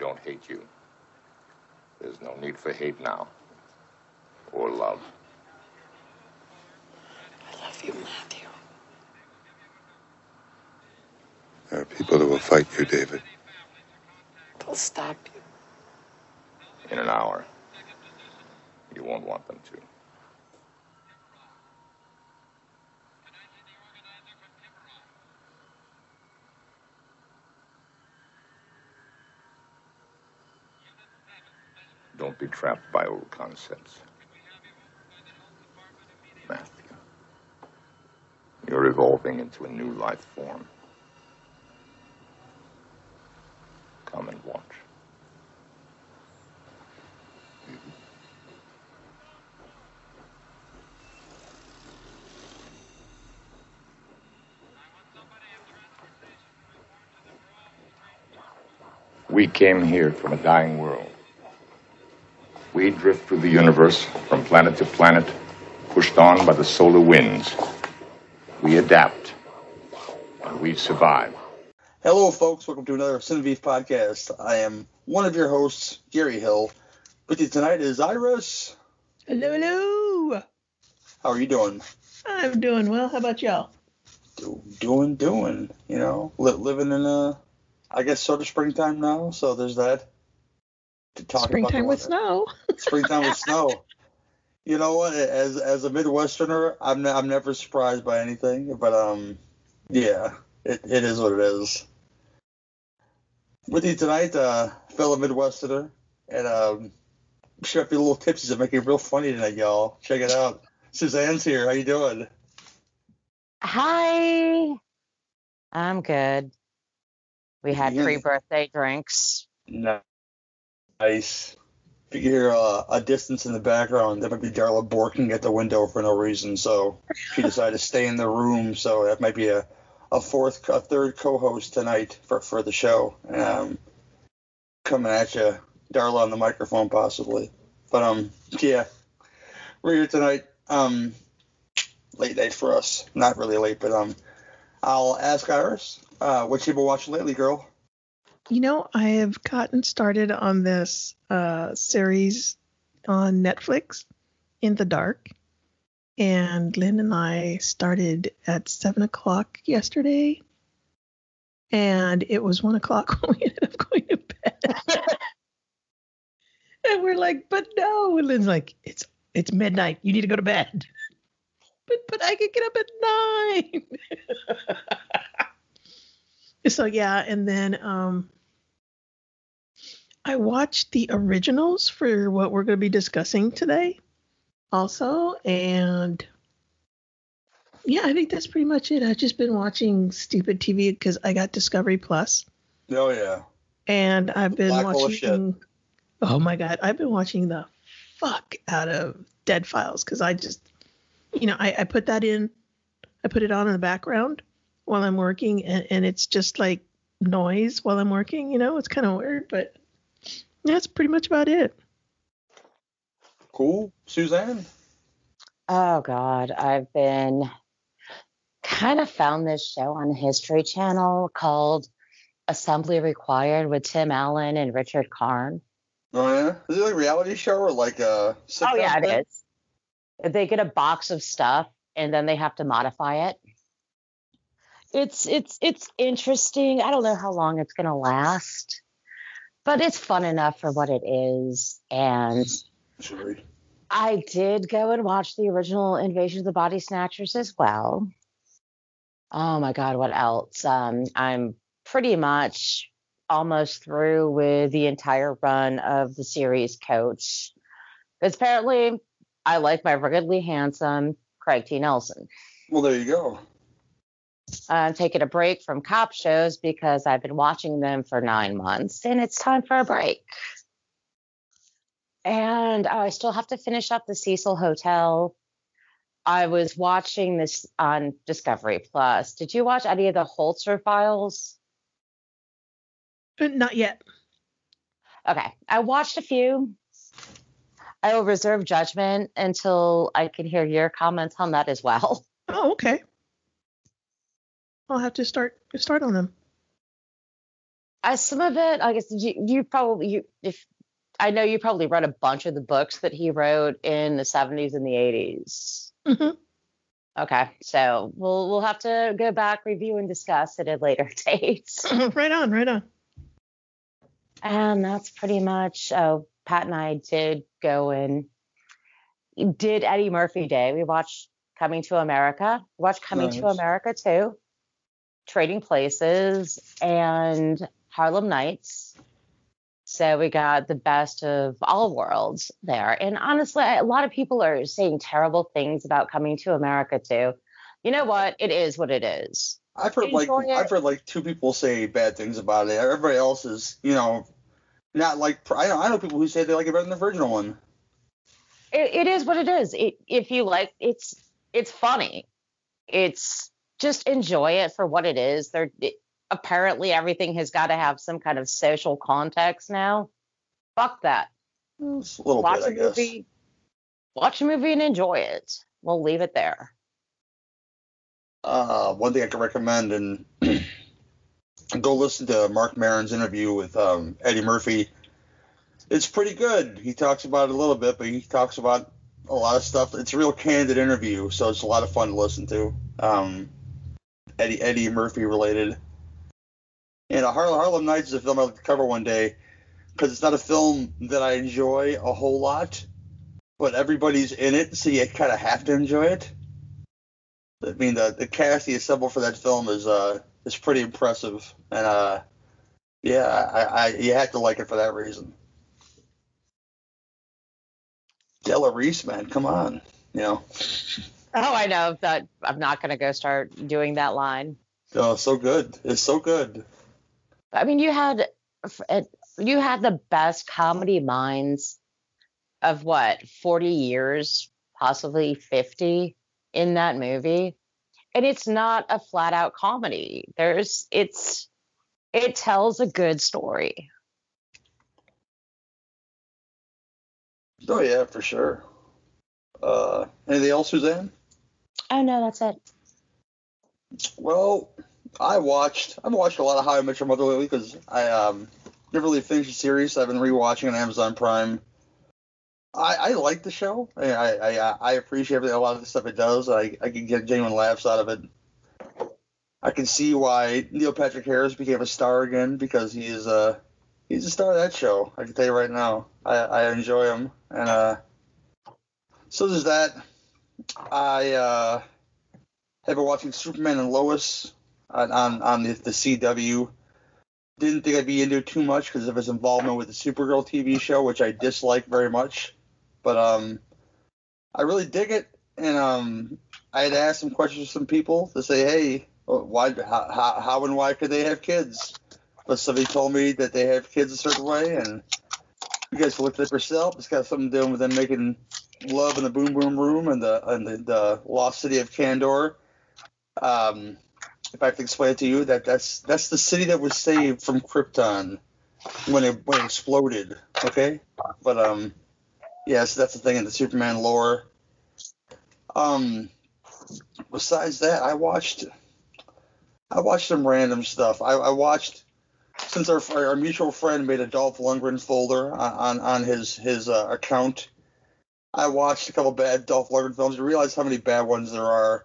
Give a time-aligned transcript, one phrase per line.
[0.00, 0.62] don't hate you.
[2.00, 3.28] There's no need for hate now.
[4.52, 5.00] Or love.
[7.36, 8.48] I love you, Matthew.
[11.70, 13.22] There are people that will fight you, David.
[14.60, 15.40] They'll stop you.
[16.90, 17.44] In an hour.
[18.96, 19.89] You won't want them to.
[32.20, 34.00] Don't be trapped by old concepts.
[36.50, 36.84] Matthew.
[38.68, 40.68] You're evolving into a new life form.
[44.04, 44.60] Come and watch.
[59.30, 61.09] We came here from a dying world.
[62.80, 65.30] We drift through the universe from planet to planet,
[65.90, 67.54] pushed on by the solar winds.
[68.62, 69.34] We adapt,
[70.46, 71.34] and we survive.
[72.02, 72.66] Hello, folks.
[72.66, 74.30] Welcome to another Cinebeef podcast.
[74.40, 76.70] I am one of your hosts, Gary Hill.
[77.28, 78.74] With you tonight is Iris.
[79.26, 80.42] Hello, hello.
[81.22, 81.82] How are you doing?
[82.24, 83.10] I'm doing well.
[83.10, 83.68] How about y'all?
[84.36, 85.68] Do, doing, doing.
[85.86, 87.38] You know, li- living in a,
[87.90, 89.32] I guess, sort of springtime now.
[89.32, 90.09] So there's that.
[91.16, 92.46] To talk about Springtime with snow.
[92.76, 93.84] springtime with snow.
[94.66, 95.14] You know what?
[95.14, 98.76] As as a Midwesterner, I'm ne- I'm never surprised by anything.
[98.76, 99.38] But um,
[99.88, 101.86] yeah, it, it is what it is.
[103.66, 105.90] With you tonight, uh, fellow Midwesterner,
[106.28, 106.92] and um,
[107.64, 109.98] sure if you're a little tipsy, to make it real funny tonight, y'all.
[110.02, 110.62] Check it out.
[110.92, 111.64] Suzanne's here.
[111.64, 112.26] How you doing?
[113.62, 114.74] Hi.
[115.72, 116.52] I'm good.
[117.62, 118.04] We had Yeah.
[118.04, 119.46] pre-birthday drinks.
[119.66, 120.02] Nice.
[121.00, 121.56] If
[122.12, 125.50] you hear uh, a distance in the background, that might be Darla borking at the
[125.50, 126.56] window for no reason.
[126.56, 128.74] So she decided to stay in the room.
[128.74, 129.66] So that might be a,
[130.10, 133.16] a fourth, a third co-host tonight for, for the show.
[133.28, 133.78] Um,
[134.84, 135.56] coming at you,
[135.94, 137.50] Darla on the microphone possibly.
[137.90, 138.84] But um, yeah,
[139.82, 140.44] we're here tonight.
[140.68, 141.14] Um,
[142.18, 143.06] late night for us.
[143.14, 144.14] Not really late, but um,
[144.82, 147.69] I'll ask Iris, uh, what you been watching lately, girl?
[148.50, 152.56] You know, I have gotten started on this uh, series
[153.06, 154.04] on Netflix,
[154.60, 155.28] In the Dark.
[156.18, 160.42] And Lynn and I started at 7 o'clock yesterday.
[161.70, 164.58] And it was 1 o'clock when we ended up going to bed.
[166.88, 168.18] and we're like, but no.
[168.18, 170.00] And Lynn's like, it's it's midnight.
[170.02, 170.86] You need to go to bed.
[171.86, 173.82] but but I could get up at nine.
[176.66, 178.28] so yeah, and then um
[180.30, 183.98] I watched the originals for what we're going to be discussing today
[184.70, 186.24] also and
[187.84, 189.02] yeah, I think that's pretty much it.
[189.02, 192.44] I've just been watching stupid TV because I got Discovery Plus,
[192.92, 193.42] Oh yeah.
[193.88, 195.56] and I've been Black watching.
[196.22, 197.64] Oh my god, I've been watching the
[198.18, 199.16] fuck out of
[199.46, 200.60] Dead Files because I just,
[201.32, 202.50] you know, I, I put that in,
[203.24, 204.42] I put it on in the background
[204.84, 206.84] while I'm working, and, and it's just like
[207.20, 208.52] noise while I'm working.
[208.52, 209.74] You know, it's kind of weird, but
[210.64, 211.74] that's pretty much about it.
[213.52, 213.92] Cool.
[214.06, 214.64] Suzanne?
[215.68, 217.50] Oh God, I've been
[218.62, 221.86] kind of found this show on History Channel called
[222.48, 225.60] Assembly Required with Tim Allen and Richard Karn.
[226.12, 226.56] Oh yeah?
[226.68, 229.10] Is it like a reality show or like a Oh yeah, thing?
[229.10, 229.26] it
[230.24, 230.32] is.
[230.32, 233.36] They get a box of stuff and then they have to modify it.
[234.92, 236.82] It's it's it's interesting.
[236.82, 238.82] I don't know how long it's gonna last,
[239.64, 241.80] but it's fun enough for what it is.
[241.90, 242.46] And.
[243.90, 248.08] I did go and watch the original Invasion of the Body Snatchers as well.
[249.32, 250.64] Oh my God, what else?
[250.64, 251.54] Um, I'm
[251.84, 252.90] pretty much
[253.28, 257.52] almost through with the entire run of the series Coach.
[258.20, 259.00] Because apparently
[259.44, 261.78] I like my ruggedly handsome Craig T.
[261.78, 262.28] Nelson.
[262.70, 263.38] Well, there you go.
[264.68, 269.04] I'm taking a break from cop shows because I've been watching them for nine months
[269.04, 270.22] and it's time for a break.
[272.24, 275.34] And oh, I still have to finish up the Cecil Hotel.
[276.26, 279.34] I was watching this on Discovery Plus.
[279.34, 281.56] Did you watch any of the Holzer files?
[283.40, 284.02] Uh, not yet.
[285.28, 286.74] Okay, I watched a few.
[288.02, 292.24] I will reserve judgment until I can hear your comments on that as well.
[292.48, 293.02] Oh, okay.
[294.90, 296.34] I'll have to start start on them.
[298.02, 300.66] Uh, some of it, I guess, you, you probably you if
[301.18, 304.22] I know you probably read a bunch of the books that he wrote in the
[304.22, 305.92] 70s and the 80s.
[306.06, 306.36] Mhm.
[307.18, 311.70] Okay, so we'll we'll have to go back, review, and discuss at a later date.
[312.14, 312.82] right on, right on.
[314.42, 315.92] And that's pretty much.
[315.94, 318.24] Oh, Pat and I did go and
[319.58, 320.72] did Eddie Murphy Day.
[320.72, 321.28] We watched
[321.58, 322.64] Coming to America.
[322.78, 324.38] We watched Coming to America too.
[325.26, 328.96] Trading Places and Harlem Nights.
[329.84, 332.96] So we got the best of all worlds there.
[333.02, 337.32] And honestly, a lot of people are saying terrible things about Coming to America too.
[337.82, 338.36] You know what?
[338.38, 339.58] It is what it is.
[339.74, 340.50] I've heard like it.
[340.50, 342.72] I've heard like two people say bad things about it.
[342.72, 344.26] Everybody else is, you know,
[344.94, 347.04] not like I know I know people who say they like it better than the
[347.04, 347.56] original one.
[348.72, 349.74] it, it is what it is.
[349.74, 351.14] It, if you like, it's
[351.52, 352.28] it's funny.
[352.86, 353.50] It's
[353.80, 355.50] just enjoy it for what it is.
[355.50, 355.70] There,
[356.30, 360.10] apparently everything has got to have some kind of social context now.
[360.76, 361.28] Fuck that.
[361.78, 363.26] Watch bit, a movie.
[364.14, 365.52] Watch a movie and enjoy it.
[365.82, 366.72] We'll leave it there.
[368.44, 370.24] Uh, one thing I can recommend and
[371.80, 374.88] go listen to Marc Maron's interview with um, Eddie Murphy.
[375.90, 376.78] It's pretty good.
[376.78, 378.92] He talks about it a little bit, but he talks about
[379.28, 379.94] a lot of stuff.
[379.94, 382.74] It's a real candid interview, so it's a lot of fun to listen to.
[382.98, 383.48] Um,
[384.38, 385.76] Eddie Eddie Murphy related.
[387.10, 389.36] And Harlem, Harlem Nights is a film to cover one day
[389.92, 392.84] because it's not a film that I enjoy a whole lot,
[393.58, 396.30] but everybody's in it, so you kind of have to enjoy it.
[397.66, 401.52] I mean, the the cast he assembled for that film is uh is pretty impressive,
[401.70, 402.20] and uh,
[403.02, 405.34] yeah, I, I you have to like it for that reason.
[408.44, 409.82] Della Reese, man, come on,
[410.14, 410.42] you know,
[411.32, 414.56] Oh, I know that I'm not going to go start doing that line.
[414.94, 416.64] oh, so good, it's so good.
[417.52, 418.26] I mean, you had
[419.38, 421.78] you had the best comedy minds
[422.62, 426.16] of what 40 years, possibly 50
[426.52, 427.56] in that movie,
[428.14, 430.24] and it's not a flat out comedy.
[430.36, 431.48] There's it's
[432.12, 433.88] it tells a good story.
[437.68, 438.64] Oh yeah, for sure.
[439.62, 441.12] Uh, anything else, Suzanne?
[441.90, 442.56] Oh no, that's it.
[444.16, 444.70] Well,
[445.18, 448.08] I watched I've watched a lot of How I Met Your Mother lately because I
[448.08, 448.48] um
[448.92, 449.96] never really finished the series.
[449.96, 451.60] I've been rewatching on Amazon Prime.
[452.72, 453.88] I, I like the show.
[453.96, 456.48] I, I I appreciate a lot of the stuff it does.
[456.48, 459.10] I I can get genuine laughs out of it.
[459.62, 463.58] I can see why Neil Patrick Harris became a star again because he is uh
[464.08, 465.12] he's a star of that show.
[465.18, 466.06] I can tell you right now.
[466.24, 467.96] I I enjoy him and uh
[469.28, 469.94] so there's that.
[470.90, 471.82] I uh
[472.84, 474.52] have been watching Superman and Lois
[474.88, 476.70] on on, on the, the CW.
[477.58, 480.46] Didn't think I'd be into it too much because of his involvement with the Supergirl
[480.46, 482.54] TV show, which I dislike very much.
[483.02, 483.60] But um,
[484.54, 485.28] I really dig it,
[485.58, 486.38] and um,
[486.72, 490.74] I had asked some questions to some people to say, hey, why, how, how, and
[490.74, 491.98] why could they have kids?
[492.46, 495.02] But somebody told me that they have kids a certain way, and
[495.92, 496.96] you guys can look it yourself.
[496.96, 498.36] It's got something to do with them making
[498.88, 502.54] love in the boom boom room and the and the, the lost city of Kandor.
[503.40, 503.96] Um,
[504.52, 506.96] if I have to explain it to you, that that's that's the city that was
[506.96, 508.38] saved from Krypton
[509.06, 510.36] when it when it exploded.
[510.64, 511.00] Okay,
[511.42, 511.94] but um,
[512.66, 514.44] yes, that's the thing in the Superman lore.
[515.76, 516.30] Um,
[517.30, 518.64] besides that, I watched
[519.90, 521.22] I watched some random stuff.
[521.22, 522.04] I, I watched
[522.58, 526.88] since our our mutual friend made a Dolph Lundgren folder on on, on his his
[526.88, 527.68] uh, account.
[528.52, 530.36] I watched a couple bad Dolph Lundgren films.
[530.36, 532.04] You realize how many bad ones there are.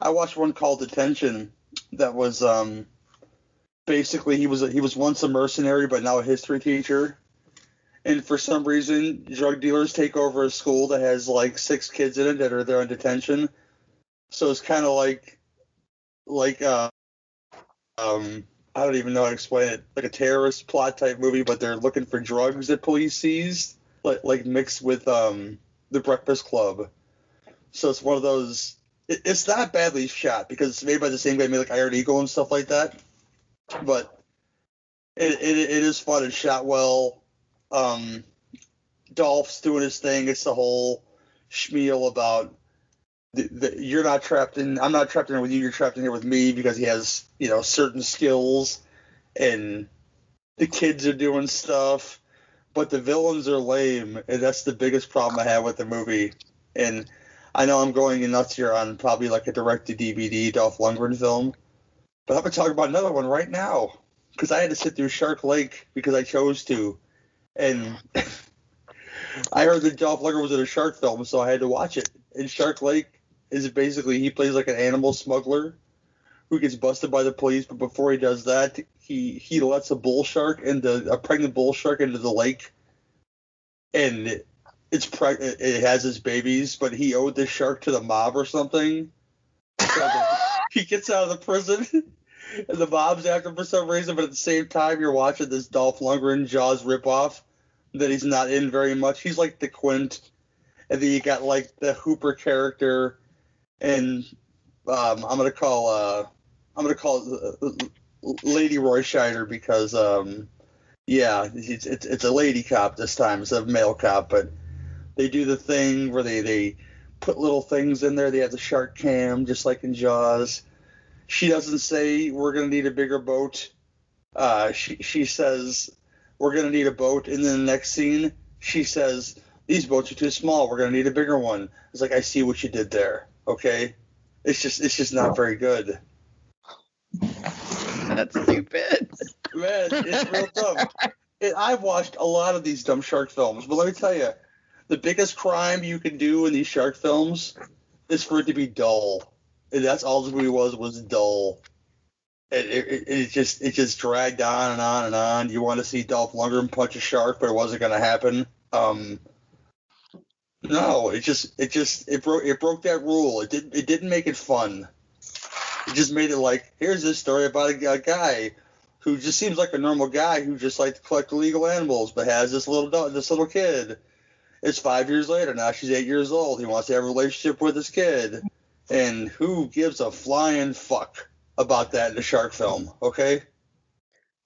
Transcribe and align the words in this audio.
I 0.00 0.10
watched 0.10 0.36
one 0.36 0.52
called 0.52 0.80
Detention 0.80 1.52
that 1.92 2.14
was 2.14 2.42
um 2.42 2.86
basically 3.86 4.36
he 4.36 4.46
was 4.46 4.62
a, 4.62 4.70
he 4.70 4.80
was 4.80 4.96
once 4.96 5.22
a 5.22 5.28
mercenary 5.28 5.86
but 5.86 6.02
now 6.02 6.18
a 6.18 6.22
history 6.22 6.60
teacher. 6.60 7.18
And 8.04 8.24
for 8.24 8.38
some 8.38 8.64
reason, 8.64 9.26
drug 9.30 9.60
dealers 9.60 9.92
take 9.92 10.16
over 10.16 10.44
a 10.44 10.50
school 10.50 10.88
that 10.88 11.00
has 11.00 11.28
like 11.28 11.58
six 11.58 11.90
kids 11.90 12.16
in 12.18 12.26
it 12.26 12.38
that 12.38 12.52
are 12.52 12.64
there 12.64 12.80
in 12.80 12.88
detention. 12.88 13.48
So 14.30 14.50
it's 14.50 14.60
kind 14.60 14.84
of 14.84 14.94
like 14.94 15.38
like 16.26 16.60
uh 16.60 16.90
um 17.98 18.44
I 18.74 18.84
don't 18.84 18.96
even 18.96 19.14
know 19.14 19.22
how 19.22 19.28
to 19.28 19.34
explain 19.34 19.68
it. 19.70 19.84
Like 19.96 20.04
a 20.04 20.10
terrorist 20.10 20.66
plot 20.66 20.98
type 20.98 21.18
movie, 21.18 21.42
but 21.42 21.58
they're 21.58 21.76
looking 21.76 22.04
for 22.04 22.20
drugs 22.20 22.68
that 22.68 22.82
police 22.82 23.16
seized, 23.16 23.76
like 24.04 24.20
like 24.24 24.44
mixed 24.44 24.82
with 24.82 25.08
um 25.08 25.58
the 25.90 26.00
Breakfast 26.00 26.44
Club. 26.44 26.88
So 27.72 27.90
it's 27.90 28.02
one 28.02 28.16
of 28.16 28.22
those. 28.22 28.76
It, 29.08 29.22
it's 29.24 29.46
not 29.46 29.72
badly 29.72 30.06
shot 30.06 30.48
because 30.48 30.70
it's 30.70 30.84
made 30.84 31.00
by 31.00 31.08
the 31.08 31.18
same 31.18 31.38
guy 31.38 31.46
made 31.46 31.58
like 31.58 31.70
Iron 31.70 31.94
Eagle 31.94 32.20
and 32.20 32.30
stuff 32.30 32.50
like 32.50 32.66
that. 32.66 33.00
But 33.82 34.22
it 35.16 35.40
it, 35.40 35.58
it 35.58 35.82
is 35.82 35.98
fun 35.98 36.24
and 36.24 36.32
shot 36.32 36.66
well. 36.66 37.22
Um, 37.70 38.24
Dolph's 39.12 39.60
doing 39.60 39.82
his 39.82 39.98
thing. 39.98 40.28
It's 40.28 40.44
the 40.44 40.54
whole 40.54 41.04
spiel 41.48 42.06
about 42.06 42.54
the, 43.34 43.42
the, 43.42 43.84
you're 43.84 44.04
not 44.04 44.22
trapped 44.22 44.58
in. 44.58 44.78
I'm 44.78 44.92
not 44.92 45.10
trapped 45.10 45.30
in 45.30 45.36
here 45.36 45.42
with 45.42 45.52
you. 45.52 45.60
You're 45.60 45.70
trapped 45.70 45.96
in 45.96 46.02
here 46.02 46.12
with 46.12 46.24
me 46.24 46.52
because 46.52 46.76
he 46.76 46.84
has 46.84 47.24
you 47.38 47.48
know 47.48 47.62
certain 47.62 48.02
skills, 48.02 48.80
and 49.36 49.88
the 50.58 50.66
kids 50.66 51.06
are 51.06 51.12
doing 51.12 51.46
stuff, 51.46 52.20
but 52.74 52.90
the 52.90 53.00
villains 53.00 53.48
are 53.48 53.58
lame, 53.58 54.20
and 54.28 54.42
that's 54.42 54.62
the 54.62 54.72
biggest 54.72 55.10
problem 55.10 55.38
I 55.40 55.50
have 55.50 55.64
with 55.64 55.76
the 55.76 55.84
movie. 55.84 56.32
And 56.76 57.10
I 57.54 57.66
know 57.66 57.80
I'm 57.80 57.92
going 57.92 58.28
nuts 58.30 58.54
here 58.54 58.72
on 58.72 58.96
probably 58.96 59.28
like 59.28 59.46
a 59.46 59.52
direct 59.52 59.86
to 59.86 59.94
DVD 59.94 60.52
Dolph 60.52 60.78
Lundgren 60.78 61.18
film, 61.18 61.54
but 62.26 62.36
I'm 62.36 62.42
gonna 62.42 62.54
talk 62.54 62.70
about 62.70 62.88
another 62.88 63.12
one 63.12 63.26
right 63.26 63.50
now 63.50 63.92
because 64.32 64.52
I 64.52 64.60
had 64.60 64.70
to 64.70 64.76
sit 64.76 64.96
through 64.96 65.08
Shark 65.08 65.42
Lake 65.42 65.88
because 65.94 66.14
I 66.14 66.22
chose 66.22 66.64
to, 66.66 66.98
and 67.56 67.96
I 69.52 69.64
heard 69.64 69.82
that 69.82 69.96
Dolph 69.96 70.20
Lundgren 70.20 70.42
was 70.42 70.52
in 70.52 70.60
a 70.60 70.66
shark 70.66 71.00
film, 71.00 71.24
so 71.24 71.40
I 71.40 71.50
had 71.50 71.60
to 71.60 71.68
watch 71.68 71.96
it. 71.96 72.08
And 72.34 72.48
Shark 72.48 72.82
Lake 72.82 73.20
is 73.50 73.68
basically 73.70 74.20
he 74.20 74.30
plays 74.30 74.54
like 74.54 74.68
an 74.68 74.76
animal 74.76 75.12
smuggler 75.12 75.76
who 76.48 76.60
gets 76.60 76.74
busted 76.76 77.10
by 77.10 77.22
the 77.22 77.32
police, 77.32 77.66
but 77.66 77.78
before 77.78 78.12
he 78.12 78.18
does 78.18 78.44
that, 78.44 78.78
he 79.10 79.32
he 79.32 79.60
lets 79.60 79.90
a 79.90 79.96
bull 79.96 80.22
shark 80.22 80.62
into 80.62 81.10
a 81.10 81.18
pregnant 81.18 81.52
bull 81.52 81.72
shark 81.72 82.00
into 82.00 82.18
the 82.18 82.30
lake, 82.30 82.70
and 83.92 84.40
it's 84.92 85.06
preg- 85.06 85.40
it 85.40 85.80
has 85.80 86.04
its 86.04 86.20
babies, 86.20 86.76
but 86.76 86.92
he 86.92 87.16
owed 87.16 87.34
this 87.34 87.50
shark 87.50 87.80
to 87.82 87.90
the 87.90 88.00
mob 88.00 88.36
or 88.36 88.44
something. 88.44 89.10
So 89.80 90.10
he 90.70 90.84
gets 90.84 91.10
out 91.10 91.24
of 91.24 91.30
the 91.30 91.44
prison, 91.44 91.84
and 92.68 92.78
the 92.78 92.86
mob's 92.86 93.26
after 93.26 93.48
him 93.48 93.56
for 93.56 93.64
some 93.64 93.90
reason, 93.90 94.14
but 94.14 94.22
at 94.22 94.30
the 94.30 94.36
same 94.36 94.68
time, 94.68 95.00
you're 95.00 95.10
watching 95.10 95.48
this 95.48 95.66
Dolph 95.66 95.98
Lundgren 95.98 96.46
Jaws 96.46 96.84
ripoff 96.84 97.40
that 97.94 98.10
he's 98.10 98.22
not 98.22 98.48
in 98.48 98.70
very 98.70 98.94
much. 98.94 99.22
He's 99.22 99.38
like 99.38 99.58
the 99.58 99.66
Quint, 99.66 100.20
and 100.88 101.00
then 101.00 101.10
you 101.10 101.18
got 101.18 101.42
like 101.42 101.74
the 101.80 101.94
Hooper 101.94 102.34
character, 102.34 103.18
and 103.80 104.24
um, 104.86 105.24
I'm 105.24 105.36
gonna 105.36 105.50
call 105.50 105.88
uh, 105.88 106.26
I'm 106.76 106.84
gonna 106.84 106.94
call 106.94 107.56
uh, 107.60 107.70
Lady 108.42 108.78
Roy 108.78 109.02
Scheider 109.02 109.48
because 109.48 109.94
um, 109.94 110.48
yeah, 111.06 111.48
it's, 111.54 111.86
it's 111.86 112.06
it's 112.06 112.24
a 112.24 112.30
lady 112.30 112.62
cop 112.62 112.96
this 112.96 113.16
time 113.16 113.40
instead 113.40 113.62
of 113.62 113.68
male 113.68 113.94
cop, 113.94 114.28
but 114.28 114.50
they 115.16 115.28
do 115.28 115.44
the 115.44 115.56
thing 115.56 116.12
where 116.12 116.22
they 116.22 116.40
they 116.40 116.76
put 117.20 117.38
little 117.38 117.62
things 117.62 118.02
in 118.02 118.14
there. 118.14 118.30
They 118.30 118.38
have 118.38 118.50
the 118.50 118.58
shark 118.58 118.96
cam 118.96 119.46
just 119.46 119.66
like 119.66 119.84
in 119.84 119.94
Jaws. 119.94 120.62
She 121.26 121.48
doesn't 121.48 121.78
say 121.78 122.30
we're 122.30 122.52
gonna 122.52 122.68
need 122.68 122.86
a 122.86 122.90
bigger 122.90 123.18
boat. 123.18 123.70
Uh, 124.36 124.72
she 124.72 124.96
she 125.00 125.24
says 125.24 125.90
we're 126.38 126.54
gonna 126.54 126.70
need 126.70 126.86
a 126.86 126.92
boat, 126.92 127.28
and 127.28 127.44
then 127.44 127.64
the 127.64 127.72
next 127.72 127.92
scene 127.92 128.32
she 128.60 128.84
says 128.84 129.38
these 129.66 129.86
boats 129.86 130.12
are 130.12 130.16
too 130.16 130.30
small. 130.30 130.68
We're 130.68 130.78
gonna 130.78 130.90
need 130.90 131.06
a 131.06 131.12
bigger 131.12 131.38
one. 131.38 131.70
It's 131.92 132.02
like 132.02 132.12
I 132.12 132.20
see 132.20 132.42
what 132.42 132.62
you 132.62 132.68
did 132.68 132.90
there. 132.90 133.28
Okay, 133.48 133.96
it's 134.44 134.62
just 134.62 134.80
it's 134.80 134.96
just 134.96 135.12
not 135.12 135.34
very 135.34 135.56
good. 135.56 135.98
That's 138.16 138.40
stupid. 138.40 139.10
Man, 139.54 139.88
it's 139.92 140.30
real 140.30 140.48
dumb. 140.54 140.88
And 141.42 141.54
I've 141.54 141.80
watched 141.80 142.16
a 142.20 142.24
lot 142.24 142.54
of 142.54 142.64
these 142.64 142.84
dumb 142.84 143.00
shark 143.00 143.30
films, 143.30 143.66
but 143.66 143.76
let 143.76 143.86
me 143.86 143.94
tell 143.94 144.12
you, 144.12 144.28
the 144.88 144.98
biggest 144.98 145.36
crime 145.36 145.82
you 145.82 145.98
can 145.98 146.18
do 146.18 146.44
in 146.44 146.52
these 146.52 146.66
shark 146.66 146.96
films 146.96 147.56
is 148.10 148.22
for 148.22 148.40
it 148.40 148.48
to 148.48 148.52
be 148.52 148.66
dull. 148.66 149.32
And 149.72 149.82
that's 149.82 150.02
all 150.02 150.20
this 150.20 150.34
movie 150.34 150.48
was 150.48 150.76
was 150.76 151.00
dull. 151.00 151.62
It, 152.50 152.66
it, 152.66 153.04
it 153.08 153.30
just 153.30 153.62
it 153.62 153.72
just 153.72 153.98
dragged 153.98 154.42
on 154.42 154.72
and 154.72 154.80
on 154.82 155.06
and 155.06 155.14
on. 155.14 155.48
You 155.48 155.62
want 155.62 155.78
to 155.78 155.84
see 155.84 156.02
Dolph 156.02 156.34
Lundgren 156.34 156.70
punch 156.70 156.96
a 156.96 157.00
shark, 157.00 157.40
but 157.40 157.48
it 157.48 157.54
wasn't 157.54 157.80
going 157.80 157.92
to 157.92 158.04
happen. 158.04 158.46
Um, 158.72 159.18
no, 160.62 161.08
it 161.10 161.20
just 161.20 161.58
it 161.58 161.70
just 161.70 162.08
it 162.08 162.22
broke 162.22 162.44
it 162.44 162.60
broke 162.60 162.82
that 162.82 163.02
rule. 163.02 163.40
It 163.40 163.50
didn't 163.50 163.74
it 163.74 163.86
didn't 163.86 164.10
make 164.10 164.26
it 164.26 164.36
fun. 164.36 164.88
It 165.90 165.94
just 165.94 166.12
made 166.12 166.30
it 166.30 166.38
like 166.38 166.72
here's 166.78 167.02
this 167.02 167.18
story 167.18 167.46
about 167.46 167.70
a, 167.70 167.92
a 167.92 167.98
guy 167.98 168.52
who 169.00 169.16
just 169.18 169.38
seems 169.38 169.56
like 169.58 169.72
a 169.72 169.78
normal 169.78 170.08
guy 170.08 170.42
who 170.42 170.56
just 170.56 170.78
likes 170.78 170.98
to 170.98 171.04
collect 171.04 171.32
illegal 171.32 171.66
animals, 171.66 172.12
but 172.12 172.26
has 172.26 172.52
this 172.52 172.68
little 172.68 172.90
dog, 172.90 173.12
this 173.12 173.30
little 173.30 173.46
kid. 173.46 173.98
It's 174.62 174.78
five 174.78 175.08
years 175.08 175.28
later 175.28 175.54
now. 175.54 175.72
She's 175.72 175.90
eight 175.90 176.06
years 176.06 176.30
old. 176.32 176.60
He 176.60 176.66
wants 176.66 176.88
to 176.88 176.92
have 176.94 177.02
a 177.02 177.06
relationship 177.06 177.60
with 177.60 177.74
his 177.76 177.88
kid, 177.90 178.42
and 178.90 179.28
who 179.28 179.68
gives 179.68 180.00
a 180.00 180.10
flying 180.12 180.74
fuck 180.74 181.28
about 181.56 181.92
that 181.92 182.12
in 182.12 182.18
a 182.18 182.22
shark 182.22 182.52
film? 182.52 182.90
Okay, 183.02 183.42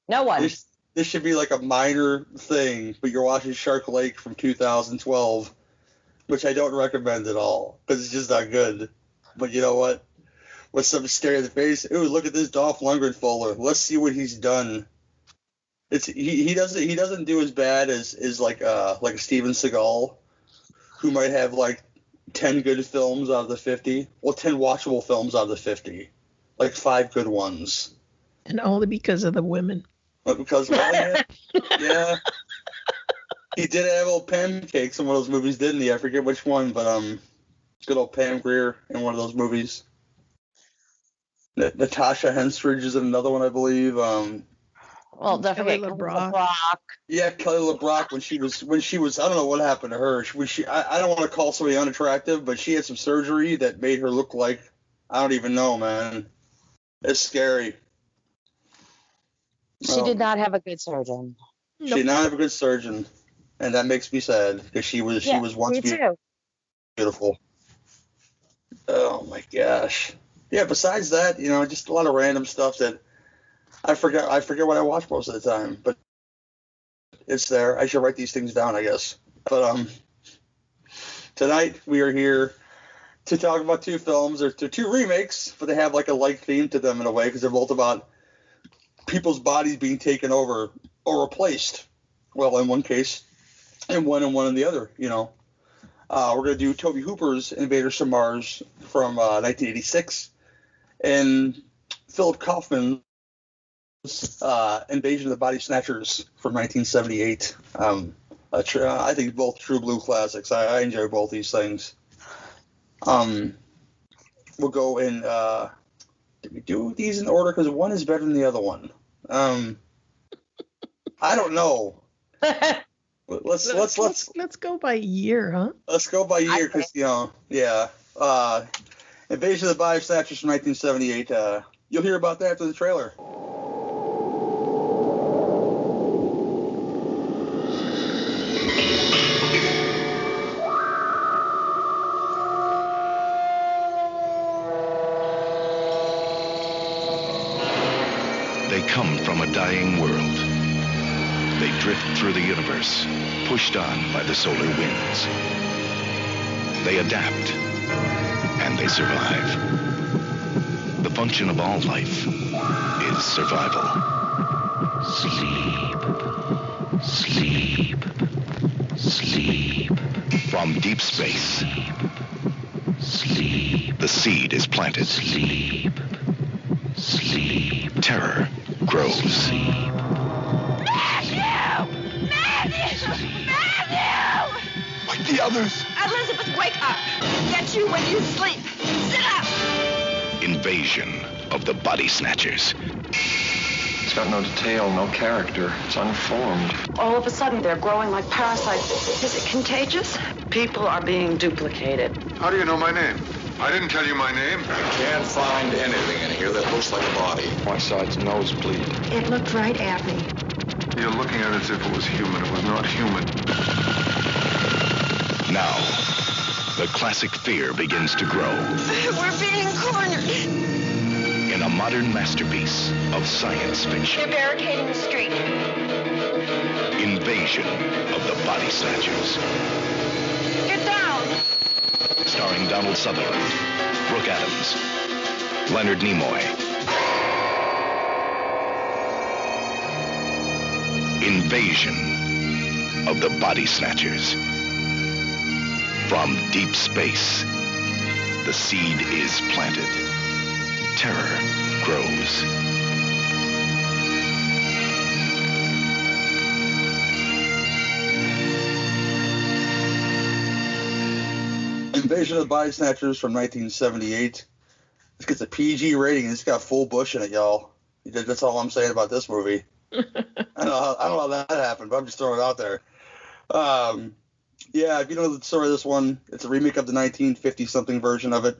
No 0.09 0.23
one. 0.23 0.41
this 0.43 0.65
this 0.95 1.09
should 1.09 1.25
be 1.25 1.35
like 1.35 1.51
a 1.51 1.59
minor 1.59 2.25
thing, 2.39 2.95
but 3.01 3.11
you're 3.11 3.25
watching 3.25 3.53
Shark 3.53 3.89
Lake 3.89 4.21
from 4.21 4.37
2012, 4.37 5.53
which 6.29 6.45
I 6.45 6.53
don't 6.53 6.75
recommend 6.75 7.27
at 7.27 7.35
all 7.37 7.81
because 7.85 8.03
it's 8.05 8.13
just 8.13 8.31
not 8.31 8.51
good. 8.53 8.89
But 9.37 9.51
you 9.51 9.61
know 9.61 9.75
what? 9.75 10.05
With 10.75 10.87
some 10.87 11.07
stare 11.07 11.37
in 11.37 11.45
the 11.45 11.51
face, 11.51 11.87
ooh, 11.89 12.09
look 12.09 12.27
at 12.27 12.33
this 12.33 12.51
Dolph 12.51 12.81
Lundgren 12.81 13.15
folder. 13.15 13.55
Let's 13.55 13.79
see 13.79 13.97
what 13.97 14.13
he's 14.13 14.37
done. 14.37 14.87
It's 15.89 16.07
he, 16.07 16.43
he 16.43 16.53
doesn't 16.55 16.83
he 16.83 16.97
doesn't 16.97 17.27
do 17.27 17.41
as 17.41 17.53
bad 17.53 17.91
as 17.91 18.13
is 18.13 18.41
like 18.41 18.61
uh 18.61 18.97
like 19.01 19.21
Steven 19.21 19.53
Seagal, 19.53 20.17
who 20.99 21.13
might 21.13 21.31
have 21.31 21.53
like 21.53 21.81
ten 22.33 22.63
good 22.63 22.85
films 22.85 23.31
out 23.31 23.45
of 23.45 23.49
the 23.49 23.57
fifty. 23.57 24.09
Well, 24.21 24.33
ten 24.33 24.55
watchable 24.55 25.05
films 25.05 25.37
out 25.37 25.45
of 25.45 25.51
the 25.51 25.57
fifty, 25.57 26.11
like 26.59 26.73
five 26.73 27.13
good 27.13 27.29
ones. 27.29 27.95
And 28.45 28.59
only 28.59 28.89
because 28.89 29.23
of 29.23 29.33
the 29.33 29.45
women. 29.45 29.87
But 30.25 30.39
because 30.39 30.71
of 30.71 30.77
yeah, 30.77 31.23
yeah. 31.79 32.17
He 33.55 33.69
did 33.69 33.87
have 33.87 34.09
old 34.09 34.27
pancakes 34.27 34.99
in 34.99 35.07
one 35.07 35.15
of 35.15 35.23
those 35.23 35.31
movies, 35.31 35.57
didn't 35.57 35.83
he? 35.83 35.93
I 35.93 35.99
forget 35.99 36.25
which 36.25 36.45
one, 36.45 36.73
but 36.73 36.89
um, 36.89 37.21
good 37.87 37.97
old 37.97 38.13
Pam 38.13 38.41
Grier 38.41 38.75
in 38.91 39.03
one 39.03 39.15
of 39.15 39.21
those 39.21 39.37
movies. 39.37 39.85
Na- 41.57 41.71
Natasha 41.75 42.29
Henstridge 42.33 42.85
is 42.85 42.95
another 42.97 43.31
one, 43.31 43.43
I 43.43 43.49
believe. 43.49 43.99
Um, 43.99 44.45
well, 45.13 45.39
don't 45.39 45.55
Kelly 45.55 45.79
LeBrock. 45.79 46.33
LeBrock. 46.33 46.77
yeah, 47.09 47.31
Kelly 47.31 47.59
LeBrock 47.73 48.11
when 48.11 48.21
she 48.21 48.39
was 48.39 48.63
when 48.65 48.81
she 48.81 48.99
was 48.99 49.19
I 49.21 49.29
don't 49.29 49.37
know 49.37 49.47
what 49.47 49.61
happened 49.61 49.93
to 49.93 49.99
her. 49.99 50.25
She, 50.25 50.37
was 50.37 50.51
she 50.51 50.67
I, 50.67 50.97
I 50.97 50.99
don't 50.99 51.11
want 51.11 51.23
to 51.23 51.29
call 51.29 51.53
somebody 51.53 51.77
unattractive, 51.77 52.45
but 52.45 52.59
she 52.59 52.73
had 52.75 52.85
some 52.85 52.97
surgery 52.97 53.57
that 53.57 53.81
made 53.81 54.01
her 54.01 54.11
look 54.11 54.35
like 54.35 54.61
I 55.09 55.21
don't 55.21 55.33
even 55.33 55.55
know, 55.55 55.79
man. 55.79 56.27
It's 57.03 57.21
scary. 57.21 57.77
She 59.83 59.93
Oh. 60.01 60.05
did 60.05 60.19
not 60.19 60.39
have 60.39 60.55
a 60.55 60.61
good 60.61 60.81
surgeon. 60.81 61.37
She 61.85 61.95
did 61.95 62.07
not 62.07 62.25
have 62.25 62.33
a 62.33 62.37
good 62.37 62.51
surgeon, 62.53 63.07
and 63.61 63.75
that 63.75 63.87
makes 63.87 64.13
me 64.13 64.19
sad 64.21 64.63
because 64.65 64.85
she 64.85 65.03
was 65.03 65.23
she 65.23 65.39
was 65.39 65.55
once 65.55 65.77
me 65.77 65.81
beautiful. 65.83 66.09
too. 66.09 66.19
beautiful. 66.97 67.39
Oh 68.89 69.23
my 69.31 69.43
gosh. 69.53 70.13
Yeah, 70.51 70.65
besides 70.65 71.11
that, 71.11 71.41
you 71.41 71.49
know, 71.49 71.65
just 71.67 71.89
a 71.89 71.93
lot 71.93 72.07
of 72.07 72.15
random 72.15 72.45
stuff 72.45 72.79
that 72.79 73.01
I 73.85 73.95
forget 73.95 74.25
I 74.31 74.41
forget 74.41 74.67
what 74.67 74.77
I 74.77 74.83
watch 74.83 75.11
most 75.11 75.29
of 75.29 75.35
the 75.35 75.41
time, 75.41 75.79
but 75.83 75.97
it's 77.27 77.49
there. 77.49 77.79
I 77.79 77.87
should 77.87 78.03
write 78.03 78.17
these 78.17 78.33
things 78.33 78.55
down, 78.55 78.77
I 78.77 78.83
guess. 78.83 79.17
But 79.45 79.63
um 79.63 79.89
tonight 81.35 81.81
we 81.87 82.01
are 82.01 82.13
here 82.13 82.55
to 83.27 83.37
talk 83.37 83.61
about 83.61 83.83
two 83.83 83.99
films. 83.99 84.41
They're, 84.41 84.51
two 84.51 84.93
remakes, 84.93 85.55
but 85.59 85.67
they 85.67 85.75
have 85.75 85.95
like 85.95 86.09
a 86.09 86.15
like 86.15 86.41
theme 86.41 86.69
to 86.71 86.79
them 86.79 87.01
in 87.01 87.07
a 87.07 87.11
way 87.11 87.27
because 87.27 87.41
they're 87.41 87.51
both 87.51 87.71
about 87.71 88.09
people's 89.07 89.41
bodies 89.41 89.77
being 89.77 89.99
taken 89.99 90.31
over 90.31 90.71
or 91.05 91.23
replaced. 91.23 91.87
Well, 92.35 92.59
in 92.59 92.69
one 92.69 92.83
case, 92.83 93.23
and 93.89 94.05
one 94.05 94.23
and 94.23 94.35
one 94.35 94.49
in 94.49 94.55
the 94.55 94.65
other, 94.65 94.91
you 94.99 95.09
know. 95.09 95.31
Uh, 96.11 96.35
we're 96.37 96.45
to 96.45 96.57
do 96.57 96.75
Tobe 96.75 96.97
Hooper's 96.97 97.53
Invaders 97.53 97.97
from 97.97 98.11
Mars 98.11 98.63
from 98.81 99.19
uh, 99.19 99.41
1986 99.41 100.31
and 101.05 101.63
Philip 102.09 102.41
Kaufman's 102.41 103.03
uh, 104.41 104.81
Invasion 104.89 105.27
of 105.27 105.31
the 105.31 105.37
Body 105.37 105.59
Snatchers 105.59 106.25
from 106.37 106.55
1978. 106.55 107.57
Um, 107.77 108.17
a 108.53 108.63
tr- 108.63 108.87
I 108.87 109.15
think 109.15 109.35
both 109.35 109.59
true 109.59 109.81
blue 109.81 110.01
classics. 110.01 110.51
I, 110.51 110.79
I 110.79 110.81
enjoy 110.81 111.09
both 111.09 111.31
these 111.31 111.51
things. 111.51 111.95
Um, 113.07 113.55
we'll 114.59 114.71
go 114.71 114.99
in. 114.99 115.25
Uh, 115.25 115.69
did 116.43 116.55
we 116.55 116.61
do 116.61 116.95
these 116.95 117.21
in 117.21 117.29
order? 117.29 117.53
Because 117.53 117.69
one 117.69 117.93
is 117.93 118.05
better 118.05 118.25
than 118.25 118.33
the 118.33 118.45
other 118.45 118.61
one. 118.61 118.91
Um, 119.29 119.79
I 121.21 121.37
don't 121.37 121.55
know. 121.55 122.01
Let's 123.27 123.73
let's 123.73 123.97
let's 123.97 124.29
let's 124.37 124.57
go 124.57 124.77
by 124.77 124.93
year, 124.93 125.51
huh? 125.51 125.71
Let's 125.89 126.09
go 126.09 126.27
by 126.27 126.41
year 126.41 126.53
I 126.53 126.63
because 126.67 126.93
you 126.95 127.05
know, 127.05 127.33
yeah. 127.49 127.89
Uh, 128.15 128.67
Invasion 129.31 129.69
of 129.69 129.75
the 129.75 129.79
Body 129.79 130.01
Snatchers 130.01 130.41
from 130.41 130.51
1978. 130.51 131.31
Uh, 131.31 131.63
you'll 131.89 132.03
hear 132.03 132.17
about 132.17 132.41
that 132.41 132.53
after 132.53 132.67
the 132.67 132.75
trailer. 132.75 133.15
They 148.69 148.83
come 148.89 149.19
from 149.19 149.41
a 149.41 149.47
dying 149.53 150.01
world. 150.01 150.37
They 151.61 151.71
drift 151.81 152.19
through 152.19 152.33
the 152.35 152.41
universe, 152.41 153.07
pushed 153.47 153.77
on 153.77 154.13
by 154.13 154.23
the 154.25 154.35
solar 154.35 154.59
winds. 154.59 155.27
They 156.85 156.99
adapt, 156.99 157.64
and 158.65 158.79
they 158.79 158.89
survive. 158.89 159.83
The 161.03 161.11
function 161.11 161.51
of 161.51 161.61
all 161.61 161.81
life 161.81 162.27
is 162.27 163.19
survival. 163.23 163.85
Sleep. 165.05 165.99
Sleep. 167.03 168.05
Sleep. 168.97 169.93
From 170.49 170.81
deep 170.81 171.03
space. 171.03 171.63
Sleep. 173.01 173.99
The 173.99 174.09
seed 174.09 174.55
is 174.55 174.67
planted. 174.67 175.07
Sleep. 175.07 175.93
Sleep. 176.97 177.93
Terror 178.01 178.49
grows. 178.87 179.15
Sleep. 179.15 179.93
Matthew! 180.89 181.37
Matthew! 182.31 183.09
Matthew! 183.47 184.59
Like 185.07 185.27
the 185.29 185.45
others. 185.45 185.85
Elizabeth! 186.03 186.34
Wake 186.57 186.77
up. 186.83 186.97
Get 187.51 187.75
you 187.75 187.87
when 187.89 188.03
you 188.11 188.21
sleep. 188.21 188.59
Sit 189.11 189.25
up. 189.37 190.43
Invasion 190.43 191.25
of 191.51 191.65
the 191.65 191.75
Body 191.75 192.09
Snatchers. 192.09 192.75
It's 193.13 194.15
got 194.15 194.29
no 194.31 194.43
detail, 194.43 194.91
no 194.93 195.07
character. 195.09 195.73
It's 195.87 195.97
unformed. 195.97 196.75
All 196.99 197.17
of 197.17 197.27
a 197.27 197.31
sudden, 197.31 197.63
they're 197.63 197.77
growing 197.77 198.11
like 198.11 198.29
parasites. 198.31 199.23
Is 199.23 199.45
it 199.45 199.51
contagious? 199.51 200.19
People 200.51 200.87
are 200.87 201.01
being 201.01 201.37
duplicated. 201.37 202.17
How 202.37 202.51
do 202.51 202.57
you 202.57 202.65
know 202.65 202.77
my 202.77 202.93
name? 202.93 203.17
I 203.61 203.71
didn't 203.71 203.89
tell 203.89 204.05
you 204.07 204.15
my 204.15 204.33
name. 204.33 204.61
I 204.61 204.81
can't 204.99 205.25
find 205.25 205.75
anything 205.75 206.23
in 206.23 206.37
here 206.37 206.53
that 206.53 206.71
looks 206.73 206.93
like 206.93 207.03
a 207.03 207.15
body. 207.15 207.47
One 207.65 207.81
side's 207.81 208.17
nosebleed. 208.19 208.81
It 209.13 209.31
looked 209.31 209.55
right 209.55 209.81
at 209.81 210.05
me. 210.07 210.17
You're 211.01 211.11
looking 211.11 211.41
at 211.41 211.53
it 211.55 211.63
as 211.63 211.71
if 211.71 211.85
it 211.85 211.97
was 211.97 212.05
human. 212.05 212.45
It 212.45 212.51
was 212.53 212.63
not 212.65 212.87
human. 212.87 213.25
Now, 215.53 216.04
the 216.77 216.87
classic 216.89 217.31
fear 217.37 217.73
begins 217.73 218.15
to 218.17 218.25
grow 218.27 218.51
We're 219.19 219.39
being 219.39 219.69
cornered. 219.77 220.25
in 221.53 221.63
a 221.63 221.69
modern 221.69 222.13
masterpiece 222.13 222.91
of 223.13 223.27
science 223.27 223.85
fiction. 223.85 224.23
They're 224.29 224.39
barricading 224.39 224.87
the 224.87 224.95
street. 224.95 225.31
Invasion 227.01 227.67
of 228.13 228.27
the 228.27 228.35
Body 228.45 228.69
Snatchers. 228.71 229.37
Get 230.67 230.85
down. 230.85 231.23
Starring 232.27 232.67
Donald 232.69 232.97
Sutherland, 232.97 233.53
Brooke 234.09 234.29
Adams, 234.29 234.75
Leonard 235.71 236.01
Nimoy. 236.01 236.43
Invasion 241.23 243.07
of 243.09 243.21
the 243.21 243.31
Body 243.41 243.67
Snatchers. 243.67 244.35
From 246.15 246.39
deep 246.53 246.77
space, 246.77 247.43
the 248.45 248.53
seed 248.53 249.01
is 249.01 249.41
planted. 249.51 249.89
Terror 250.97 251.41
grows. 251.83 252.45
Invasion 262.01 262.37
of 262.37 262.45
the 262.45 262.49
Body 262.49 262.71
Snatchers 262.71 263.19
from 263.19 263.33
1978. 263.33 264.45
This 265.19 265.27
gets 265.27 265.41
a 265.41 265.49
PG 265.49 265.97
rating 265.97 266.27
and 266.27 266.33
it's 266.33 266.45
got 266.45 266.63
full 266.63 266.87
bush 266.87 267.17
in 267.17 267.23
it, 267.23 267.33
y'all. 267.33 267.71
That's 268.07 268.45
all 268.45 268.61
I'm 268.61 268.71
saying 268.71 268.93
about 268.93 269.11
this 269.11 269.29
movie. 269.29 269.65
I 269.93 270.05
don't 270.55 270.67
know 270.67 270.81
how, 270.81 270.97
I 270.97 271.09
don't 271.09 271.17
know 271.17 271.21
how 271.23 271.27
that 271.27 271.51
happened, 271.51 271.91
but 271.91 271.97
I'm 271.97 272.07
just 272.07 272.19
throwing 272.19 272.39
it 272.39 272.43
out 272.45 272.57
there. 272.57 272.83
Um, 273.51 274.15
yeah, 274.73 275.01
if 275.01 275.11
you 275.11 275.17
know 275.17 275.29
the 275.29 275.45
story 275.45 275.67
of 275.67 275.73
this 275.73 275.85
one, 275.85 276.21
it's 276.33 276.45
a 276.45 276.49
remake 276.49 276.77
of 276.77 276.87
the 276.87 276.93
1950 276.93 277.67
something 277.67 278.01
version 278.01 278.33
of 278.33 278.45
it. 278.45 278.57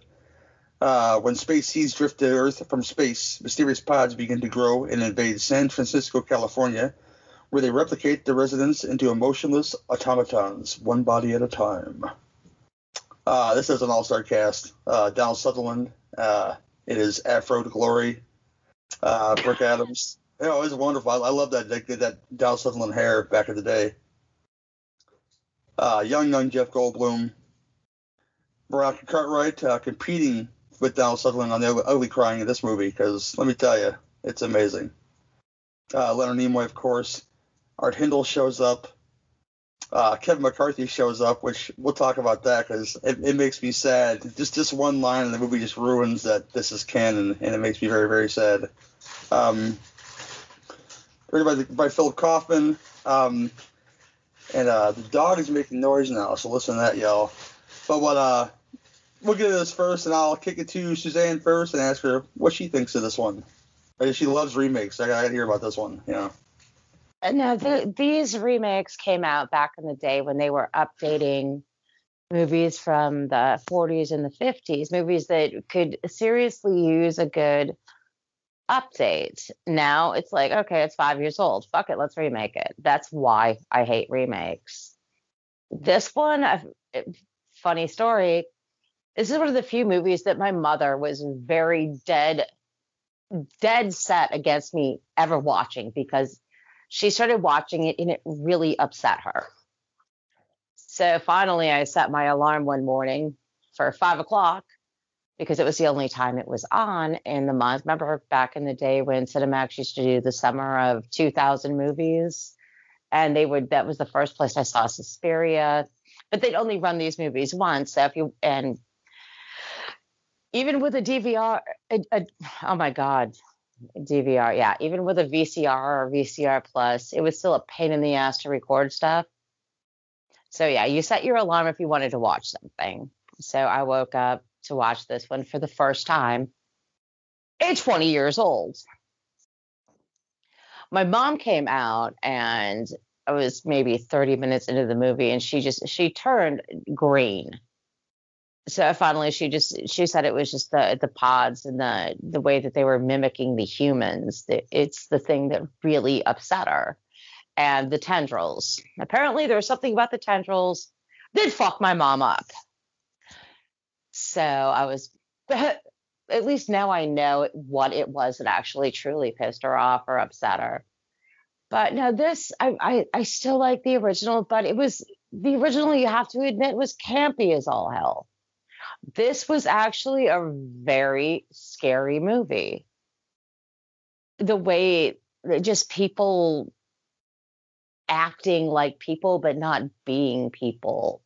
Uh, 0.81 1.19
when 1.21 1.35
space 1.35 1.67
seeds 1.67 1.95
drift 1.95 2.19
to 2.19 2.27
Earth 2.27 2.69
from 2.69 2.83
space, 2.83 3.41
mysterious 3.41 3.81
pods 3.81 4.15
begin 4.15 4.41
to 4.41 4.49
grow 4.49 4.85
and 4.85 5.03
invade 5.03 5.41
San 5.41 5.69
Francisco, 5.69 6.21
California, 6.21 6.93
where 7.51 7.63
they 7.63 7.71
replicate 7.71 8.25
the 8.25 8.35
residents 8.35 8.85
into 8.85 9.11
emotionless 9.11 9.75
automatons, 9.89 10.79
one 10.79 11.05
body 11.05 11.33
at 11.33 11.43
a 11.43 11.49
time. 11.49 12.05
Uh, 13.27 13.55
this 13.55 13.71
is 13.71 13.81
an 13.81 13.91
all-star 13.91 14.23
cast. 14.23 14.73
Uh, 14.87 15.11
Donald 15.11 15.39
Sutherland. 15.39 15.91
Uh, 16.19 16.57
it 16.87 16.99
is 16.99 17.21
Afro 17.25 17.63
to 17.63 17.71
Glory. 17.71 18.23
Uh, 19.03 19.35
Brooke 19.37 19.63
Adams. 19.63 20.19
It 20.41 20.49
was 20.49 20.75
wonderful. 20.75 21.11
I, 21.11 21.17
I 21.17 21.31
love 21.31 21.53
that, 21.53 21.69
that 21.69 21.87
that 22.01 22.37
Donald 22.37 22.61
Sutherland 22.61 22.93
hair 22.93 23.23
back 23.23 23.49
in 23.49 23.55
the 23.57 23.63
day. 23.63 23.95
Uh, 25.79 26.05
young, 26.07 26.31
young 26.31 26.51
Jeff 26.51 26.71
Goldblum. 26.71 27.33
Veronica 28.71 29.07
Cartwright 29.07 29.63
uh, 29.63 29.79
competing 29.79 30.49
with 30.81 30.95
Donald 30.95 31.21
Sutherland 31.21 31.53
on 31.53 31.61
the 31.61 31.75
ugly, 31.87 32.09
crying 32.09 32.41
in 32.41 32.47
this 32.47 32.65
movie 32.65 32.89
because 32.89 33.37
let 33.39 33.47
me 33.47 33.55
tell 33.55 33.79
you, 33.79 33.95
it's 34.23 34.43
amazing. 34.43 34.91
Uh, 35.93 36.15
Leonard 36.15 36.39
Nimoy, 36.39 36.65
of 36.65 36.75
course. 36.75 37.25
Art 37.79 37.95
Hindle 37.95 38.25
shows 38.25 38.61
up. 38.61 38.89
Uh, 39.93 40.17
Kevin 40.17 40.43
McCarthy 40.43 40.87
shows 40.87 41.21
up, 41.21 41.43
which 41.43 41.71
we'll 41.77 41.93
talk 41.93 42.17
about 42.17 42.45
that 42.45 42.67
because 42.67 42.97
it, 43.03 43.19
it 43.23 43.37
makes 43.37 43.63
me 43.63 43.71
sad. 43.71 44.23
Just 44.37 44.55
just 44.55 44.73
one 44.73 45.01
line 45.01 45.27
in 45.27 45.33
the 45.33 45.39
movie 45.39 45.61
just 45.61 45.77
ruins 45.77 46.23
that 46.23 46.53
this 46.53 46.73
is 46.73 46.85
canon, 46.85 47.37
and 47.41 47.55
it 47.55 47.59
makes 47.59 47.81
me 47.81 47.89
very 47.89 48.09
very 48.09 48.31
sad. 48.31 48.71
Um, 49.31 49.79
by, 51.31 51.55
by 51.71 51.89
Philip 51.89 52.17
Kaufman, 52.17 52.79
um, 53.05 53.51
and 54.55 54.69
uh, 54.69 54.93
the 54.93 55.03
dog 55.03 55.39
is 55.39 55.51
making 55.51 55.81
noise 55.81 56.11
now, 56.11 56.35
so 56.37 56.49
listen 56.49 56.77
to 56.77 56.81
that, 56.81 56.97
y'all. 56.97 57.33
But 57.89 58.01
what 58.01 58.17
uh, 58.17 58.49
we'll 59.23 59.37
get 59.37 59.49
to 59.49 59.53
this 59.53 59.73
first, 59.73 60.07
and 60.07 60.15
I'll 60.15 60.37
kick 60.37 60.59
it 60.59 60.69
to 60.69 60.95
Suzanne 60.95 61.41
first 61.41 61.75
and 61.75 61.83
ask 61.83 62.03
her 62.03 62.25
what 62.35 62.53
she 62.53 62.69
thinks 62.69 62.95
of 62.95 63.03
this 63.03 63.19
one. 63.19 63.45
She 64.13 64.27
loves 64.27 64.57
remakes. 64.57 65.01
I 65.01 65.09
gotta 65.09 65.31
hear 65.31 65.45
about 65.45 65.61
this 65.61 65.77
one. 65.77 66.03
Yeah. 66.07 66.31
Uh, 67.23 67.33
No, 67.33 67.57
the, 67.57 67.93
these 67.97 68.39
remakes 68.39 68.97
came 68.97 69.25
out 69.25 69.51
back 69.51 69.73
in 69.79 69.87
the 69.87 69.95
day 69.95 70.21
when 70.21 70.37
they 70.37 70.51
were 70.51 70.69
updating 70.75 71.63
movies 72.31 72.79
from 72.79 73.29
the 73.29 73.61
40s 73.71 74.11
and 74.11 74.25
the 74.25 74.31
50s, 74.31 74.93
movies 74.93 75.29
that 75.29 75.53
could 75.69 75.99
seriously 76.07 76.85
use 76.85 77.19
a 77.19 77.27
good 77.27 77.77
update. 78.71 79.51
Now 79.67 80.13
it's 80.13 80.33
like, 80.33 80.53
okay, 80.53 80.83
it's 80.83 80.95
five 80.95 81.21
years 81.21 81.39
old. 81.39 81.67
Fuck 81.71 81.91
it, 81.91 81.99
let's 81.99 82.17
remake 82.17 82.57
it. 82.57 82.75
That's 82.79 83.11
why 83.11 83.59
I 83.71 83.85
hate 83.85 84.09
remakes. 84.11 84.95
This 85.71 86.15
one, 86.15 86.45
funny 87.55 87.87
story. 87.89 88.45
This 89.17 89.31
is 89.31 89.39
one 89.39 89.49
of 89.49 89.55
the 89.55 89.63
few 89.63 89.85
movies 89.85 90.25
that 90.25 90.39
my 90.39 90.53
mother 90.53 90.97
was 90.97 91.25
very 91.27 91.97
dead, 92.05 92.47
dead 93.61 93.95
set 93.95 94.35
against 94.35 94.75
me 94.75 95.01
ever 95.17 95.39
watching 95.39 95.93
because 95.95 96.41
she 96.89 97.11
started 97.11 97.39
watching 97.39 97.85
it 97.85 97.97
and 97.99 98.11
it 98.11 98.21
really 98.25 98.79
upset 98.79 99.21
her. 99.21 99.47
So 100.77 101.19
finally, 101.19 101.71
I 101.71 101.85
set 101.85 102.11
my 102.11 102.25
alarm 102.25 102.65
one 102.65 102.85
morning 102.85 103.37
for 103.77 103.91
five 103.93 104.21
o'clock 104.21 104.65
because 105.39 105.59
it 105.59 105.65
was 105.65 105.79
the 105.79 105.89
only 105.89 106.09
time 106.09 106.39
it 106.39 106.47
was 106.47 106.65
on 106.71 107.17
in 107.27 107.47
the 107.47 107.53
month. 107.53 107.83
Remember 107.85 108.23
back 108.31 108.57
in 108.57 108.65
the 108.65 108.75
day 108.75 109.03
when 109.03 109.27
Cinemax 109.27 109.79
used 109.79 109.97
to 109.97 110.03
do 110.03 110.21
the 110.21 110.33
summer 110.33 110.79
of 110.79 111.11
2000 111.11 111.77
movies? 111.77 112.55
And 113.11 113.37
they 113.37 113.47
would, 113.47 113.71
that 113.71 113.87
was 113.87 113.99
the 113.99 114.07
first 114.07 114.37
place 114.37 114.57
I 114.57 114.63
saw 114.63 114.87
Suspiria, 114.87 115.87
but 116.31 116.41
they'd 116.41 116.55
only 116.55 116.79
run 116.79 116.99
these 116.99 117.19
movies 117.19 117.55
once. 117.55 117.93
So 117.93 118.05
if 118.05 118.17
you, 118.17 118.35
and 118.43 118.79
even 120.53 120.81
with 120.81 120.95
a 120.95 121.03
DVR, 121.03 121.61
a, 121.91 121.99
a, 122.13 122.27
oh 122.63 122.75
my 122.77 122.91
God, 122.91 123.35
DVR, 123.97 124.57
yeah, 124.57 124.75
even 124.81 125.05
with 125.05 125.19
a 125.19 125.25
VCR 125.25 125.67
or 125.69 126.11
VCR 126.13 126.65
Plus, 126.65 127.13
it 127.13 127.21
was 127.21 127.39
still 127.39 127.55
a 127.55 127.63
pain 127.67 127.93
in 127.93 128.01
the 128.01 128.15
ass 128.15 128.39
to 128.39 128.49
record 128.49 128.93
stuff. 128.93 129.27
So 130.51 130.67
yeah, 130.67 130.87
you 130.87 131.03
set 131.03 131.25
your 131.25 131.37
alarm 131.37 131.67
if 131.67 131.81
you 131.81 131.89
wanted 131.89 132.13
to 132.13 132.19
watch 132.19 132.47
something. 132.47 133.11
So 133.41 133.59
I 133.59 133.83
woke 133.83 134.15
up 134.15 134.45
to 134.65 134.75
watch 134.75 135.07
this 135.07 135.29
one 135.29 135.45
for 135.45 135.59
the 135.59 135.69
first 135.69 136.07
time 136.07 136.49
at 137.61 137.77
20 137.77 138.11
years 138.11 138.39
old. 138.39 138.77
My 140.91 141.05
mom 141.05 141.39
came 141.39 141.67
out 141.67 142.15
and 142.23 142.87
I 143.27 143.33
was 143.33 143.65
maybe 143.65 143.99
30 143.99 144.37
minutes 144.37 144.69
into 144.69 144.87
the 144.87 144.95
movie 144.95 145.31
and 145.31 145.43
she 145.43 145.61
just 145.61 145.89
she 145.89 146.11
turned 146.11 146.63
green. 146.95 147.59
So 148.69 148.93
finally 148.95 149.31
she 149.31 149.49
just 149.49 149.89
she 149.89 150.07
said 150.07 150.25
it 150.25 150.35
was 150.35 150.51
just 150.51 150.71
the 150.71 150.99
the 151.01 151.09
pods 151.09 151.65
and 151.65 151.81
the 151.81 152.17
the 152.23 152.41
way 152.41 152.61
that 152.61 152.75
they 152.75 152.85
were 152.85 152.99
mimicking 152.99 153.57
the 153.57 153.65
humans. 153.65 154.45
It's 154.49 155.07
the 155.09 155.19
thing 155.19 155.49
that 155.49 155.63
really 155.83 156.25
upset 156.25 156.69
her. 156.69 156.99
And 157.57 157.91
the 157.91 157.99
tendrils. 157.99 158.83
Apparently 158.99 159.47
there 159.47 159.57
was 159.57 159.67
something 159.67 159.93
about 159.93 160.11
the 160.11 160.19
tendrils 160.19 160.91
that 161.35 161.53
fucked 161.53 161.81
my 161.81 161.95
mom 161.95 162.21
up. 162.21 162.47
So 164.17 164.41
I 164.41 164.87
was, 164.87 165.11
at 165.51 165.83
least 166.31 166.69
now 166.69 166.91
I 166.91 167.07
know 167.07 167.49
what 167.53 167.93
it 167.93 168.09
was 168.09 168.39
that 168.39 168.47
actually 168.47 168.93
truly 168.93 169.35
pissed 169.37 169.65
her 169.65 169.77
off 169.77 170.05
or 170.07 170.19
upset 170.19 170.61
her. 170.61 170.85
But 171.69 171.95
no, 171.95 172.13
this 172.13 172.53
I, 172.61 172.77
I 172.81 173.05
I 173.13 173.23
still 173.25 173.59
like 173.59 173.83
the 173.83 173.97
original, 173.97 174.45
but 174.45 174.67
it 174.67 174.77
was 174.77 175.05
the 175.33 175.57
original. 175.57 175.93
You 175.97 176.07
have 176.07 176.29
to 176.29 176.43
admit 176.43 176.77
was 176.77 176.95
campy 176.95 177.57
as 177.57 177.67
all 177.67 177.91
hell. 177.91 178.29
This 179.17 179.49
was 179.49 179.67
actually 179.67 180.29
a 180.29 180.49
very 180.49 181.47
scary 181.51 182.21
movie. 182.21 182.87
The 184.39 184.55
way 184.55 185.19
just 185.61 185.91
people 185.91 186.73
acting 188.09 188.67
like 188.67 189.01
people 189.01 189.41
but 189.41 189.57
not 189.57 189.83
being 190.05 190.51
people 190.51 191.24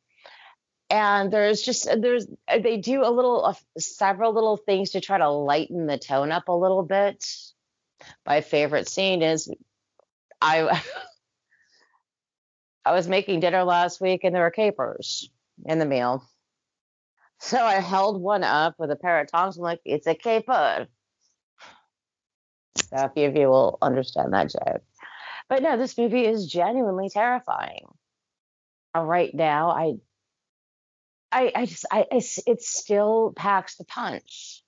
and 0.90 1.32
there's 1.32 1.62
just 1.62 1.88
there's 2.00 2.26
they 2.62 2.78
do 2.78 3.04
a 3.04 3.10
little 3.10 3.44
uh, 3.44 3.54
several 3.78 4.32
little 4.32 4.56
things 4.56 4.90
to 4.90 5.00
try 5.00 5.18
to 5.18 5.30
lighten 5.30 5.86
the 5.86 5.98
tone 5.98 6.32
up 6.32 6.48
a 6.48 6.52
little 6.52 6.82
bit 6.82 7.24
my 8.26 8.40
favorite 8.40 8.88
scene 8.88 9.22
is 9.22 9.50
i 10.40 10.82
i 12.84 12.92
was 12.92 13.08
making 13.08 13.40
dinner 13.40 13.64
last 13.64 14.00
week 14.00 14.24
and 14.24 14.34
there 14.34 14.42
were 14.42 14.50
capers 14.50 15.30
in 15.64 15.78
the 15.78 15.86
meal. 15.86 16.24
So 17.40 17.58
I 17.58 17.74
held 17.74 18.20
one 18.20 18.42
up 18.42 18.74
with 18.78 18.90
a 18.90 18.96
pair 18.96 19.20
of 19.20 19.30
tongs. 19.30 19.56
I'm 19.56 19.62
like, 19.62 19.80
it's 19.84 20.06
a 20.06 20.14
caper. 20.14 20.88
So 22.76 22.96
a 22.96 23.10
few 23.10 23.28
of 23.28 23.36
you 23.36 23.48
will 23.48 23.78
understand 23.80 24.32
that 24.32 24.50
joke. 24.50 24.82
But 25.48 25.62
no, 25.62 25.76
this 25.76 25.96
movie 25.96 26.26
is 26.26 26.46
genuinely 26.46 27.08
terrifying. 27.08 27.86
Right 28.96 29.32
now, 29.32 29.70
I, 29.70 29.94
I, 31.30 31.52
I 31.54 31.66
just, 31.66 31.84
I, 31.90 32.06
I, 32.10 32.20
it 32.46 32.62
still 32.62 33.32
packs 33.36 33.76
the 33.76 33.84
punch. 33.84 34.62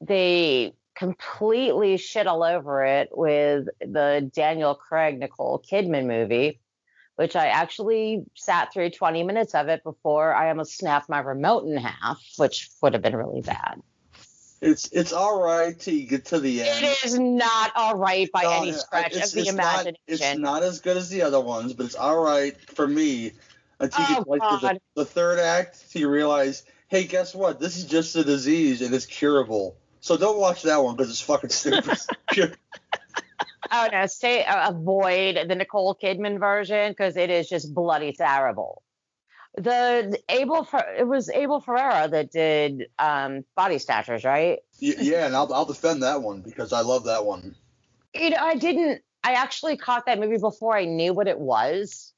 They 0.00 0.74
completely 0.96 1.96
shit 1.96 2.26
all 2.26 2.42
over 2.42 2.84
it 2.84 3.10
with 3.12 3.66
the 3.80 4.30
Daniel 4.34 4.74
Craig 4.74 5.18
Nicole 5.18 5.62
Kidman 5.70 6.06
movie, 6.06 6.60
which 7.16 7.36
I 7.36 7.46
actually 7.48 8.24
sat 8.34 8.72
through 8.72 8.90
20 8.90 9.22
minutes 9.22 9.54
of 9.54 9.68
it 9.68 9.84
before 9.84 10.34
I 10.34 10.48
almost 10.48 10.76
snapped 10.76 11.08
my 11.08 11.20
remote 11.20 11.64
in 11.66 11.76
half, 11.76 12.20
which 12.38 12.70
would 12.82 12.92
have 12.94 13.02
been 13.02 13.16
really 13.16 13.42
bad. 13.42 13.80
It's 14.62 14.90
it's 14.92 15.14
all 15.14 15.42
right 15.42 15.78
till 15.78 15.94
you 15.94 16.06
get 16.06 16.26
to 16.26 16.38
the 16.38 16.60
end. 16.62 16.84
It 16.84 17.02
is 17.06 17.18
not 17.18 17.72
all 17.74 17.96
right 17.96 18.30
by 18.30 18.42
No, 18.42 18.50
any 18.60 18.72
stretch 18.72 19.12
it's- 19.12 19.28
of 19.28 19.34
the 19.36 19.40
it's 19.40 19.52
not- 19.54 19.74
imagination. 19.86 19.96
it's 20.08 20.38
not 20.38 20.62
as 20.62 20.80
good 20.80 20.98
as 20.98 21.08
the 21.08 21.22
other 21.22 21.40
ones, 21.40 21.72
but 21.72 21.86
it's 21.86 21.94
all 21.94 22.18
right 22.20 22.54
for 22.72 22.86
me 22.86 23.32
until 23.80 24.04
you 24.04 24.16
Oh, 24.16 24.24
get 24.24 24.48
to 24.50 24.56
the, 24.56 24.80
the 24.94 25.04
third 25.04 25.38
act 25.38 25.90
till 25.90 26.02
you 26.02 26.08
realize, 26.08 26.64
hey, 26.88 27.04
guess 27.04 27.34
what? 27.34 27.58
This 27.58 27.76
is 27.76 27.84
just 27.84 28.14
a 28.16 28.24
disease 28.24 28.82
and 28.82 28.94
it's 28.94 29.06
curable. 29.06 29.76
So 30.00 30.16
don't 30.16 30.38
watch 30.38 30.62
that 30.62 30.82
one 30.82 30.96
because 30.96 31.10
it's 31.10 31.20
fucking 31.20 31.50
stupid. 31.50 31.98
Oh 33.72 33.88
no, 33.92 34.06
stay 34.06 34.44
uh, 34.44 34.70
avoid 34.70 35.48
the 35.48 35.54
Nicole 35.54 35.94
Kidman 35.94 36.40
version 36.40 36.90
because 36.90 37.16
it 37.16 37.30
is 37.30 37.48
just 37.48 37.72
bloody 37.72 38.12
terrible. 38.12 38.82
The 39.56 40.18
Abel, 40.28 40.66
it 40.98 41.06
was 41.06 41.28
Abel 41.30 41.60
Ferrara 41.60 42.08
that 42.08 42.32
did 42.32 42.86
um, 42.98 43.44
Body 43.56 43.78
Snatchers, 43.78 44.24
right? 44.24 44.58
Y- 44.82 44.94
yeah, 44.98 45.26
and 45.26 45.36
I'll, 45.36 45.52
I'll 45.52 45.64
defend 45.64 46.02
that 46.02 46.22
one 46.22 46.40
because 46.40 46.72
I 46.72 46.80
love 46.80 47.04
that 47.04 47.24
one. 47.24 47.54
You 48.14 48.30
know, 48.30 48.38
I 48.40 48.56
didn't. 48.56 49.02
I 49.22 49.34
actually 49.34 49.76
caught 49.76 50.06
that 50.06 50.18
movie 50.18 50.38
before 50.38 50.76
I 50.76 50.84
knew 50.84 51.12
what 51.12 51.28
it 51.28 51.38
was, 51.38 52.09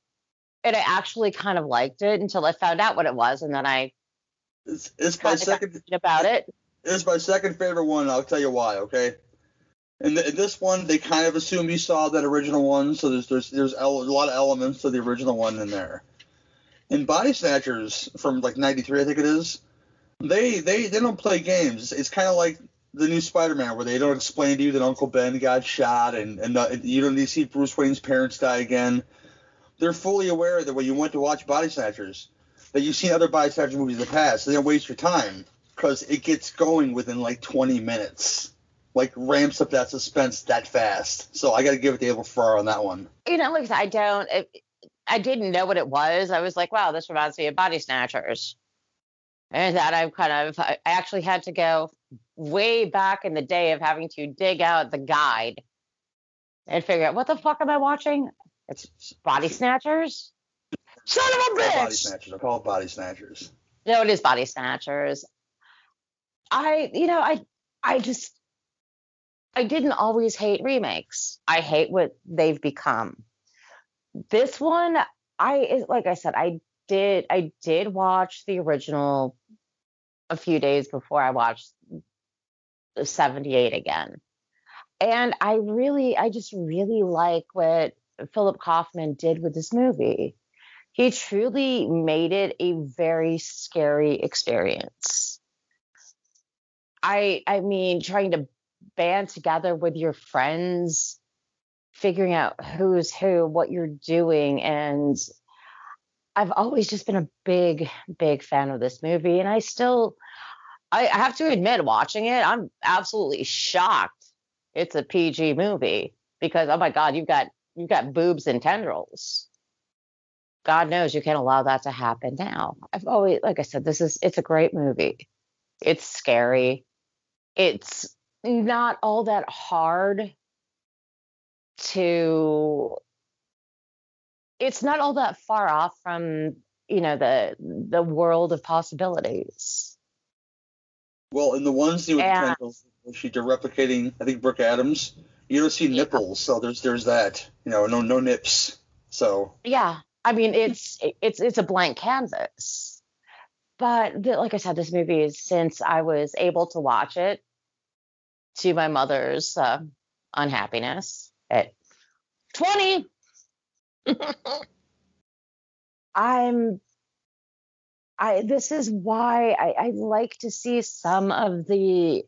and 0.64 0.77
I 0.77 0.83
actually 0.87 1.31
kind 1.33 1.59
of 1.59 1.66
liked 1.66 2.03
it 2.03 2.20
until 2.20 2.44
I 2.44 2.53
found 2.53 2.81
out 2.81 2.96
what 2.96 3.07
it 3.07 3.14
was, 3.14 3.42
and 3.42 3.55
then 3.55 3.66
I 3.66 3.92
It's, 4.66 4.92
it's 4.98 5.22
my 5.22 5.31
kind 5.31 5.40
of 5.42 5.46
got 5.46 5.61
second. 5.61 5.83
about 5.92 6.25
it. 6.25 6.53
It's 6.85 7.07
my 7.07 7.18
second 7.18 7.59
favorite 7.59 7.85
one. 7.85 8.03
and 8.03 8.11
I'll 8.11 8.22
tell 8.25 8.40
you 8.40 8.51
why. 8.51 8.77
Okay. 8.79 9.14
And 10.01 10.16
th- 10.16 10.35
this 10.35 10.61
one, 10.61 10.87
they 10.87 10.98
kind 10.98 11.27
of 11.27 11.37
assume 11.37 11.70
you 11.70 11.79
saw 11.79 12.09
that 12.09 12.25
original 12.25 12.68
one, 12.68 12.94
so 12.96 13.09
there's 13.09 13.29
there's 13.29 13.51
there's 13.51 13.75
el- 13.75 14.03
a 14.03 14.05
lot 14.05 14.29
of 14.29 14.35
elements 14.35 14.85
of 14.85 14.92
the 14.92 14.98
original 14.98 15.37
one 15.37 15.59
in 15.61 15.70
there. 15.70 16.03
In 16.90 17.05
Body 17.05 17.33
Snatchers 17.33 18.11
from 18.18 18.40
like 18.40 18.57
'93, 18.57 19.01
I 19.01 19.05
think 19.05 19.18
it 19.18 19.25
is, 19.25 19.61
they 20.20 20.59
they 20.61 20.88
they 20.88 20.98
don't 21.01 21.16
play 21.18 21.38
games. 21.38 21.92
It's 21.92 22.11
kind 22.11 22.27
of 22.29 22.35
like 22.37 22.59
the 22.94 23.07
new 23.09 23.20
Spider-Man, 23.20 23.77
where 23.77 23.85
they 23.85 23.98
don't 23.98 24.16
explain 24.16 24.59
to 24.59 24.62
you 24.64 24.72
that 24.72 24.83
Uncle 24.83 25.07
Ben 25.07 25.38
got 25.38 25.64
shot 25.64 26.14
and 26.16 26.40
and 26.40 26.57
uh, 26.57 26.68
you 26.83 27.01
don't 27.01 27.14
need 27.14 27.22
to 27.22 27.27
see 27.31 27.44
Bruce 27.44 27.77
Wayne's 27.79 28.01
parents 28.01 28.38
die 28.38 28.59
again. 28.59 29.05
They're 29.83 29.92
fully 29.92 30.29
aware 30.29 30.62
that 30.62 30.75
when 30.75 30.87
you 30.87 30.95
went 30.95 31.11
to 31.11 31.18
watch 31.18 31.45
Body 31.45 31.68
Snatchers, 31.68 32.29
that 32.71 32.83
you've 32.83 32.95
seen 32.95 33.11
other 33.11 33.27
Body 33.27 33.51
Snatchers 33.51 33.75
movies 33.75 33.97
in 33.97 34.03
the 34.03 34.07
past, 34.07 34.45
so 34.45 34.51
they 34.51 34.55
don't 34.55 34.64
waste 34.64 34.88
your 34.88 34.95
time 34.95 35.45
because 35.75 36.05
it 36.05 36.23
gets 36.23 36.53
going 36.53 36.92
within 36.92 37.21
like 37.21 37.40
20 37.40 37.81
minutes. 37.81 38.53
Like 38.95 39.12
ramps 39.16 39.61
up 39.61 39.71
that 39.71 39.90
suspense 39.90 40.42
that 40.42 40.68
fast. 40.68 41.37
So 41.37 41.53
I 41.53 41.64
got 41.64 41.73
to 41.73 41.79
give 41.79 41.95
it 41.95 41.99
to 41.99 42.07
Abel 42.07 42.23
Ferrara 42.23 42.61
on 42.61 42.66
that 42.66 42.85
one. 42.85 43.09
You 43.27 43.38
know, 43.38 43.51
like 43.51 43.73
I 43.73 43.87
don't. 43.87 44.29
I 45.09 45.18
didn't 45.18 45.51
know 45.51 45.66
what 45.66 45.77
it 45.77 45.88
was. 45.88 46.31
I 46.31 46.42
was 46.42 46.57
like, 46.57 46.71
wow, 46.71 46.92
this 46.92 47.11
reminds 47.11 47.37
me 47.37 47.49
of 47.49 47.57
Body 47.57 47.81
Snatchers. 47.81 48.55
And 49.51 49.77
that 49.77 49.95
I've 49.95 50.14
kind 50.14 50.49
of, 50.49 50.61
I 50.61 50.79
actually 50.87 51.23
had 51.23 51.42
to 51.45 51.53
go 51.53 51.90
way 52.37 52.85
back 52.85 53.25
in 53.25 53.35
the 53.35 53.42
day 53.42 53.73
of 53.73 53.81
having 53.81 54.09
to 54.11 54.29
dig 54.29 54.61
out 54.61 54.92
the 54.92 54.99
guide 54.99 55.61
and 56.68 56.85
figure 56.85 57.07
out 57.07 57.16
what 57.16 57.27
the 57.27 57.37
fuck 57.37 57.61
am 57.61 57.68
I 57.68 57.79
watching? 57.79 58.31
It's 58.72 59.12
Body 59.22 59.48
Snatchers. 59.48 60.32
Son 61.04 61.24
of 61.35 61.40
a 61.52 61.56
Body 61.56 61.68
bitch! 61.68 61.92
Snatchers. 61.92 62.32
I 62.32 62.38
call 62.38 62.56
it 62.58 62.64
Body 62.64 62.88
Snatchers. 62.88 63.52
No, 63.85 64.00
it 64.00 64.08
is 64.08 64.20
Body 64.20 64.46
Snatchers. 64.46 65.26
I, 66.50 66.90
you 66.94 67.06
know, 67.06 67.20
I, 67.20 67.40
I 67.82 67.98
just, 67.98 68.32
I 69.54 69.64
didn't 69.64 69.92
always 69.92 70.37
hate 70.37 70.62
remakes. 70.62 71.38
I 71.46 71.61
hate 71.61 71.90
what 71.90 72.16
they've 72.24 72.61
become. 72.61 73.24
This 74.30 74.58
one, 74.58 74.96
I, 75.38 75.85
like 75.88 76.06
I 76.06 76.14
said, 76.14 76.35
I 76.35 76.61
did, 76.88 77.26
I 77.28 77.52
did 77.62 77.88
watch 77.88 78.44
the 78.46 78.58
original 78.61 79.37
a 80.30 80.37
few 80.37 80.61
days 80.61 80.88
before 80.88 81.22
I 81.22 81.30
watched 81.30 81.70
the 82.96 83.04
78 83.04 83.74
again. 83.74 84.20
And 84.98 85.35
I 85.40 85.56
really, 85.56 86.16
I 86.16 86.30
just 86.30 86.54
really 86.54 87.02
like 87.02 87.44
what 87.52 87.92
Philip 88.32 88.58
Kaufman 88.58 89.14
did 89.14 89.42
with 89.42 89.54
this 89.54 89.72
movie 89.72 90.37
he 90.92 91.11
truly 91.11 91.87
made 91.87 92.32
it 92.32 92.54
a 92.61 92.74
very 92.74 93.38
scary 93.38 94.16
experience. 94.16 95.40
I 97.02 97.42
I 97.46 97.61
mean 97.61 98.02
trying 98.02 98.32
to 98.32 98.46
band 98.96 99.30
together 99.30 99.74
with 99.74 99.96
your 99.96 100.12
friends, 100.12 101.18
figuring 101.92 102.35
out 102.35 102.62
who's 102.64 103.12
who, 103.12 103.46
what 103.46 103.70
you're 103.70 103.88
doing 103.88 104.62
and 104.62 105.16
I've 106.35 106.52
always 106.52 106.88
just 106.88 107.06
been 107.06 107.16
a 107.16 107.28
big 107.44 107.90
big 108.18 108.42
fan 108.42 108.70
of 108.70 108.80
this 108.80 109.02
movie 109.02 109.40
and 109.40 109.48
I 109.48 109.61
still 109.61 110.16
I, 110.90 111.04
have 111.04 111.37
to 111.38 111.48
admit 111.48 111.85
watching 111.85 112.26
it 112.26 112.46
I'm 112.46 112.70
absolutely 112.82 113.44
shocked 113.44 114.24
it's 114.74 114.94
a 114.94 115.02
PG 115.02 115.54
movie 115.54 116.14
because 116.40 116.70
oh 116.70 116.78
my 116.78 116.90
god 116.90 117.16
you've 117.16 117.26
got 117.26 117.48
you've 117.74 117.88
got 117.88 118.12
boobs 118.12 118.46
and 118.46 118.61
tendrils. 118.62 119.48
God 120.64 120.88
knows 120.88 121.14
you 121.14 121.22
can't 121.22 121.38
allow 121.38 121.64
that 121.64 121.82
to 121.82 121.90
happen 121.90 122.37
now. 122.38 122.76
I've 122.92 123.06
always, 123.06 123.40
like 123.42 123.58
I 123.58 123.62
said, 123.62 123.85
this 123.85 124.00
is, 124.00 124.18
it's 124.22 124.38
a 124.38 124.42
great 124.42 124.72
movie. 124.72 125.28
It's 125.80 126.04
scary. 126.04 126.85
It's 127.56 128.14
not 128.44 128.98
all 129.02 129.24
that 129.24 129.48
hard 129.48 130.32
to, 131.78 132.96
it's 134.61 134.82
not 134.82 135.00
all 135.00 135.14
that 135.14 135.38
far 135.38 135.68
off 135.68 135.92
from, 136.04 136.56
you 136.88 137.00
know, 137.00 137.16
the, 137.16 137.56
the 137.58 138.02
world 138.02 138.52
of 138.52 138.62
possibilities. 138.62 139.96
Well, 141.32 141.54
in 141.54 141.64
the 141.64 141.72
one 141.72 141.98
scene 141.98 142.16
with 142.16 142.26
Yeah. 142.26 142.54
the 142.61 142.72
she 143.14 143.30
did 143.30 143.42
replicating, 143.42 144.12
I 144.20 144.24
think, 144.24 144.40
Brooke 144.40 144.61
Adams, 144.61 145.16
you 145.52 145.60
don't 145.60 145.70
see 145.70 145.88
nipples. 145.88 146.40
So 146.40 146.60
there's 146.60 146.80
there's 146.80 147.04
that. 147.04 147.46
You 147.66 147.72
know, 147.72 147.86
no 147.86 148.00
no 148.00 148.20
nips. 148.20 148.78
So 149.10 149.54
Yeah. 149.64 149.98
I 150.24 150.32
mean, 150.32 150.54
it's, 150.54 150.98
it's, 151.20 151.40
it's 151.40 151.58
a 151.58 151.62
blank 151.62 151.98
canvas. 151.98 153.02
But 153.78 154.22
the, 154.22 154.36
like 154.36 154.54
I 154.54 154.58
said, 154.58 154.76
this 154.76 154.92
movie 154.92 155.20
is 155.20 155.42
since 155.42 155.82
I 155.82 156.02
was 156.02 156.34
able 156.38 156.68
to 156.68 156.80
watch 156.80 157.16
it 157.16 157.42
to 158.58 158.72
my 158.72 158.88
mother's 158.88 159.56
uh, 159.56 159.80
unhappiness 160.34 161.30
at 161.50 161.72
20. 162.54 163.06
I'm 166.14 166.80
I 168.18 168.42
this 168.42 168.70
is 168.70 168.90
why 168.90 169.50
I, 169.52 169.74
I 169.78 169.90
like 169.94 170.36
to 170.40 170.50
see 170.50 170.82
some 170.82 171.32
of 171.32 171.66
the 171.66 172.24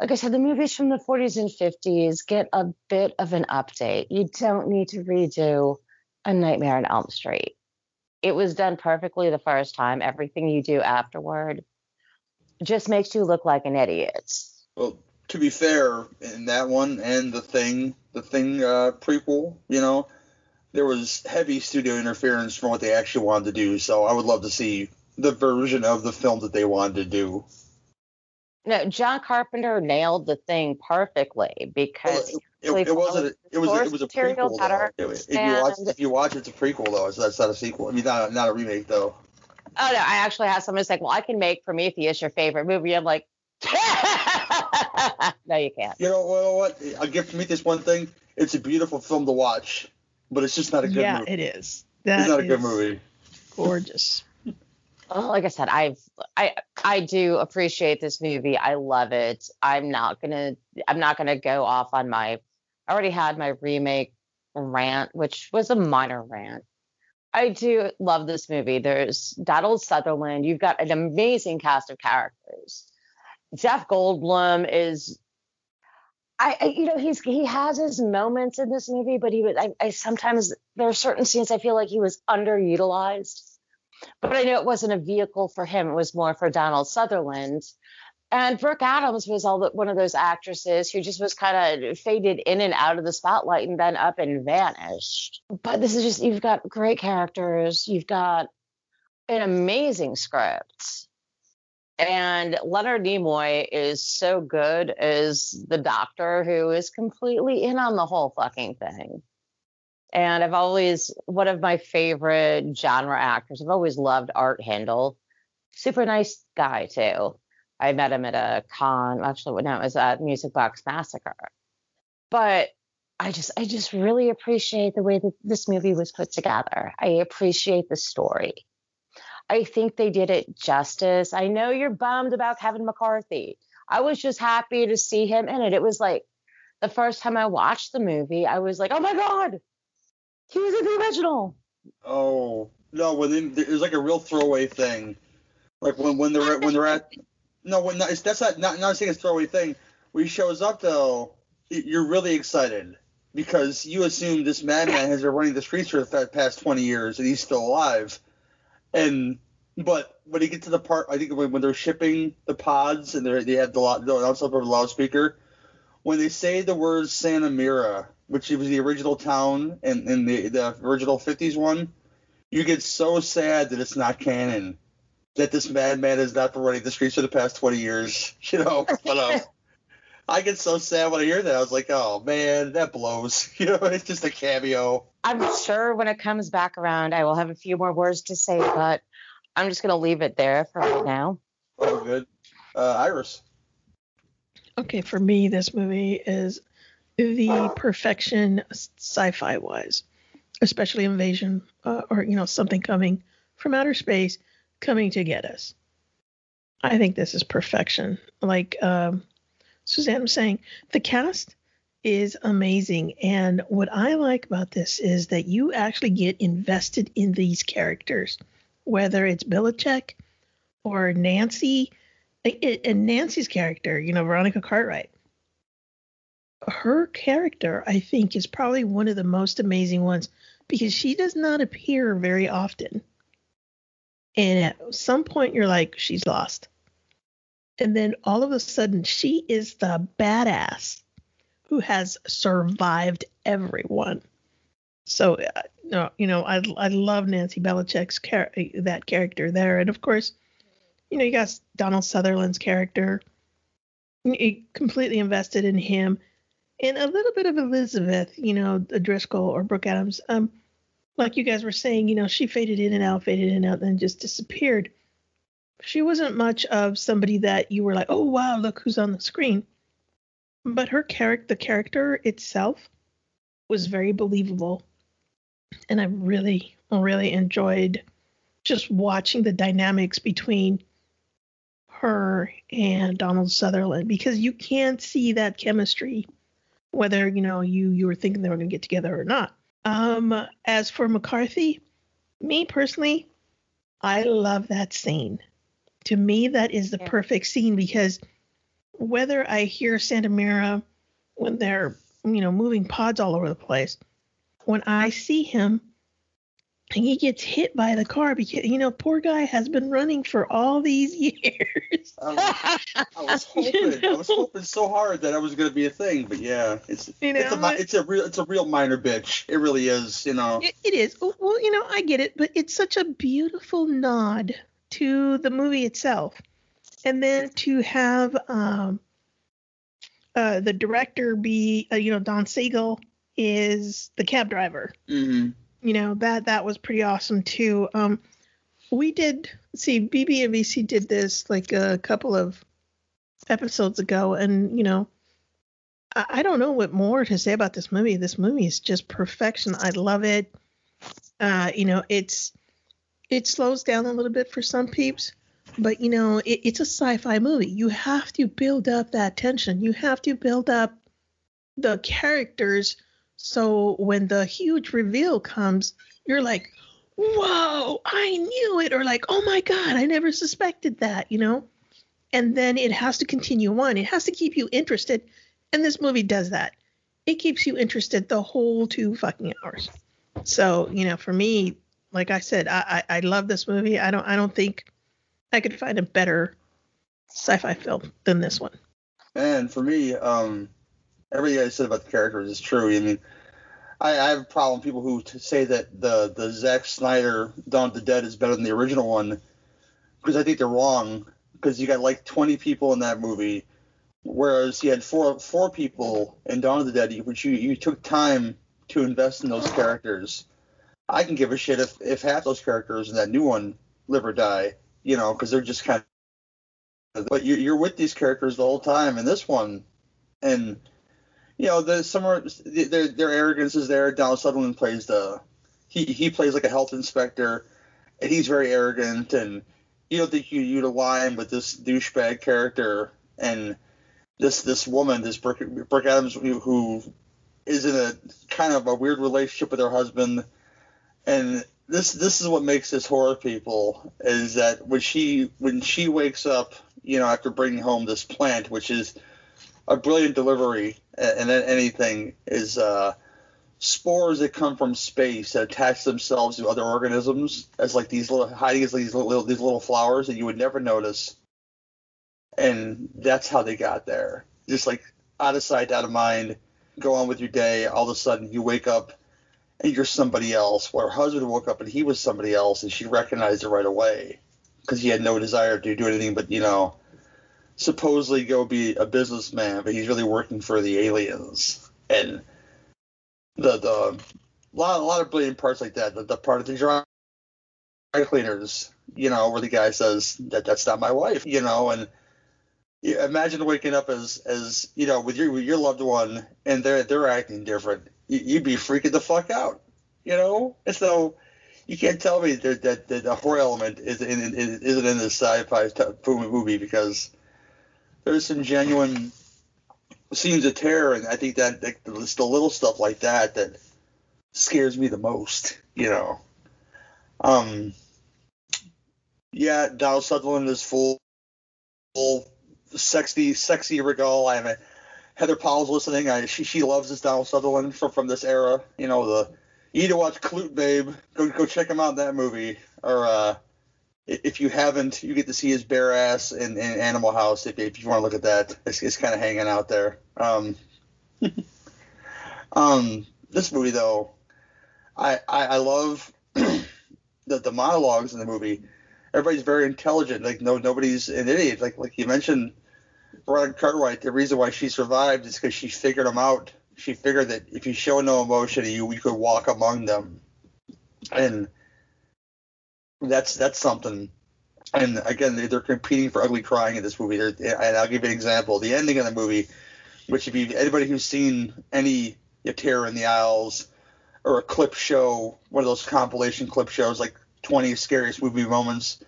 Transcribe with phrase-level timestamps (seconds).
[0.00, 3.44] like I said, the movies from the 40s and 50s get a bit of an
[3.50, 4.06] update.
[4.08, 5.76] You don't need to redo
[6.24, 7.54] A Nightmare on Elm Street.
[8.22, 10.00] It was done perfectly the first time.
[10.00, 11.64] Everything you do afterward
[12.62, 14.32] just makes you look like an idiot.
[14.74, 19.82] Well, to be fair, in that one and the thing, the thing uh, prequel, you
[19.82, 20.08] know,
[20.72, 23.78] there was heavy studio interference from what they actually wanted to do.
[23.78, 27.04] So I would love to see the version of the film that they wanted to
[27.04, 27.44] do.
[28.66, 32.30] No, John Carpenter nailed the thing perfectly because
[32.62, 33.14] It, They it wasn't.
[33.14, 33.86] followed It was.
[33.86, 34.58] It was a prequel.
[34.58, 35.10] better, Though.
[35.10, 37.10] If you watch, if you watch, it's a prequel though.
[37.10, 37.88] So that's not a sequel.
[37.88, 39.14] I mean, not not a remake though.
[39.78, 42.94] Oh no, I actually have someone say, "Well, I can make Prometheus your favorite movie."
[42.94, 43.26] I'm like,
[45.46, 46.78] "No, you can't." You know, well, what?
[47.00, 48.08] I'll give Prometheus one thing.
[48.36, 49.88] It's a beautiful film to watch,
[50.30, 51.30] but it's just not a good yeah, movie.
[51.32, 51.56] it is.
[51.56, 53.00] It's That not a good movie.
[53.56, 54.22] Gorgeous.
[55.10, 55.98] Oh, like I said, I've
[56.36, 58.56] I I do appreciate this movie.
[58.56, 59.48] I love it.
[59.60, 62.38] I'm not gonna I'm not gonna go off on my.
[62.86, 64.12] I already had my remake
[64.54, 66.64] rant, which was a minor rant.
[67.32, 68.78] I do love this movie.
[68.78, 70.44] There's Donald Sutherland.
[70.46, 72.86] You've got an amazing cast of characters.
[73.54, 75.18] Jeff Goldblum is
[76.38, 79.56] I, I, you know he's he has his moments in this movie, but he was
[79.58, 83.49] I, I sometimes there are certain scenes I feel like he was underutilized.
[84.20, 87.62] But I know it wasn't a vehicle for him; it was more for Donald Sutherland.
[88.32, 91.98] And Brooke Adams was all the, one of those actresses who just was kind of
[91.98, 95.42] faded in and out of the spotlight and then up and vanished.
[95.62, 98.46] But this is just you've got great characters, you've got
[99.28, 101.08] an amazing script
[102.00, 108.06] and Leonard Nimoy is so good as the doctor who is completely in on the
[108.06, 109.22] whole fucking thing.
[110.12, 115.16] And I've always, one of my favorite genre actors, I've always loved Art Hindle.
[115.72, 117.38] Super nice guy, too.
[117.78, 121.34] I met him at a con, actually, no, it was at Music Box Massacre.
[122.30, 122.70] But
[123.18, 126.92] I just, I just really appreciate the way that this movie was put together.
[126.98, 128.66] I appreciate the story.
[129.48, 131.32] I think they did it justice.
[131.32, 133.58] I know you're bummed about Kevin McCarthy.
[133.88, 135.72] I was just happy to see him in it.
[135.72, 136.22] It was like
[136.80, 139.58] the first time I watched the movie, I was like, oh my God,
[140.50, 141.56] he was in the original.
[142.04, 145.16] Oh, no, when they, it was like a real throwaway thing.
[145.80, 147.10] Like when, when they're when they're at
[147.64, 149.76] no, when it's, that's not not not saying it's a throwaway thing.
[150.12, 151.34] When he shows up though,
[151.70, 152.96] you're really excited
[153.34, 157.18] because you assume this madman has been running the streets for the past 20 years
[157.18, 158.18] and he's still alive.
[158.92, 159.38] And
[159.76, 163.14] but when you get to the part, I think when, when they're shipping the pods
[163.14, 165.38] and they they have the the outside of the loudspeaker,
[166.02, 170.48] when they say the words Santa Mira, which was the original town in, in the
[170.48, 171.92] the original '50s one,
[172.48, 174.78] you get so sad that it's not canon.
[175.34, 178.60] That this madman has not been running the streets for the past 20 years, you
[178.60, 178.86] know.
[179.04, 179.40] But um,
[180.28, 181.54] I get so sad when I hear that.
[181.54, 183.50] I was like, oh man, that blows.
[183.58, 185.06] You know, it's just a cameo.
[185.24, 188.36] I'm sure when it comes back around, I will have a few more words to
[188.36, 189.02] say, but
[189.56, 191.40] I'm just going to leave it there for right now.
[191.78, 192.26] Oh, good.
[192.76, 193.42] Uh, Iris.
[194.78, 196.60] Okay, for me, this movie is
[197.34, 200.02] the perfection sci-fi wise,
[200.60, 203.22] especially invasion uh, or you know something coming
[203.56, 204.38] from outer space
[204.80, 205.74] coming to get us.
[206.82, 208.18] I think this is perfection.
[208.40, 209.22] Like um,
[209.84, 210.60] Suzanne was saying,
[210.92, 211.54] the cast
[212.02, 213.14] is amazing.
[213.22, 218.38] And what I like about this is that you actually get invested in these characters,
[218.84, 220.14] whether it's Bellicec
[220.84, 221.92] or Nancy.
[222.42, 225.10] And Nancy's character, you know, Veronica Cartwright,
[226.70, 230.28] her character, I think, is probably one of the most amazing ones
[230.68, 233.02] because she does not appear very often.
[234.36, 236.68] And at some point, you're like, she's lost.
[237.78, 241.02] And then all of a sudden, she is the badass
[241.68, 244.22] who has survived everyone.
[245.04, 249.88] So, uh, no, you know, I I love Nancy Bellicec's char- that character there, and
[249.88, 250.32] of course,
[251.10, 253.20] you know, you got Donald Sutherland's character.
[254.74, 256.18] Completely invested in him,
[256.82, 260.20] and a little bit of Elizabeth, you know, Driscoll or Brooke Adams.
[260.28, 260.50] Um,
[261.16, 263.66] like you guys were saying, you know, she faded in and out, faded in and
[263.66, 264.90] out, then just disappeared.
[265.82, 269.20] She wasn't much of somebody that you were like, oh wow, look who's on the
[269.20, 269.66] screen
[270.64, 272.88] but her character, the character itself,
[273.68, 274.82] was very believable,
[275.88, 278.02] and I really, really enjoyed
[278.64, 280.82] just watching the dynamics between
[281.88, 286.26] her and Donald Sutherland because you can't see that chemistry,
[286.92, 289.54] whether you know you you were thinking they were going to get together or not.
[289.84, 291.80] Um, as for McCarthy,
[292.40, 293.28] me personally,
[294.00, 295.38] I love that scene.
[296.04, 297.08] To me, that is the yeah.
[297.08, 298.20] perfect scene because
[298.92, 300.82] whether I hear Santa Mira
[301.34, 303.96] when they're, you know, moving pods all over the place,
[304.64, 305.80] when I see him
[306.94, 310.24] and he gets hit by the car because you know poor guy has been running
[310.24, 312.14] for all these years.
[312.20, 315.74] I was, I was hoping, I was hoping so hard that it was going to
[315.74, 318.44] be a thing, but yeah, it's you know, it's a it's a real it's a
[318.44, 319.44] real minor bitch.
[319.48, 320.60] It really is, you know.
[320.62, 321.16] it, it is.
[321.20, 324.54] Well, you know, I get it, but it's such a beautiful nod
[324.90, 326.40] to the movie itself
[327.04, 329.00] and then to have um,
[330.34, 333.00] uh, the director be, uh, you know, Don Siegel
[333.36, 334.92] is the cab driver.
[335.08, 335.50] Mm-hmm.
[335.82, 337.88] You know that that was pretty awesome too.
[337.94, 338.20] Um,
[338.90, 342.62] we did see BB and VC did this like a couple of
[343.48, 345.08] episodes ago, and you know,
[346.14, 348.16] I, I don't know what more to say about this movie.
[348.16, 349.74] This movie is just perfection.
[349.78, 350.54] I love it.
[351.38, 352.52] Uh, you know, it's
[353.30, 355.32] it slows down a little bit for some peeps,
[355.78, 357.68] but you know, it, it's a sci-fi movie.
[357.68, 359.82] You have to build up that tension.
[359.82, 360.92] You have to build up
[361.76, 362.96] the characters
[363.42, 365.94] so when the huge reveal comes,
[366.26, 366.70] you're like,
[367.16, 371.64] "Whoa, I knew it," or like, "Oh my god, I never suspected that," you know?
[372.34, 373.96] And then it has to continue on.
[373.96, 375.22] It has to keep you interested,
[375.72, 376.74] and this movie does that.
[377.24, 379.88] It keeps you interested the whole two fucking hours.
[380.44, 381.78] So, you know, for me,
[382.12, 383.98] like I said, I, I, I love this movie.
[383.98, 384.84] I don't I don't think
[385.50, 386.54] I could find a better
[387.30, 388.78] sci-fi film than this one.
[389.34, 390.68] And for me, um,
[391.32, 392.94] everything I said about the characters is true.
[392.94, 393.18] I mean,
[394.00, 397.88] I, I have a problem with people who say that the the Zack Snyder Dawn
[397.88, 399.40] of the Dead is better than the original one
[400.20, 401.26] because I think they're wrong.
[401.52, 403.66] Because you got like 20 people in that movie,
[404.22, 408.02] whereas you had four four people in Dawn of the Dead, which you you took
[408.02, 408.56] time
[408.88, 410.46] to invest in those characters.
[411.08, 413.76] I can give a shit if if half those characters in that new one
[414.08, 416.02] live or die, you know, because they're just kind
[417.14, 417.26] of.
[417.28, 419.84] But you're, you're with these characters the whole time in this one,
[420.40, 420.80] and
[421.60, 424.12] you know, the summer their their arrogance is there.
[424.12, 425.42] Donald Sutherland plays the
[425.88, 427.66] he he plays like a health inspector,
[428.18, 429.60] and he's very arrogant, and
[430.08, 433.76] you don't think you you'd align with this douchebag character and
[434.38, 437.02] this this woman, this Brooke, Brooke Adams, who, who
[437.66, 438.12] is in a
[438.48, 440.42] kind of a weird relationship with her husband,
[441.26, 446.08] and this this is what makes this horror people is that when she when she
[446.08, 449.14] wakes up, you know, after bringing home this plant, which is
[449.88, 453.14] a brilliant delivery, and then anything is uh,
[453.78, 458.48] spores that come from space that attach themselves to other organisms as like these little
[458.48, 461.36] hiding as these little these little flowers that you would never notice,
[462.56, 464.44] and that's how they got there.
[464.68, 465.02] Just like
[465.38, 466.56] out of sight, out of mind.
[466.98, 467.86] Go on with your day.
[467.86, 469.12] All of a sudden, you wake up
[469.80, 470.92] and you're somebody else.
[470.92, 473.86] Where her husband woke up and he was somebody else, and she recognized it right
[473.86, 474.40] away
[474.82, 476.96] because he had no desire to do anything but you know
[477.80, 481.90] supposedly go be a businessman, but he's really working for the aliens.
[482.10, 482.42] And
[483.56, 484.18] the the
[484.74, 486.14] lot a lot of brilliant parts like that.
[486.14, 487.02] The, the part of the dry
[488.12, 492.08] cleaners, you know, where the guy says that that's not my wife, you know, and
[493.02, 497.02] imagine waking up as as you know with your with your loved one and they're
[497.02, 498.08] they're acting different.
[498.28, 499.80] You'd be freaking the fuck out,
[500.22, 500.76] you know.
[500.84, 501.36] And so
[501.86, 505.40] you can't tell me that that, that the horror element is in, isn't in this
[505.40, 505.88] sci-fi
[506.26, 507.30] movie because
[508.24, 509.32] there's some genuine
[510.32, 513.76] scenes of terror, and I think that, the little stuff like that that
[514.52, 515.78] scares me the most.
[515.94, 516.40] You know.
[517.40, 517.94] Um.
[519.52, 521.18] Yeah, Donald Sutherland is full,
[522.14, 522.46] full,
[522.94, 524.46] sexy, sexy Regal.
[524.46, 524.76] I mean,
[525.34, 526.28] Heather Powell's listening.
[526.28, 528.82] I, she she loves this Donald Sutherland from from this era.
[528.98, 529.50] You know the.
[529.92, 531.10] You need to watch Klute Babe.
[531.34, 532.78] Go go check him out in that movie.
[533.02, 533.56] Or uh,
[534.30, 537.66] if you haven't, you get to see his bare ass in, in Animal House.
[537.66, 540.18] If, if you want to look at that, it's, it's kind of hanging out there.
[540.36, 540.76] Um,
[542.72, 544.30] um, this movie though,
[545.16, 546.84] I I, I love the
[547.46, 548.82] the monologues in the movie.
[549.34, 550.44] Everybody's very intelligent.
[550.44, 551.80] Like no nobody's an idiot.
[551.80, 552.72] Like like you mentioned,
[553.46, 554.20] Veronica Cartwright.
[554.20, 556.72] The reason why she survived is because she figured them out.
[556.94, 560.40] She figured that if you show no emotion, you you could walk among them,
[561.32, 561.66] and
[563.20, 564.30] that's that's something.
[564.92, 567.36] And again, they're competing for ugly crying in this movie.
[567.36, 568.78] They're, and I'll give you an example.
[568.78, 569.68] The ending of the movie,
[570.28, 572.36] which if you anybody who's seen any
[572.76, 573.86] Terror in the Aisles
[574.44, 579.22] or a clip show, one of those compilation clip shows like 20 scariest movie moments,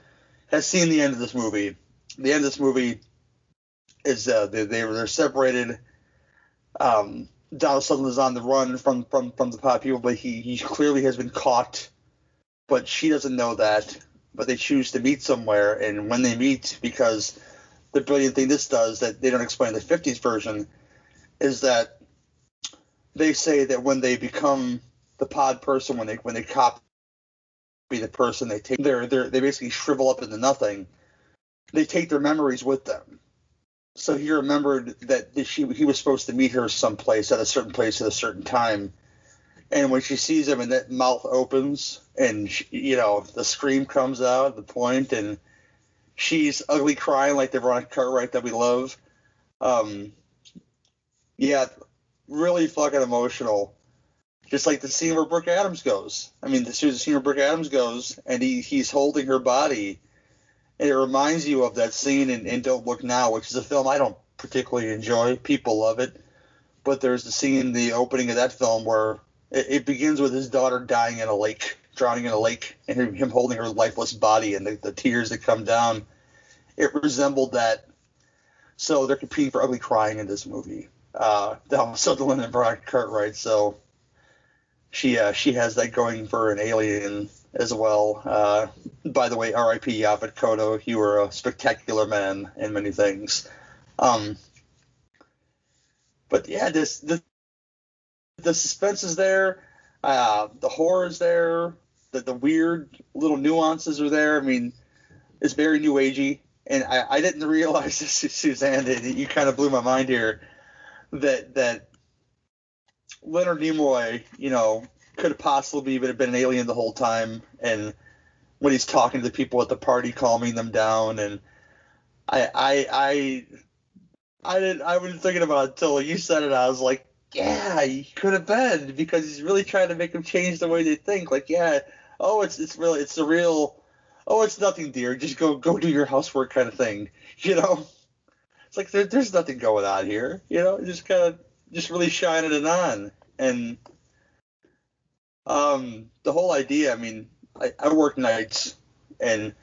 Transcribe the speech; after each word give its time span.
has 0.49 0.67
seen 0.67 0.89
the 0.89 1.01
end 1.01 1.13
of 1.13 1.19
this 1.19 1.35
movie. 1.35 1.77
The 2.19 2.33
end 2.33 2.45
of 2.45 2.51
this 2.51 2.61
movie 2.61 3.01
is 4.05 4.29
uh, 4.29 4.47
they, 4.47 4.65
they 4.65 4.83
they're 4.83 5.07
separated. 5.07 5.79
Um, 6.81 7.29
Donald 7.57 7.85
Sutherland 7.85 8.13
is 8.13 8.19
on 8.19 8.35
the 8.35 8.43
run 8.43 8.79
from 8.79 9.05
from 9.05 9.33
from 9.33 9.51
the 9.51 9.59
pod 9.59 9.83
people, 9.83 10.01
but 10.01 10.15
he 10.15 10.41
he 10.41 10.59
clearly 10.59 11.03
has 11.03 11.17
been 11.17 11.31
caught 11.31 11.89
but 12.73 12.89
she 12.89 13.11
doesn't 13.11 13.37
know 13.37 13.55
that. 13.57 13.99
But 14.35 14.47
they 14.47 14.57
choose 14.57 14.93
to 14.93 14.99
meet 14.99 15.21
somewhere, 15.21 15.75
and 15.75 16.09
when 16.09 16.23
they 16.23 16.35
meet, 16.35 16.79
because 16.81 17.39
the 17.93 18.01
brilliant 18.01 18.35
thing 18.35 18.49
this 18.49 18.67
does 18.67 19.01
that 19.01 19.21
they 19.21 19.29
don't 19.29 19.43
explain 19.43 19.69
in 19.69 19.75
the 19.75 19.81
50s 19.81 20.23
version 20.23 20.67
is 21.39 21.61
that 21.61 21.99
they 23.15 23.35
say 23.35 23.67
that 23.67 23.83
when 23.83 24.01
they 24.01 24.17
become 24.17 24.81
the 25.19 25.27
pod 25.27 25.61
person, 25.61 25.99
when 25.99 26.07
they 26.07 26.15
when 26.15 26.35
they 26.35 26.45
copy 26.45 26.81
the 27.91 28.09
person, 28.09 28.49
they 28.49 28.59
take 28.59 28.79
their 28.79 29.05
their 29.07 29.29
they 29.29 29.41
basically 29.41 29.69
shrivel 29.69 30.09
up 30.09 30.23
into 30.23 30.39
nothing. 30.39 30.87
They 31.75 31.85
take 31.85 32.09
their 32.09 32.21
memories 32.21 32.65
with 32.65 32.87
them. 32.87 33.21
So 33.97 34.17
he 34.17 34.31
remembered 34.31 34.99
that 35.03 35.47
she 35.47 35.67
he 35.75 35.85
was 35.85 35.99
supposed 35.99 36.25
to 36.29 36.33
meet 36.33 36.53
her 36.53 36.71
someplace 36.71 37.33
at 37.33 37.39
a 37.39 37.45
certain 37.45 37.73
place 37.73 38.01
at 38.01 38.09
a 38.09 38.11
certain 38.25 38.45
time, 38.45 38.95
and 39.73 39.91
when 39.91 40.03
she 40.03 40.17
sees 40.17 40.47
him 40.47 40.61
and 40.61 40.73
that 40.73 40.91
mouth 40.91 41.25
opens 41.25 42.01
and 42.17 42.51
she, 42.51 42.67
you 42.71 42.97
know 42.97 43.25
the 43.35 43.45
scream 43.45 43.87
comes 43.87 44.21
out 44.21 44.55
the 44.55 44.63
point 44.63 45.13
and 45.13 45.39
she's 46.15 46.63
ugly 46.69 46.95
crying 46.95 47.37
like 47.37 47.51
the 47.51 47.61
Veronica 47.61 47.95
Cartwright 47.95 48.33
that 48.33 48.45
we 48.45 48.51
love. 48.51 48.97
Um, 49.61 50.13
yeah, 51.37 51.67
really 52.29 52.67
fucking 52.67 53.03
emotional. 53.03 53.75
Just 54.49 54.67
like 54.67 54.81
the 54.81 54.89
scene 54.89 55.15
where 55.15 55.25
Brooke 55.25 55.49
Adams 55.49 55.83
goes. 55.83 56.31
I 56.43 56.49
mean, 56.49 56.65
the 56.65 56.73
scene 56.73 57.15
where 57.15 57.23
Brooke 57.23 57.39
Adams 57.39 57.71
goes 57.71 58.19
and 58.27 58.43
he, 58.43 58.61
he's 58.61 58.91
holding 58.91 59.27
her 59.27 59.39
body. 59.39 60.01
And 60.79 60.89
it 60.91 60.97
reminds 60.97 61.49
you 61.49 61.65
of 61.65 61.77
that 61.77 61.95
scene 61.95 62.29
in, 62.29 62.47
in 62.47 62.61
Don't 62.61 62.87
Look 62.87 63.03
Now, 63.03 63.33
which 63.33 63.49
is 63.49 63.57
a 63.57 63.63
film 63.63 63.89
I 63.89 63.99
don't 63.99 64.17
particularly 64.37 64.91
enjoy. 64.91 65.37
People 65.37 65.81
love 65.81 66.01
it. 66.01 66.21
But 66.85 67.01
there's 67.01 67.25
the 67.25 67.33
scene 67.33 67.61
in 67.61 67.73
the 67.73 67.93
opening 67.93 68.29
of 68.31 68.37
that 68.37 68.53
film 68.53 68.85
where 68.85 69.21
it, 69.53 69.67
it 69.69 69.87
begins 69.87 70.21
with 70.21 70.33
his 70.33 70.49
daughter 70.49 70.81
dying 70.81 71.19
in 71.19 71.29
a 71.29 71.35
lake 71.35 71.77
drowning 71.95 72.25
in 72.25 72.33
a 72.33 72.39
lake 72.39 72.77
and 72.89 73.17
him, 73.17 73.31
holding 73.31 73.59
her 73.59 73.69
lifeless 73.69 74.13
body 74.13 74.55
and 74.55 74.67
the, 74.67 74.77
the 74.77 74.93
tears 74.93 75.31
that 75.31 75.39
come 75.39 75.65
down. 75.65 76.07
It 76.77 76.95
resembled 76.95 77.53
that. 77.53 77.85
So 78.77 79.07
they're 79.07 79.17
competing 79.17 79.51
for 79.51 79.63
ugly 79.63 79.79
crying 79.79 80.19
in 80.19 80.27
this 80.27 80.47
movie. 80.47 80.89
Uh, 81.15 81.57
Sutherland 81.95 82.41
and 82.41 82.53
Brian 82.53 82.79
Cartwright. 82.85 83.37
So 83.37 83.77
she 84.91 85.19
uh, 85.19 85.33
she 85.33 85.53
has 85.53 85.75
that 85.75 85.93
going 85.93 86.27
for 86.27 86.51
an 86.51 86.59
alien 86.59 87.29
as 87.55 87.73
well. 87.73 88.23
Uh, 88.25 88.67
by 89.05 89.29
the 89.29 89.37
way, 89.37 89.53
R.I.P. 89.53 90.01
Yaphet 90.01 90.35
Kotto. 90.35 90.81
You 90.87 90.99
were 90.99 91.21
a 91.21 91.31
spectacular 91.31 92.07
man 92.07 92.51
in 92.57 92.73
many 92.73 92.91
things. 92.91 93.49
Um, 93.99 94.37
but 96.31 96.49
yeah, 96.49 96.71
this 96.71 97.01
the 97.01 97.23
the 98.43 98.55
suspense 98.55 99.03
is 99.03 99.17
there, 99.17 99.63
uh, 100.03 100.49
the 100.61 100.69
horror 100.69 101.07
is 101.07 101.19
there, 101.19 101.75
the 102.13 102.21
the 102.21 102.35
weird 102.35 102.97
little 103.15 103.37
nuances 103.37 104.01
are 104.01 104.11
there. 104.11 104.41
I 104.41 104.45
mean, 104.45 104.73
it's 105.41 105.55
very 105.55 105.79
new 105.79 105.95
agey, 105.95 106.41
and 106.67 106.85
I, 106.85 107.05
I 107.09 107.21
didn't 107.21 107.45
realize 107.45 107.99
this, 108.01 108.13
Suzanne. 108.13 108.85
That 108.85 109.03
you 109.03 109.27
kind 109.27 109.49
of 109.49 109.57
blew 109.57 109.71
my 109.71 109.81
mind 109.81 110.09
here. 110.09 110.41
That 111.13 111.55
that 111.55 111.89
Leonard 113.23 113.61
Nimoy, 113.61 114.23
you 114.39 114.51
know, 114.51 114.85
could 115.17 115.31
have 115.31 115.39
possibly 115.39 115.99
have 115.99 116.19
been 116.19 116.31
an 116.31 116.35
alien 116.35 116.67
the 116.67 116.75
whole 116.75 116.93
time, 116.93 117.43
and 117.61 117.95
when 118.59 118.73
he's 118.73 118.87
talking 118.87 119.21
to 119.21 119.29
the 119.29 119.33
people 119.33 119.61
at 119.61 119.69
the 119.69 119.77
party, 119.77 120.13
calming 120.13 120.55
them 120.55 120.71
down, 120.71 121.19
and 121.19 121.41
I 122.29 122.49
I 122.55 122.87
I 122.93 123.47
I 124.45 124.61
didn't 124.61 124.83
I 124.83 124.99
wasn't 124.99 125.21
thinking 125.21 125.43
about 125.43 125.65
it 125.65 125.71
until 125.71 126.01
you 126.01 126.19
said 126.19 126.43
it. 126.43 126.53
I 126.53 126.69
was 126.69 126.81
like, 126.81 127.07
yeah, 127.33 127.83
he 127.85 128.05
could 128.05 128.33
have 128.33 128.47
been 128.47 128.95
because 128.95 129.25
he's 129.25 129.43
really 129.43 129.65
trying 129.65 129.89
to 129.89 129.95
make 129.95 130.13
them 130.13 130.23
change 130.23 130.59
the 130.59 130.69
way 130.69 130.83
they 130.83 130.97
think. 130.97 131.31
Like, 131.31 131.49
yeah, 131.49 131.81
oh, 132.21 132.43
it's 132.43 132.59
it's 132.59 132.77
really 132.77 133.01
it's 133.01 133.19
a 133.19 133.25
real, 133.25 133.83
oh, 134.27 134.43
it's 134.43 134.61
nothing, 134.61 134.91
dear. 134.91 135.17
Just 135.17 135.39
go 135.39 135.57
go 135.57 135.79
do 135.79 135.89
your 135.89 136.07
housework 136.07 136.53
kind 136.53 136.69
of 136.69 136.75
thing. 136.75 137.11
You 137.39 137.57
know, 137.57 137.87
it's 138.69 138.77
like 138.77 138.91
there, 138.91 139.05
there's 139.05 139.33
nothing 139.33 139.59
going 139.59 139.85
on 139.85 140.07
here. 140.07 140.43
You 140.49 140.63
know, 140.63 140.81
just 140.85 141.09
kind 141.09 141.23
of 141.23 141.39
just 141.73 141.91
really 141.91 142.11
shining 142.11 142.53
it 142.53 142.67
on 142.67 143.11
and 143.39 143.79
um 145.47 146.11
the 146.23 146.33
whole 146.33 146.53
idea. 146.53 146.93
I 146.93 146.97
mean, 146.97 147.31
I, 147.61 147.73
I 147.79 147.93
work 147.93 148.19
nights 148.19 148.77
and 149.21 149.55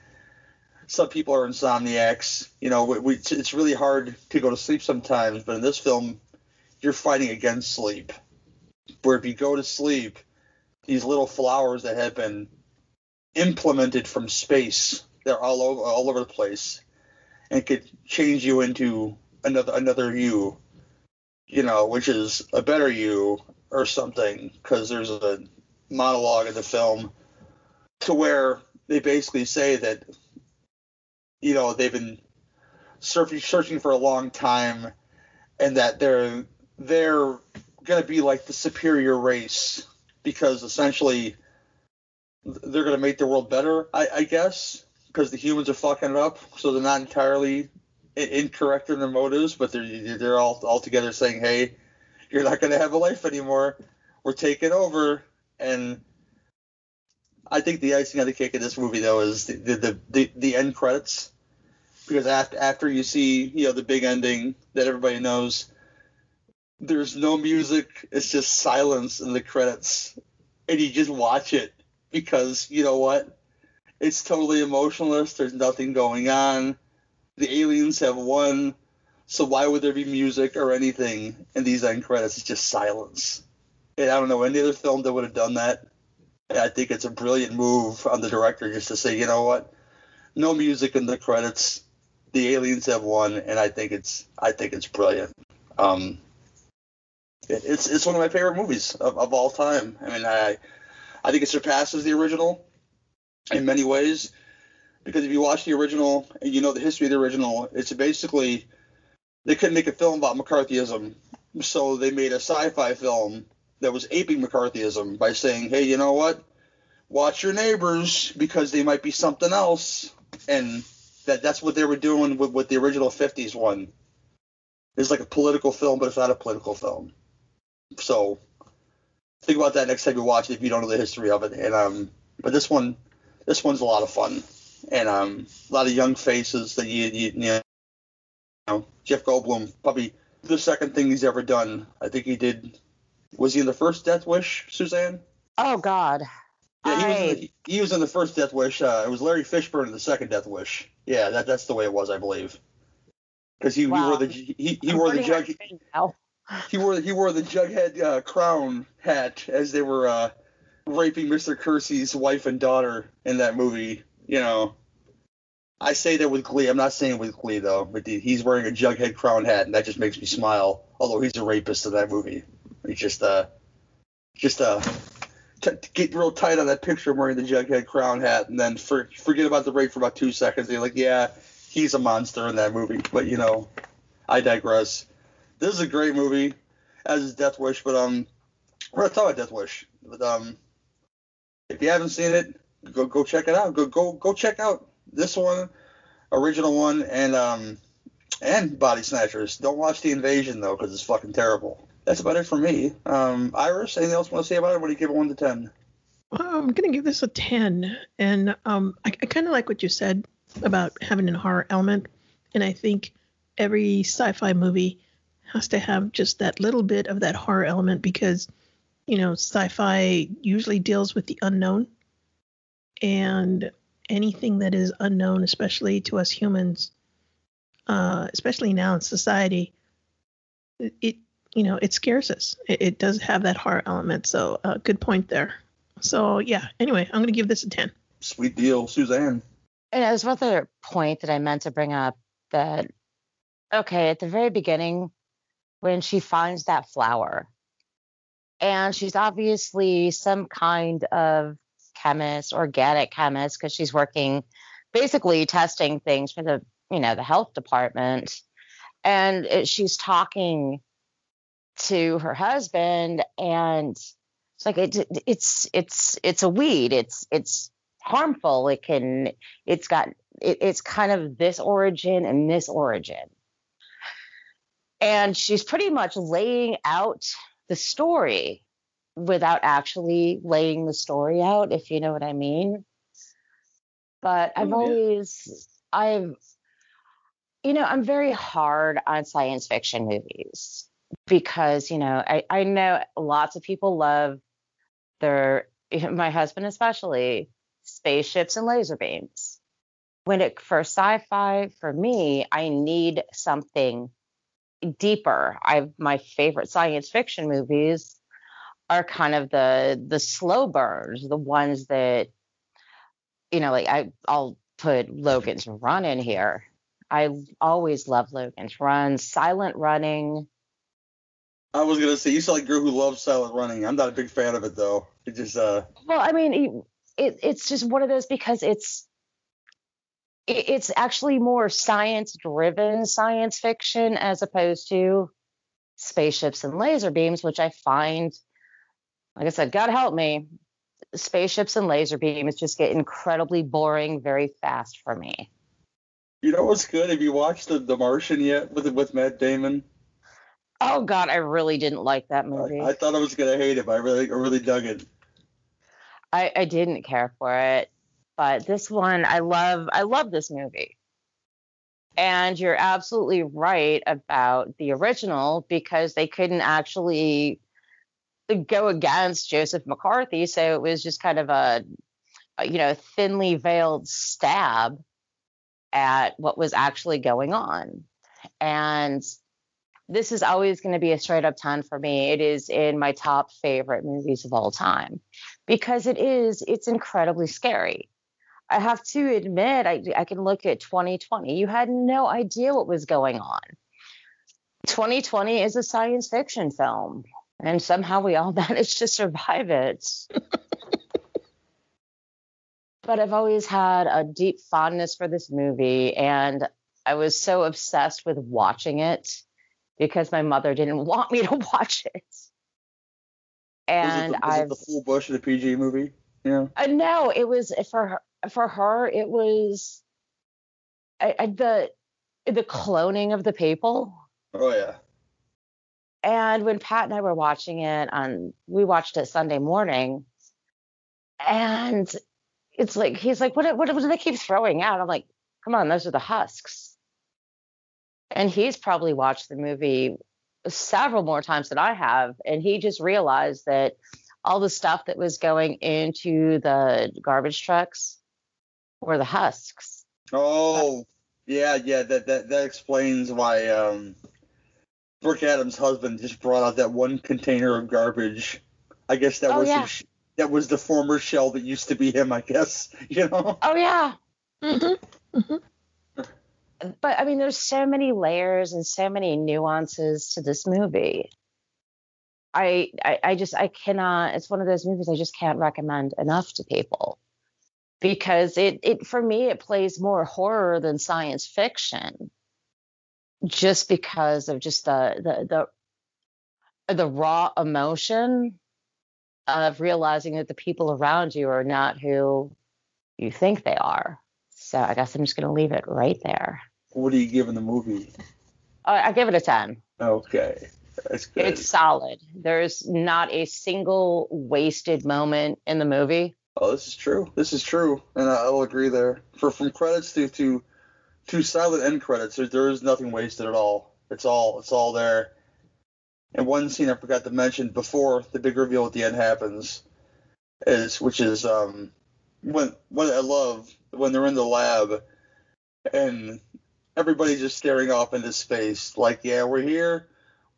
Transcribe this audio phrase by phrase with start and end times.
[0.87, 2.49] some people are insomniacs.
[2.59, 5.77] You know, we, we, it's really hard to go to sleep sometimes, but in this
[5.77, 6.19] film,
[6.81, 8.11] you're fighting against sleep.
[9.03, 10.19] Where if you go to sleep,
[10.85, 12.47] these little flowers that have been
[13.35, 16.81] implemented from space, they're all over all over the place,
[17.51, 20.57] and could change you into another another you,
[21.47, 23.37] you know, which is a better you
[23.71, 24.49] or something.
[24.61, 25.39] Because there's a
[25.89, 27.11] monologue in the film
[28.01, 30.03] to where they basically say that
[31.41, 32.19] you know they've been
[32.99, 34.91] searching searching for a long time
[35.59, 36.45] and that they're
[36.79, 37.37] they're
[37.83, 39.85] going to be like the superior race
[40.23, 41.35] because essentially
[42.45, 46.11] they're going to make the world better I, I guess because the humans are fucking
[46.11, 47.69] it up so they're not entirely
[48.15, 51.75] incorrect in their motives but they're they're all all together saying hey
[52.29, 53.77] you're not going to have a life anymore.
[54.23, 55.23] We're taking over.
[55.59, 56.01] And
[57.51, 60.31] I think the icing on the cake of this movie though is the the, the,
[60.35, 61.31] the end credits
[62.07, 65.71] because after after you see you know the big ending that everybody knows,
[66.79, 68.07] there's no music.
[68.11, 70.17] It's just silence in the credits,
[70.67, 71.73] and you just watch it
[72.11, 73.37] because you know what?
[73.99, 75.33] It's totally emotionless.
[75.33, 76.77] There's nothing going on.
[77.37, 78.75] The aliens have won,
[79.25, 82.37] so why would there be music or anything in these end credits?
[82.37, 83.43] It's just silence.
[83.97, 85.85] And I don't know any other film that would have done that.
[86.49, 89.43] And I think it's a brilliant move on the director just to say, you know
[89.43, 89.71] what?
[90.35, 91.81] No music in the credits.
[92.31, 95.33] The aliens have won, and I think it's I think it's brilliant.
[95.77, 96.19] Um,
[97.49, 99.97] it's it's one of my favorite movies of, of all time.
[100.01, 100.57] I mean, I
[101.23, 102.65] I think it surpasses the original
[103.51, 104.31] in many ways
[105.03, 107.91] because if you watch the original and you know the history of the original, it's
[107.93, 108.67] basically
[109.45, 111.15] they couldn't make a film about McCarthyism,
[111.61, 113.45] so they made a sci-fi film
[113.79, 116.43] that was aping McCarthyism by saying, hey, you know what?
[117.07, 120.13] Watch your neighbors because they might be something else.
[120.47, 120.83] And
[121.25, 123.91] that that's what they were doing with, with the original 50s one.
[124.97, 127.13] It's like a political film, but it's not a political film.
[127.97, 128.39] So
[129.41, 131.43] think about that next time you watch it if you don't know the history of
[131.43, 131.53] it.
[131.53, 132.11] And um,
[132.41, 132.95] but this one,
[133.45, 134.43] this one's a lot of fun,
[134.91, 137.61] and um, a lot of young faces that you you, you
[138.67, 140.13] know, Jeff Goldblum probably
[140.43, 141.87] the second thing he's ever done.
[142.01, 142.79] I think he did
[143.37, 145.19] was he in the first Death Wish, Suzanne?
[145.57, 146.23] Oh God.
[146.85, 147.07] Yeah, he, I...
[147.09, 148.81] was, in the, he was in the first Death Wish.
[148.81, 150.89] Uh, it was Larry Fishburne in the second Death Wish.
[151.05, 152.57] Yeah, that, that's the way it was, I believe.
[153.59, 153.97] Because he, wow.
[153.97, 155.45] he wore the he, he wore the jug
[156.69, 160.29] he wore he wore the Jughead uh, crown hat as they were uh,
[160.85, 161.57] raping Mr.
[161.57, 164.03] Kersey's wife and daughter in that movie.
[164.27, 164.75] You know,
[165.81, 166.67] I say that with glee.
[166.67, 169.85] I'm not saying with glee though, but he's wearing a Jughead crown hat, and that
[169.85, 170.83] just makes me smile.
[170.99, 172.43] Although he's a rapist in that movie.
[172.85, 173.45] He's just uh,
[174.35, 174.81] just uh,
[175.61, 178.77] t- get real tight on that picture of wearing the Jughead crown hat, and then
[178.77, 180.69] for, forget about the rape for about two seconds.
[180.69, 181.29] You're like, yeah,
[181.69, 183.01] he's a monster in that movie.
[183.11, 183.69] But you know,
[184.27, 185.05] I digress.
[185.59, 186.53] This is a great movie,
[187.05, 187.83] as is Death Wish.
[187.83, 188.25] But um,
[188.91, 189.85] we're gonna talk about Death Wish.
[190.05, 190.57] But um,
[191.69, 192.59] if you haven't seen it,
[192.91, 193.73] go go check it out.
[193.73, 195.69] Go go go check out this one,
[196.31, 197.77] original one, and um,
[198.41, 199.57] and Body Snatchers.
[199.57, 202.91] Don't watch the Invasion though, because it's fucking terrible that's about it for me.
[203.05, 204.81] Um, Iris, anything else you want to say about it?
[204.81, 205.69] What do you give it one to ten?
[206.31, 209.89] I'm gonna give this a ten, and um, I, I kind of like what you
[209.89, 210.25] said
[210.63, 212.07] about having a horror element,
[212.55, 213.13] and I think
[213.59, 214.99] every sci-fi movie
[215.53, 218.47] has to have just that little bit of that horror element because,
[219.05, 221.87] you know, sci-fi usually deals with the unknown,
[223.01, 223.71] and
[224.09, 226.91] anything that is unknown, especially to us humans,
[227.87, 229.73] uh, especially now in society,
[230.79, 231.15] it, it
[231.53, 232.55] you know it scares us.
[232.67, 234.27] It, it does have that horror element.
[234.27, 235.55] So uh, good point there.
[236.01, 236.67] So yeah.
[236.79, 237.91] Anyway, I'm gonna give this a ten.
[238.19, 239.41] Sweet deal, Suzanne.
[239.91, 242.17] And there's one other point that I meant to bring up
[242.51, 242.91] that
[243.73, 245.11] okay, at the very beginning,
[245.79, 247.47] when she finds that flower,
[248.59, 251.57] and she's obviously some kind of
[251.95, 254.43] chemist, organic chemist, because she's working
[254.93, 256.61] basically testing things for the
[256.91, 258.41] you know the health department,
[259.03, 260.81] and it, she's talking
[261.77, 266.93] to her husband, and it's like it, it's it's it's a weed.
[266.93, 267.71] It's it's
[268.01, 268.67] harmful.
[268.67, 269.31] It can
[269.65, 270.09] it's got
[270.41, 273.29] it, it's kind of this origin and this origin.
[275.01, 277.25] And she's pretty much laying out
[277.69, 278.63] the story
[279.15, 282.83] without actually laying the story out, if you know what I mean.
[284.21, 284.93] But I've oh, yeah.
[284.93, 286.35] always, I've,
[287.63, 290.89] you know, I'm very hard on science fiction movies
[291.27, 294.39] because, you know, I, I know lots of people love
[295.21, 295.67] their,
[296.11, 297.49] my husband especially,
[297.83, 299.59] spaceships and laser beams.
[300.25, 304.09] When it for sci-fi, for me, I need something
[304.97, 305.57] deeper.
[305.63, 308.15] I my favorite science fiction movies
[308.89, 312.29] are kind of the the slow burns, the ones that
[313.51, 316.63] you know, like I I'll put Logan's Run in here.
[317.11, 320.47] I always love Logan's Run, silent running.
[321.73, 323.85] I was gonna say you sound like a girl who loves silent running.
[323.85, 325.07] I'm not a big fan of it though.
[325.25, 325.83] It just uh.
[326.07, 326.83] Well, I mean,
[327.17, 329.08] it, it's just one of those because it's it,
[330.49, 335.29] it's actually more science driven science fiction as opposed to
[335.95, 338.33] spaceships and laser beams, which I find,
[339.35, 340.47] like I said, God help me,
[341.15, 345.51] spaceships and laser beams just get incredibly boring very fast for me.
[346.41, 347.09] You know what's good?
[347.09, 349.83] Have you watched the, the Martian yet with with Matt Damon?
[350.81, 352.79] Oh God, I really didn't like that movie.
[352.79, 355.05] I, I thought I was gonna hate it, but I really I really dug it.
[356.31, 357.91] I, I didn't care for it,
[358.39, 359.89] but this one I love.
[359.91, 360.95] I love this movie.
[362.15, 367.59] And you're absolutely right about the original because they couldn't actually
[368.65, 371.83] go against Joseph McCarthy, so it was just kind of a,
[372.57, 374.97] a you know thinly veiled stab
[375.91, 378.05] at what was actually going on.
[378.61, 379.21] And
[380.07, 382.31] this is always going to be a straight up 10 for me.
[382.31, 385.19] It is in my top favorite movies of all time
[385.67, 388.07] because it is, it's incredibly scary.
[388.69, 391.57] I have to admit, I, I can look at 2020.
[391.57, 393.61] You had no idea what was going on.
[394.87, 397.23] 2020 is a science fiction film,
[397.59, 400.05] and somehow we all managed to survive it.
[403.03, 406.67] but I've always had a deep fondness for this movie, and
[407.05, 409.41] I was so obsessed with watching it
[409.97, 412.23] because my mother didn't want me to watch it.
[413.87, 416.13] And I was the full Bush of the PG movie.
[416.43, 416.67] Yeah.
[416.77, 418.21] Uh, no, it was for her.
[418.49, 420.01] For her, it was
[421.19, 421.91] I, I, the
[422.45, 424.13] the cloning of the people.
[424.53, 424.95] Oh yeah.
[426.23, 430.25] And when Pat and I were watching it on, we watched it Sunday morning,
[431.45, 432.11] and
[432.73, 434.99] it's like he's like, what, what, what do they keep throwing out?
[434.99, 435.25] I'm like,
[435.63, 436.89] come on, those are the husks
[438.31, 440.15] and he's probably watched the movie
[440.67, 443.97] several more times than I have, and he just realized that
[444.43, 448.18] all the stuff that was going into the garbage trucks
[449.01, 450.05] were the husks.
[450.31, 451.05] Oh,
[451.45, 454.15] yeah, yeah, that that that explains why um
[455.21, 458.61] Brooke Adams' husband just brought out that one container of garbage.
[459.07, 459.85] I guess that oh, was yeah.
[459.85, 460.03] the,
[460.37, 462.31] that was the former shell that used to be him.
[462.31, 463.57] I guess you know.
[463.61, 464.13] Oh yeah.
[464.63, 465.37] Mm-hmm.
[465.39, 465.55] Mm-hmm
[467.01, 471.29] but I mean, there's so many layers and so many nuances to this movie.
[472.53, 474.35] I, I, I just I cannot.
[474.35, 477.19] It's one of those movies I just can't recommend enough to people
[477.99, 482.31] because it it for me it plays more horror than science fiction,
[483.45, 485.67] just because of just the the
[486.87, 488.59] the the raw emotion
[489.47, 492.55] of realizing that the people around you are not who
[493.17, 494.19] you think they are.
[494.51, 496.61] So I guess I'm just going to leave it right there.
[496.91, 498.11] What are you giving the movie?
[498.85, 499.81] Uh, I give it a 10.
[499.99, 500.67] Okay.
[501.09, 501.45] That's good.
[501.45, 502.19] It's solid.
[502.35, 506.35] There's not a single wasted moment in the movie.
[506.57, 507.27] Oh, this is true.
[507.35, 509.19] This is true, and I'll agree there.
[509.37, 510.61] For from credits to to
[511.27, 513.91] to silent end credits, there, there is nothing wasted at all.
[514.11, 515.29] It's all it's all there.
[516.35, 519.81] And one scene I forgot to mention before the big reveal at the end happens
[520.67, 521.91] is which is um
[522.43, 525.01] when what I love when they're in the lab
[525.93, 526.39] and
[526.97, 530.03] everybody's just staring off into space, like, yeah, we're here,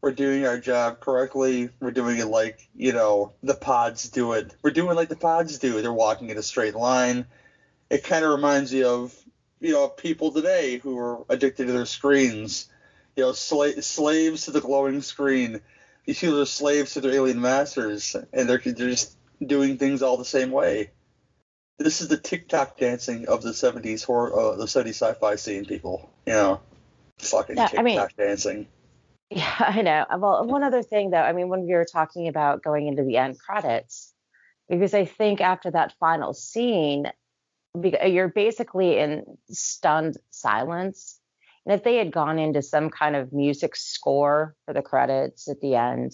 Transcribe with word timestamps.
we're 0.02 0.12
doing 0.12 0.46
our 0.46 0.58
job 0.58 1.00
correctly, 1.00 1.70
we're 1.80 1.92
doing 1.92 2.18
it 2.18 2.26
like, 2.26 2.68
you 2.76 2.92
know, 2.92 3.34
the 3.44 3.54
pods 3.54 4.10
do 4.10 4.34
it. 4.34 4.54
We're 4.64 4.72
doing 4.72 4.96
like 4.96 5.10
the 5.10 5.16
pods 5.16 5.60
do. 5.60 5.82
They're 5.82 5.94
walking 5.94 6.30
in 6.30 6.38
a 6.38 6.44
straight 6.44 6.76
line. 6.76 7.26
It 7.90 8.04
kind 8.04 8.26
of 8.26 8.32
reminds 8.32 8.74
you 8.74 8.88
of, 8.88 9.16
you 9.60 9.74
know, 9.74 9.88
people 9.88 10.32
today 10.32 10.78
who 10.78 10.98
are 10.98 11.24
addicted 11.30 11.68
to 11.68 11.74
their 11.74 11.86
screens. 11.86 12.68
You 13.16 13.24
know, 13.24 13.32
sla- 13.32 13.84
slaves 13.84 14.46
to 14.46 14.52
the 14.52 14.62
glowing 14.62 15.02
screen. 15.02 15.62
These 16.06 16.20
people 16.20 16.42
are 16.42 16.46
slaves 16.46 16.94
to 16.94 17.02
their 17.02 17.12
alien 17.12 17.40
masters, 17.40 18.16
and 18.34 18.50
they're, 18.50 18.58
they're 18.58 18.90
just 18.90 19.16
doing 19.46 19.78
things 19.78 20.02
all 20.02 20.18
the 20.18 20.26
same 20.26 20.50
way. 20.50 20.92
This 21.78 22.02
is 22.02 22.08
the 22.08 22.18
TikTok 22.18 22.78
dancing 22.78 23.28
of 23.28 23.44
the 23.44 23.52
70s 23.52 24.04
horror, 24.04 24.34
uh, 24.54 24.56
the 24.56 24.66
70s 24.66 24.90
sci-fi 24.90 25.36
scene, 25.36 25.66
people. 25.66 26.10
You 26.26 26.34
know, 26.34 26.62
fucking 27.20 27.58
Yeah, 27.58 27.70
I 27.78 27.82
mean- 27.84 28.00
dancing. 28.18 28.68
Yeah, 29.32 29.56
I 29.60 29.82
know. 29.82 30.06
Well, 30.18 30.46
one 30.46 30.64
other 30.64 30.84
thing 30.84 31.10
though, 31.10 31.18
I 31.18 31.34
mean, 31.34 31.50
when 31.50 31.66
we 31.66 31.74
were 31.74 31.86
talking 31.86 32.28
about 32.28 32.64
going 32.64 32.88
into 32.88 33.04
the 33.04 33.18
end 33.18 33.40
credits, 33.40 34.14
because 34.70 34.94
I 34.94 35.06
think 35.06 35.42
after 35.42 35.72
that 35.72 35.94
final 36.00 36.34
scene, 36.34 37.08
uh, 37.76 38.06
you're 38.06 38.30
basically 38.30 39.00
in 39.00 39.24
stunned 39.50 40.18
silence. 40.30 41.20
And 41.66 41.74
if 41.74 41.84
they 41.84 41.96
had 41.96 42.12
gone 42.12 42.40
into 42.40 42.62
some 42.62 42.90
kind 42.90 43.16
of 43.16 43.32
music 43.32 43.76
score 43.76 44.56
for 44.66 44.74
the 44.74 44.82
credits 44.82 45.48
at 45.48 45.62
the 45.62 45.76
end, 45.76 46.14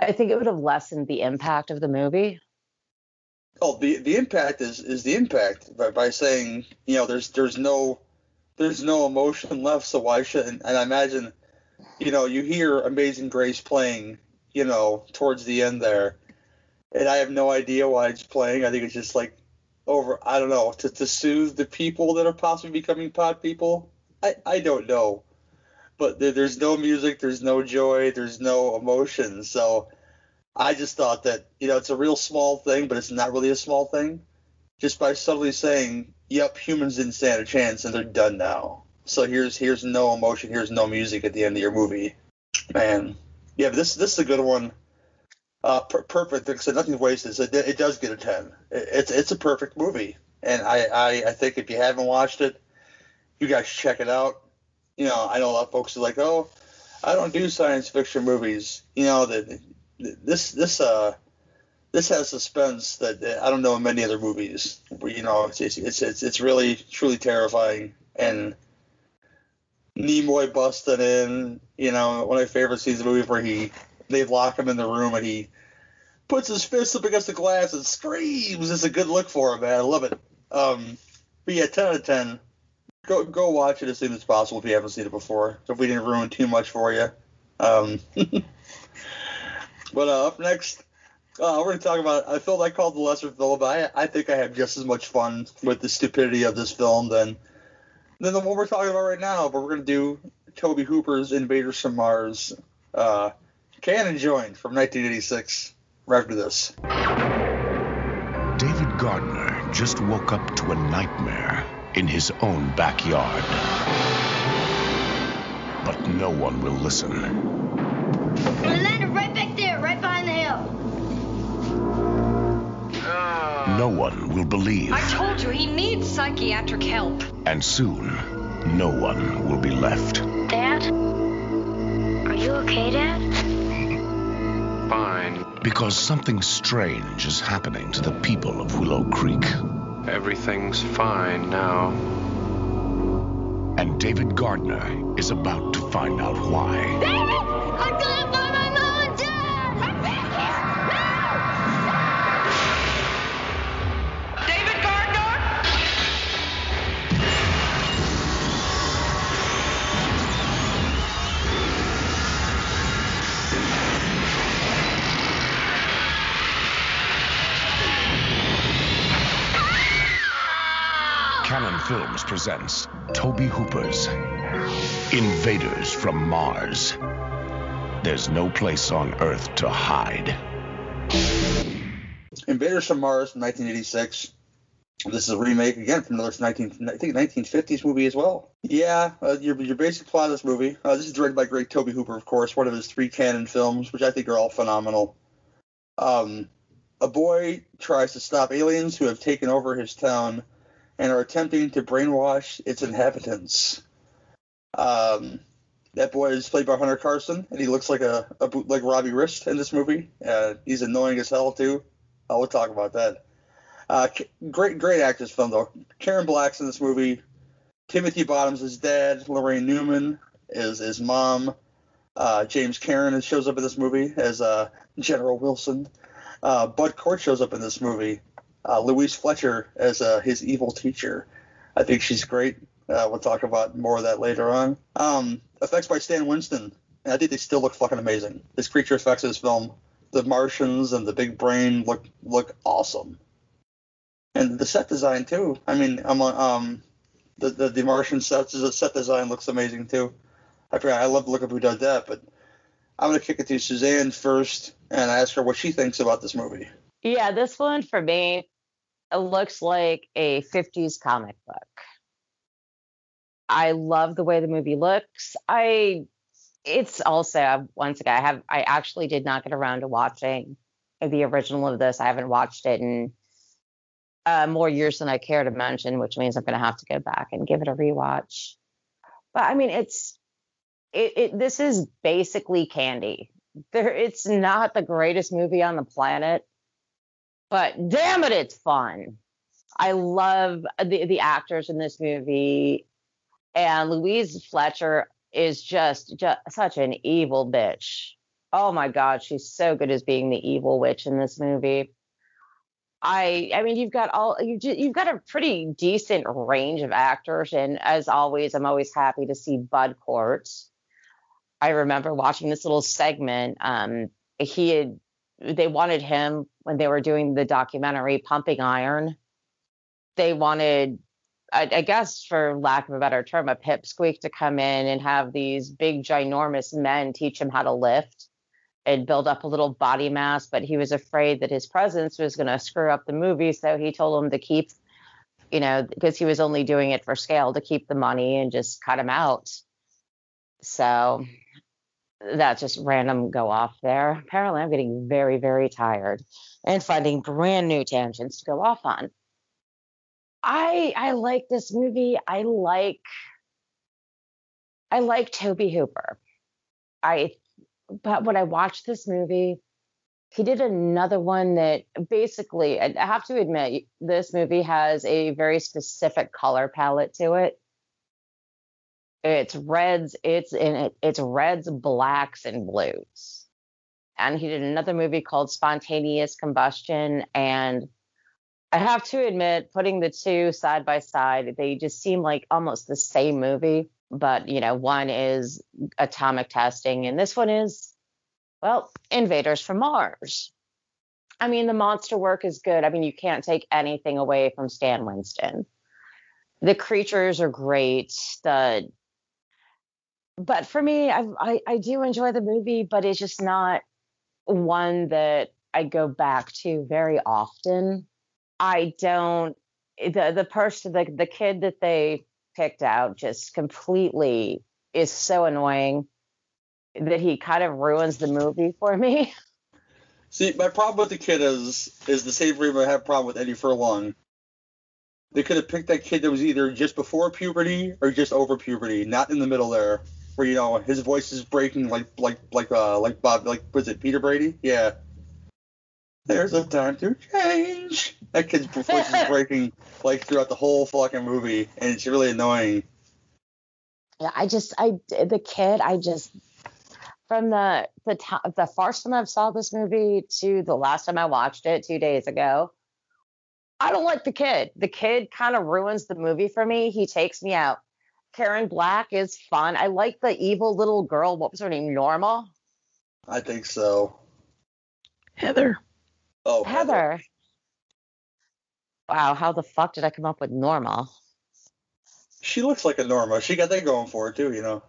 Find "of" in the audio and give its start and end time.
1.70-1.80, 41.56-41.62, 55.66-55.70, 72.38-72.42, 73.00-73.06, 81.96-82.04, 96.44-96.54, 138.60-138.80, 190.24-190.30, 192.16-192.24, 192.66-192.72, 233.98-234.02, 251.42-251.50, 271.66-271.78, 306.82-306.92, 322.88-322.94, 417.62-417.74, 455.54-455.66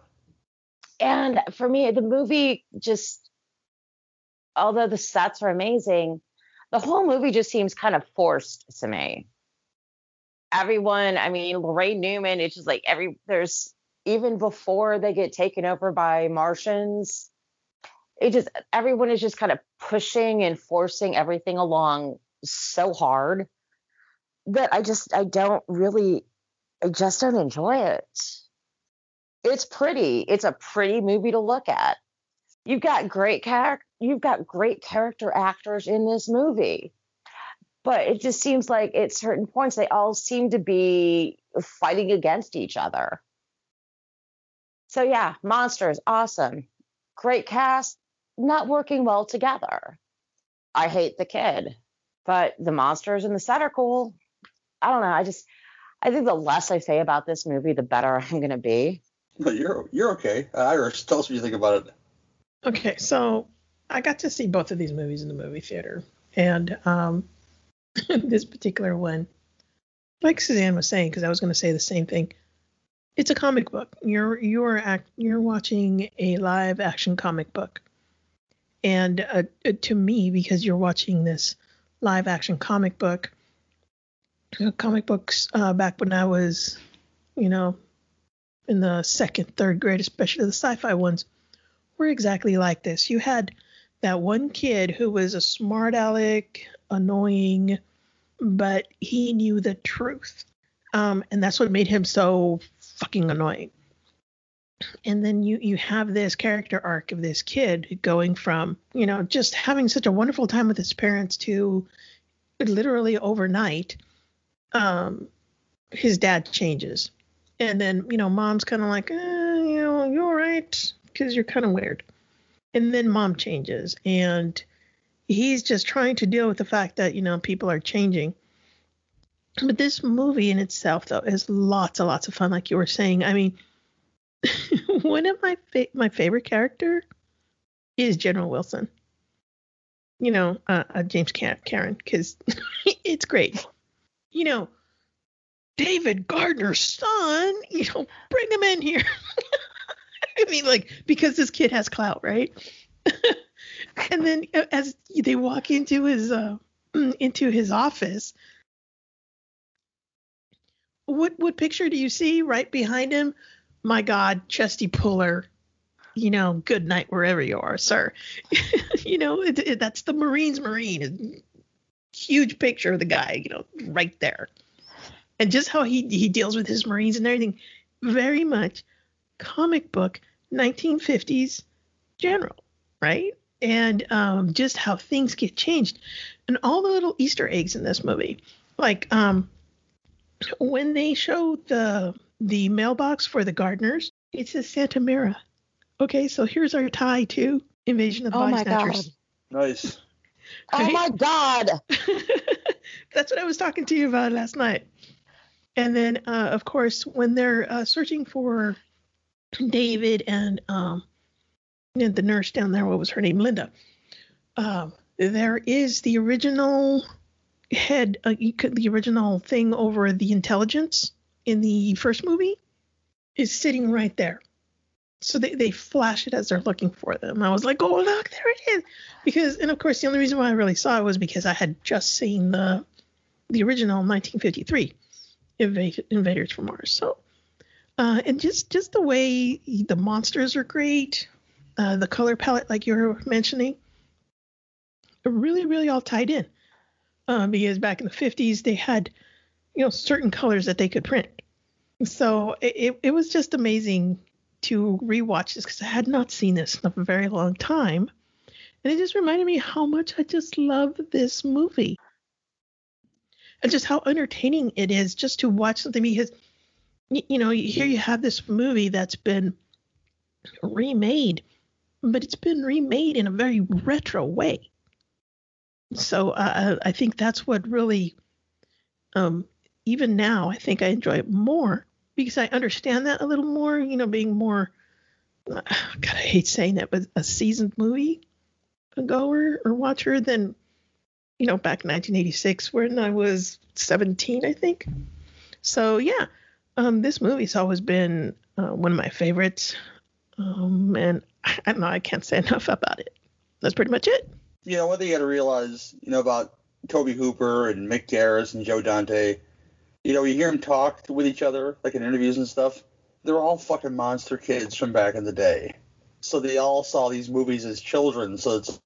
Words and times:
And 1.00 1.40
for 1.54 1.68
me, 1.68 1.90
the 1.90 2.00
movie 2.00 2.64
just, 2.78 3.28
although 4.54 4.86
the 4.86 4.96
sets 4.96 5.42
are 5.42 5.50
amazing, 5.50 6.20
the 6.70 6.78
whole 6.78 7.04
movie 7.06 7.32
just 7.32 7.50
seems 7.50 7.74
kind 7.74 7.96
of 7.96 8.04
forced 8.14 8.64
to 8.80 8.86
me. 8.86 9.26
Everyone, 10.52 11.16
I 11.16 11.30
mean, 11.30 11.56
Laraine 11.56 12.00
Newman, 12.00 12.40
it's 12.40 12.54
just 12.54 12.66
like 12.66 12.82
every, 12.86 13.18
there's, 13.26 13.72
even 14.04 14.38
before 14.38 14.98
they 14.98 15.14
get 15.14 15.32
taken 15.32 15.64
over 15.64 15.92
by 15.92 16.28
Martians, 16.28 17.30
it 18.20 18.32
just, 18.32 18.48
everyone 18.72 19.10
is 19.10 19.20
just 19.20 19.38
kind 19.38 19.52
of 19.52 19.58
pushing 19.80 20.42
and 20.42 20.58
forcing 20.58 21.16
everything 21.16 21.56
along 21.56 22.18
so 22.44 22.92
hard 22.92 23.48
that 24.46 24.72
I 24.72 24.82
just 24.82 25.14
I 25.14 25.24
don't 25.24 25.62
really 25.68 26.24
I 26.82 26.88
just 26.88 27.20
don't 27.20 27.36
enjoy 27.36 27.76
it. 27.86 28.04
It's 29.44 29.64
pretty. 29.64 30.20
It's 30.20 30.44
a 30.44 30.52
pretty 30.52 31.00
movie 31.00 31.32
to 31.32 31.40
look 31.40 31.68
at. 31.68 31.96
You've 32.64 32.80
got 32.80 33.08
great 33.08 33.42
character 33.42 33.84
you've 34.00 34.20
got 34.20 34.46
great 34.46 34.82
character 34.82 35.32
actors 35.32 35.86
in 35.86 36.06
this 36.06 36.28
movie. 36.28 36.92
But 37.84 38.02
it 38.02 38.20
just 38.20 38.40
seems 38.40 38.70
like 38.70 38.94
at 38.94 39.12
certain 39.12 39.46
points 39.46 39.76
they 39.76 39.88
all 39.88 40.14
seem 40.14 40.50
to 40.50 40.58
be 40.58 41.38
fighting 41.60 42.12
against 42.12 42.54
each 42.54 42.76
other. 42.76 43.20
So 44.88 45.02
yeah, 45.02 45.34
monsters, 45.42 45.98
awesome. 46.06 46.68
Great 47.16 47.46
cast, 47.46 47.98
not 48.36 48.68
working 48.68 49.04
well 49.04 49.24
together. 49.24 49.98
I 50.74 50.88
hate 50.88 51.18
the 51.18 51.24
kid, 51.24 51.76
but 52.24 52.54
the 52.58 52.72
monsters 52.72 53.24
in 53.24 53.32
the 53.32 53.40
set 53.40 53.62
are 53.62 53.70
cool. 53.70 54.14
I 54.80 54.90
don't 54.90 55.02
know. 55.02 55.08
I 55.08 55.24
just 55.24 55.46
I 56.02 56.10
think 56.10 56.26
the 56.26 56.34
less 56.34 56.70
I 56.70 56.78
say 56.78 56.98
about 56.98 57.26
this 57.26 57.46
movie, 57.46 57.72
the 57.72 57.82
better 57.82 58.22
I'm 58.30 58.40
gonna 58.40 58.58
be. 58.58 59.02
But 59.38 59.54
you're 59.54 59.88
you're 59.92 60.12
okay. 60.12 60.48
Uh, 60.54 60.58
Iris, 60.58 61.04
tell 61.04 61.18
us 61.18 61.28
what 61.28 61.36
you 61.36 61.42
think 61.42 61.54
about 61.54 61.86
it. 61.86 61.94
Okay, 62.64 62.96
so 62.96 63.48
I 63.90 64.00
got 64.00 64.20
to 64.20 64.30
see 64.30 64.46
both 64.46 64.70
of 64.70 64.78
these 64.78 64.92
movies 64.92 65.22
in 65.22 65.28
the 65.28 65.34
movie 65.34 65.60
theater, 65.60 66.02
and 66.36 66.78
um, 66.84 67.28
this 68.08 68.44
particular 68.44 68.96
one 68.96 69.26
like 70.22 70.40
Suzanne 70.40 70.76
was 70.76 70.88
saying, 70.88 71.10
because 71.10 71.24
I 71.24 71.28
was 71.28 71.40
going 71.40 71.52
to 71.52 71.58
say 71.58 71.72
the 71.72 71.80
same 71.80 72.06
thing. 72.06 72.32
It's 73.16 73.30
a 73.30 73.34
comic 73.34 73.70
book. 73.70 73.94
You're 74.02 74.40
you're 74.40 74.78
act 74.78 75.10
you're 75.16 75.40
watching 75.40 76.08
a 76.18 76.38
live 76.38 76.80
action 76.80 77.16
comic 77.16 77.52
book, 77.52 77.82
and 78.82 79.20
uh, 79.20 79.42
uh, 79.66 79.72
to 79.82 79.94
me, 79.94 80.30
because 80.30 80.64
you're 80.64 80.76
watching 80.76 81.24
this 81.24 81.56
live 82.00 82.26
action 82.26 82.56
comic 82.56 82.98
book, 82.98 83.30
uh, 84.60 84.70
comic 84.70 85.04
books 85.04 85.48
uh, 85.52 85.74
back 85.74 86.00
when 86.00 86.14
I 86.14 86.24
was, 86.24 86.78
you 87.36 87.50
know, 87.50 87.76
in 88.66 88.80
the 88.80 89.02
second, 89.02 89.56
third 89.56 89.78
grade, 89.78 90.00
especially 90.00 90.46
the 90.46 90.52
sci-fi 90.52 90.94
ones, 90.94 91.26
were 91.98 92.06
exactly 92.06 92.56
like 92.56 92.82
this. 92.82 93.10
You 93.10 93.18
had 93.18 93.54
that 94.00 94.22
one 94.22 94.48
kid 94.48 94.90
who 94.90 95.10
was 95.10 95.34
a 95.34 95.40
smart 95.42 95.94
aleck, 95.94 96.66
annoying, 96.92 97.78
but 98.40 98.86
he 99.00 99.32
knew 99.32 99.60
the 99.60 99.74
truth. 99.74 100.44
Um, 100.94 101.24
and 101.30 101.42
that's 101.42 101.58
what 101.58 101.70
made 101.70 101.88
him 101.88 102.04
so 102.04 102.60
fucking 102.98 103.30
annoying. 103.30 103.70
And 105.04 105.24
then 105.24 105.42
you 105.42 105.58
you 105.60 105.76
have 105.76 106.12
this 106.12 106.34
character 106.34 106.80
arc 106.82 107.12
of 107.12 107.22
this 107.22 107.42
kid 107.42 108.00
going 108.02 108.34
from, 108.34 108.76
you 108.92 109.06
know, 109.06 109.22
just 109.22 109.54
having 109.54 109.88
such 109.88 110.06
a 110.06 110.12
wonderful 110.12 110.46
time 110.46 110.68
with 110.68 110.76
his 110.76 110.92
parents 110.92 111.36
to 111.38 111.86
literally 112.60 113.18
overnight, 113.18 113.96
um, 114.72 115.28
his 115.90 116.18
dad 116.18 116.50
changes. 116.50 117.10
And 117.60 117.80
then, 117.80 118.06
you 118.10 118.16
know, 118.16 118.28
mom's 118.28 118.64
kind 118.64 118.82
of 118.82 118.88
like, 118.88 119.10
eh, 119.10 119.14
you 119.14 119.82
know, 119.82 120.04
you're 120.10 120.24
all 120.24 120.34
right? 120.34 120.92
Because 121.06 121.34
you're 121.34 121.44
kind 121.44 121.64
of 121.64 121.72
weird. 121.72 122.02
And 122.74 122.92
then 122.92 123.08
mom 123.08 123.36
changes. 123.36 123.96
And 124.04 124.62
he's 125.32 125.62
just 125.62 125.86
trying 125.86 126.16
to 126.16 126.26
deal 126.26 126.48
with 126.48 126.58
the 126.58 126.64
fact 126.64 126.96
that, 126.96 127.14
you 127.14 127.22
know, 127.22 127.38
people 127.38 127.70
are 127.70 127.80
changing. 127.80 128.34
But 129.62 129.76
this 129.76 130.02
movie 130.02 130.50
in 130.50 130.58
itself, 130.58 131.06
though, 131.06 131.18
is 131.18 131.48
lots 131.48 132.00
and 132.00 132.08
lots 132.08 132.28
of 132.28 132.34
fun, 132.34 132.50
like 132.50 132.70
you 132.70 132.76
were 132.76 132.86
saying. 132.86 133.22
I 133.22 133.34
mean, 133.34 133.58
one 135.02 135.26
of 135.26 135.40
my 135.42 135.56
fa- 135.72 135.88
my 135.92 136.08
favorite 136.08 136.44
character 136.44 137.02
is 137.96 138.16
General 138.16 138.48
Wilson. 138.48 138.88
You 140.18 140.30
know, 140.30 140.58
uh, 140.68 140.84
uh, 140.94 141.02
James 141.02 141.32
Karen, 141.32 141.94
because 141.94 142.36
it's 143.04 143.24
great. 143.24 143.66
You 144.30 144.44
know, 144.44 144.68
David 145.76 146.26
Gardner's 146.26 146.80
son. 146.80 147.54
You 147.70 147.84
know, 147.94 148.06
bring 148.30 148.50
him 148.50 148.62
in 148.62 148.82
here. 148.82 149.02
I 150.38 150.50
mean, 150.50 150.64
like 150.64 150.90
because 151.06 151.36
this 151.36 151.50
kid 151.50 151.72
has 151.72 151.88
clout, 151.88 152.20
right? 152.22 152.52
and 154.10 154.26
then 154.26 154.44
uh, 154.54 154.64
as 154.72 154.96
they 155.16 155.36
walk 155.36 155.70
into 155.70 156.04
his 156.04 156.30
uh, 156.30 156.56
into 156.94 157.50
his 157.50 157.70
office, 157.70 158.32
what 161.06 161.34
what 161.38 161.56
picture 161.56 161.88
do 161.88 161.96
you 161.96 162.08
see 162.08 162.42
right 162.42 162.70
behind 162.70 163.12
him? 163.12 163.34
My 163.82 164.02
God, 164.02 164.48
Chesty 164.48 164.88
Puller. 164.88 165.46
You 166.14 166.30
know, 166.30 166.62
good 166.64 166.86
night 166.86 167.06
wherever 167.08 167.40
you 167.40 167.58
are, 167.58 167.78
sir. 167.78 168.12
you 169.04 169.16
know, 169.16 169.42
it, 169.42 169.58
it, 169.58 169.78
that's 169.78 170.02
the 170.02 170.12
Marines 170.12 170.60
Marine. 170.60 171.42
Huge 172.14 172.58
picture 172.58 172.92
of 172.92 172.98
the 172.98 173.06
guy, 173.06 173.42
you 173.42 173.48
know, 173.48 173.64
right 173.90 174.18
there, 174.20 174.48
and 175.38 175.50
just 175.50 175.68
how 175.68 175.84
he 175.84 176.06
he 176.08 176.28
deals 176.28 176.54
with 176.54 176.66
his 176.66 176.86
Marines 176.86 177.16
and 177.16 177.26
everything. 177.26 177.58
Very 178.02 178.44
much 178.44 178.84
comic 179.38 179.90
book 179.90 180.20
1950s 180.52 181.62
general, 182.18 182.56
right? 183.00 183.32
And 183.62 184.04
um, 184.10 184.52
just 184.52 184.76
how 184.76 184.96
things 184.96 185.36
get 185.36 185.56
changed, 185.56 186.00
and 186.48 186.58
all 186.64 186.82
the 186.82 186.88
little 186.88 187.14
Easter 187.18 187.48
eggs 187.48 187.76
in 187.76 187.84
this 187.84 188.02
movie, 188.02 188.42
like 188.76 189.06
um, 189.14 189.48
when 190.58 190.94
they 190.94 191.14
show 191.14 191.56
the 191.68 192.14
the 192.40 192.68
mailbox 192.68 193.24
for 193.24 193.44
the 193.44 193.52
Gardners, 193.52 194.10
it 194.32 194.48
says 194.48 194.68
Santa 194.68 194.98
Mira. 194.98 195.36
Okay, 196.00 196.26
so 196.26 196.44
here's 196.44 196.74
our 196.74 196.90
tie 196.90 197.22
to 197.24 197.62
Invasion 197.86 198.26
of 198.26 198.32
the 198.32 198.38
Oh 198.38 198.40
Body 198.40 198.52
my 198.52 198.62
Snatchers. 198.64 199.02
God. 199.50 199.58
Nice. 199.60 199.98
Oh 200.72 200.90
my 200.90 201.08
God. 201.08 201.70
That's 203.14 203.30
what 203.30 203.38
I 203.40 203.44
was 203.44 203.56
talking 203.56 203.86
to 203.86 203.94
you 203.94 204.08
about 204.08 204.32
last 204.32 204.56
night. 204.56 204.86
And 205.76 205.94
then, 205.96 206.18
uh, 206.26 206.48
of 206.52 206.64
course, 206.64 207.06
when 207.06 207.34
they're 207.34 207.70
uh, 207.70 207.84
searching 207.84 208.24
for 208.26 208.76
David 209.68 210.24
and 210.26 210.60
um, 210.68 211.04
and 211.94 212.16
the 212.16 212.22
nurse 212.22 212.50
down 212.50 212.72
there, 212.72 212.86
what 212.86 212.98
was 212.98 213.10
her 213.10 213.20
name, 213.20 213.38
Linda? 213.38 213.70
Um, 214.56 214.92
there 215.18 215.58
is 215.58 216.00
the 216.00 216.18
original 216.18 217.04
head, 217.70 218.18
uh, 218.24 218.34
the 218.38 218.88
original 218.88 219.38
thing 219.40 219.74
over 219.74 220.12
the 220.12 220.32
intelligence 220.32 221.12
in 221.44 221.60
the 221.60 221.94
first 221.94 222.24
movie 222.24 222.56
is 223.36 223.52
sitting 223.52 223.90
right 223.90 224.16
there. 224.16 224.40
So 225.20 225.38
they, 225.38 225.54
they 225.54 225.70
flash 225.70 226.26
it 226.26 226.34
as 226.34 226.48
they're 226.48 226.60
looking 226.60 226.90
for 226.90 227.14
them. 227.16 227.42
I 227.42 227.50
was 227.50 227.64
like, 227.64 227.82
oh 227.82 227.96
look, 227.96 228.30
there 228.30 228.42
it 228.46 228.70
is. 228.70 228.84
Because 229.24 229.56
and 229.58 229.70
of 229.70 229.78
course 229.78 230.00
the 230.00 230.08
only 230.08 230.18
reason 230.18 230.38
why 230.38 230.48
I 230.48 230.52
really 230.52 230.74
saw 230.74 230.98
it 230.98 231.04
was 231.04 231.18
because 231.18 231.46
I 231.46 231.52
had 231.52 231.82
just 231.84 232.16
seen 232.16 232.50
the 232.50 232.84
the 233.48 233.62
original 233.62 233.98
1953 233.98 234.94
Inva- 235.60 236.04
Invaders 236.10 236.50
from 236.50 236.66
Mars. 236.66 236.92
So 236.92 237.18
uh, 237.98 238.20
and 238.26 238.40
just 238.40 238.70
just 238.70 238.92
the 238.92 239.00
way 239.00 239.60
the 239.64 239.96
monsters 239.96 240.56
are 240.56 240.64
great, 240.64 241.28
uh, 241.78 241.96
the 241.96 242.06
color 242.06 242.36
palette 242.36 242.68
like 242.70 242.86
you 242.86 242.94
were 242.94 243.20
mentioning, 243.26 243.76
really 245.24 245.66
really 245.66 245.88
all 245.88 246.00
tied 246.00 246.30
in. 246.30 246.46
Uh, 247.28 247.46
because 247.46 247.78
back 247.78 248.00
in 248.00 248.06
the 248.06 248.12
50s 248.12 248.62
they 248.62 248.74
had 248.74 249.10
you 249.74 249.84
know 249.84 249.90
certain 249.90 250.30
colors 250.30 250.66
that 250.66 250.78
they 250.78 250.88
could 250.88 251.04
print. 251.04 251.28
So 252.04 252.56
it, 252.60 252.98
it 253.02 253.10
was 253.12 253.28
just 253.28 253.54
amazing 253.54 254.18
to 254.62 254.98
rewatch 255.02 255.54
this 255.54 255.64
because 255.64 255.82
I 255.82 255.86
had 255.86 256.08
not 256.08 256.30
seen 256.30 256.54
this 256.54 256.76
in 256.76 256.92
a 256.96 257.04
very 257.04 257.28
long 257.28 257.54
time. 257.54 258.10
And 258.84 258.92
it 258.92 258.96
just 258.96 259.14
reminded 259.14 259.46
me 259.46 259.58
how 259.58 259.86
much 259.86 260.14
I 260.18 260.22
just 260.22 260.58
love 260.58 260.98
this 261.10 261.44
movie. 261.44 261.98
And 263.62 263.70
just 263.70 263.84
how 263.84 264.02
entertaining 264.06 264.72
it 264.74 264.90
is 264.90 265.14
just 265.14 265.40
to 265.40 265.48
watch 265.48 265.82
something 265.82 266.02
because, 266.02 266.32
you 267.10 267.38
know, 267.38 267.50
here 267.50 267.86
you 267.86 267.98
have 267.98 268.20
this 268.20 268.48
movie 268.48 268.88
that's 268.88 269.14
been 269.14 269.54
remade, 270.62 271.42
but 272.02 272.24
it's 272.24 272.34
been 272.34 272.62
remade 272.62 273.16
in 273.16 273.26
a 273.26 273.30
very 273.30 273.60
retro 273.60 274.24
way. 274.24 274.70
So 275.94 276.30
uh, 276.30 276.78
I 276.82 276.92
think 276.92 277.16
that's 277.16 277.46
what 277.46 277.68
really, 277.68 278.16
um, 279.14 279.46
even 279.84 280.16
now, 280.16 280.50
I 280.50 280.56
think 280.56 280.82
I 280.82 280.88
enjoy 280.88 281.16
it 281.16 281.30
more 281.30 281.86
because 282.16 282.38
I 282.38 282.46
understand 282.46 283.06
that 283.06 283.20
a 283.20 283.26
little 283.26 283.44
more, 283.44 283.78
you 283.78 283.96
know, 283.96 284.06
being 284.06 284.34
more, 284.34 284.70
God, 285.48 285.64
I 285.68 286.16
hate 286.16 286.46
saying 286.46 286.76
that, 286.76 286.90
but 286.90 287.02
a 287.14 287.22
seasoned 287.22 287.74
movie 287.76 288.22
goer 289.06 289.60
or 289.64 289.74
watcher 289.74 290.20
than, 290.20 290.54
you 291.38 291.46
know, 291.46 291.56
back 291.56 291.84
in 291.84 291.90
1986 291.90 292.72
when 292.72 292.98
I 292.98 293.10
was 293.10 293.58
17, 293.74 294.44
I 294.44 294.52
think. 294.52 294.86
So 295.62 295.98
yeah, 295.98 296.26
um, 296.76 297.02
this 297.02 297.20
movie's 297.20 297.56
always 297.56 297.80
been 297.80 298.34
uh, 298.56 298.68
one 298.68 298.92
of 298.92 298.98
my 298.98 299.08
favorites, 299.08 299.76
um, 300.38 300.96
and 300.96 301.22
I, 301.44 301.58
don't 301.66 301.80
know, 301.80 301.86
I 301.86 301.98
can't 301.98 302.24
say 302.24 302.38
enough 302.46 302.68
about 302.68 303.00
it. 303.00 303.16
That's 303.60 303.74
pretty 303.74 303.90
much 303.90 304.08
it. 304.08 304.28
You 304.64 304.76
know, 304.76 304.86
one 304.86 304.98
thing 304.98 305.08
you 305.08 305.14
got 305.14 305.20
to 305.20 305.26
realize, 305.26 305.94
you 306.00 306.10
know, 306.10 306.20
about 306.20 306.54
Tobe 306.88 307.08
Hooper 307.08 307.68
and 307.68 307.90
Mick 307.90 308.08
Garris 308.08 308.54
and 308.54 308.64
Joe 308.64 308.82
Dante, 308.82 309.38
you 310.04 310.12
know, 310.12 310.24
you 310.24 310.34
hear 310.34 310.50
them 310.50 310.60
talk 310.60 311.04
with 311.08 311.26
each 311.26 311.42
other, 311.42 311.76
like 311.84 311.94
in 311.94 312.02
interviews 312.02 312.36
and 312.36 312.48
stuff. 312.48 312.82
They're 313.24 313.38
all 313.38 313.56
fucking 313.56 313.94
monster 313.94 314.36
kids 314.36 314.74
from 314.74 314.92
back 314.92 315.14
in 315.14 315.24
the 315.24 315.32
day. 315.32 315.74
So 316.20 316.40
they 316.40 316.58
all 316.58 316.82
saw 316.82 317.08
these 317.08 317.28
movies 317.28 317.64
as 317.64 317.80
children. 317.80 318.36
So 318.36 318.58
it's 318.58 318.80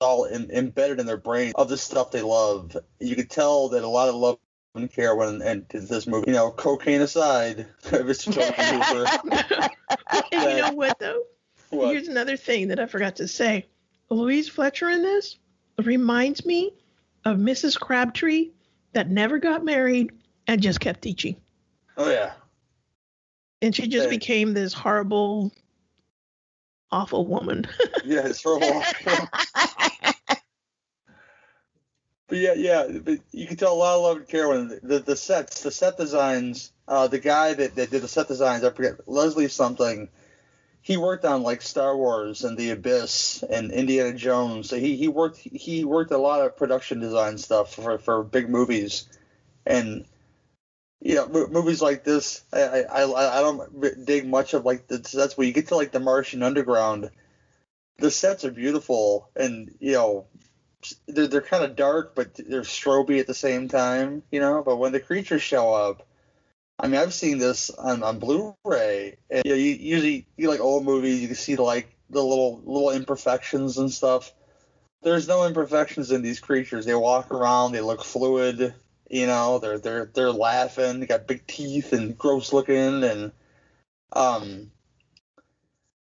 all 0.00 0.26
em- 0.26 0.50
embedded 0.50 1.00
in 1.00 1.06
their 1.06 1.16
brain 1.16 1.52
of 1.56 1.68
the 1.68 1.76
stuff 1.76 2.10
they 2.10 2.22
love. 2.22 2.76
You 2.98 3.16
could 3.16 3.30
tell 3.30 3.70
that 3.70 3.82
a 3.82 3.88
lot 3.88 4.08
of 4.08 4.14
love 4.14 4.38
and 4.74 4.92
care 4.92 5.14
went 5.16 5.42
into 5.42 5.80
this 5.80 6.06
movie. 6.06 6.30
You 6.30 6.36
know, 6.36 6.50
cocaine 6.50 7.00
aside, 7.00 7.66
Mr. 7.82 8.32
Tobe 8.32 8.54
Hooper. 8.54 9.70
And 10.32 10.50
you 10.56 10.62
know 10.62 10.72
what 10.72 10.98
though? 10.98 11.22
What? 11.70 11.90
Here's 11.92 12.08
another 12.08 12.36
thing 12.36 12.68
that 12.68 12.80
I 12.80 12.86
forgot 12.86 13.16
to 13.16 13.28
say. 13.28 13.66
Louise 14.10 14.48
Fletcher 14.48 14.90
in 14.90 15.02
this 15.02 15.38
reminds 15.82 16.44
me 16.44 16.72
of 17.24 17.38
Mrs. 17.38 17.78
Crabtree 17.78 18.50
that 18.92 19.08
never 19.08 19.38
got 19.38 19.64
married 19.64 20.10
and 20.46 20.60
just 20.60 20.80
kept 20.80 21.02
teaching. 21.02 21.36
Oh 21.96 22.10
yeah. 22.10 22.32
And 23.62 23.74
she 23.74 23.86
just 23.88 24.06
Okay. 24.06 24.16
became 24.16 24.52
this 24.52 24.72
horrible, 24.72 25.52
awful 26.90 27.26
woman. 27.26 27.66
Yeah, 28.02 28.26
it's 28.26 28.42
horrible. 28.42 28.82
but 29.04 29.28
yeah, 32.30 32.54
yeah, 32.54 32.86
but 32.88 33.18
you 33.30 33.46
can 33.46 33.58
tell 33.58 33.74
a 33.74 33.76
lot 33.76 33.96
of 33.96 34.02
love 34.02 34.16
and 34.16 34.26
care 34.28 34.48
when 34.48 34.80
the 34.82 35.00
the 35.00 35.14
sets, 35.16 35.62
the 35.62 35.70
set 35.70 35.98
designs. 35.98 36.72
Uh, 36.88 37.08
the 37.08 37.18
guy 37.18 37.52
that, 37.52 37.74
that 37.74 37.90
did 37.90 38.00
the 38.00 38.08
set 38.08 38.26
designs, 38.26 38.64
I 38.64 38.70
forget 38.70 39.06
Leslie 39.06 39.48
something. 39.48 40.08
He 40.82 40.96
worked 40.96 41.24
on 41.24 41.42
like 41.42 41.62
Star 41.62 41.96
Wars 41.96 42.44
and 42.44 42.56
The 42.56 42.70
Abyss 42.70 43.42
and 43.42 43.70
Indiana 43.70 44.14
Jones. 44.14 44.68
So 44.68 44.76
he, 44.76 44.96
he 44.96 45.08
worked 45.08 45.38
he 45.38 45.84
worked 45.84 46.10
a 46.10 46.18
lot 46.18 46.40
of 46.42 46.56
production 46.56 47.00
design 47.00 47.38
stuff 47.38 47.74
for 47.74 47.98
for 47.98 48.22
big 48.22 48.48
movies, 48.48 49.06
and 49.66 50.06
you 51.00 51.14
know, 51.14 51.26
mo- 51.26 51.46
movies 51.48 51.80
like 51.80 52.04
this, 52.04 52.42
I, 52.52 52.60
I 52.60 53.02
I 53.02 53.38
I 53.38 53.42
don't 53.42 54.04
dig 54.04 54.26
much 54.26 54.54
of 54.54 54.64
like 54.64 54.86
the, 54.86 54.98
that's 54.98 55.36
where 55.36 55.46
you 55.46 55.52
get 55.52 55.68
to 55.68 55.76
like 55.76 55.92
the 55.92 56.00
Martian 56.00 56.42
underground. 56.42 57.10
The 57.98 58.10
sets 58.10 58.44
are 58.44 58.50
beautiful, 58.50 59.28
and 59.36 59.74
you 59.80 59.92
know, 59.92 60.26
they're 61.08 61.26
they're 61.26 61.40
kind 61.40 61.64
of 61.64 61.76
dark, 61.76 62.14
but 62.14 62.34
they're 62.34 62.62
stroby 62.62 63.18
at 63.20 63.26
the 63.26 63.34
same 63.34 63.68
time, 63.68 64.22
you 64.30 64.40
know. 64.40 64.62
But 64.62 64.76
when 64.76 64.92
the 64.92 65.00
creatures 65.00 65.42
show 65.42 65.72
up, 65.72 66.06
I 66.82 66.86
mean, 66.86 66.98
I've 66.98 67.12
seen 67.12 67.38
this 67.38 67.68
on, 67.70 68.02
on 68.02 68.18
Blu-ray, 68.18 69.18
and 69.30 69.42
you, 69.44 69.50
know, 69.50 69.56
you 69.56 69.72
usually 69.72 70.26
you 70.36 70.48
like 70.48 70.60
old 70.60 70.84
movies, 70.84 71.20
you 71.20 71.26
can 71.28 71.36
see 71.36 71.56
like 71.56 71.94
the 72.08 72.22
little 72.22 72.62
little 72.64 72.90
imperfections 72.90 73.76
and 73.76 73.92
stuff. 73.92 74.32
There's 75.02 75.28
no 75.28 75.46
imperfections 75.46 76.10
in 76.10 76.22
these 76.22 76.40
creatures. 76.40 76.86
They 76.86 76.94
walk 76.94 77.30
around, 77.30 77.72
they 77.72 77.82
look 77.82 78.02
fluid, 78.02 78.74
you 79.10 79.26
know. 79.26 79.58
They're 79.58 79.78
they're 79.78 80.10
they're 80.14 80.32
laughing. 80.32 81.00
They 81.00 81.06
got 81.06 81.26
big 81.26 81.46
teeth 81.46 81.92
and 81.92 82.16
gross 82.16 82.52
looking, 82.52 83.04
and 83.04 83.32
um, 84.12 84.70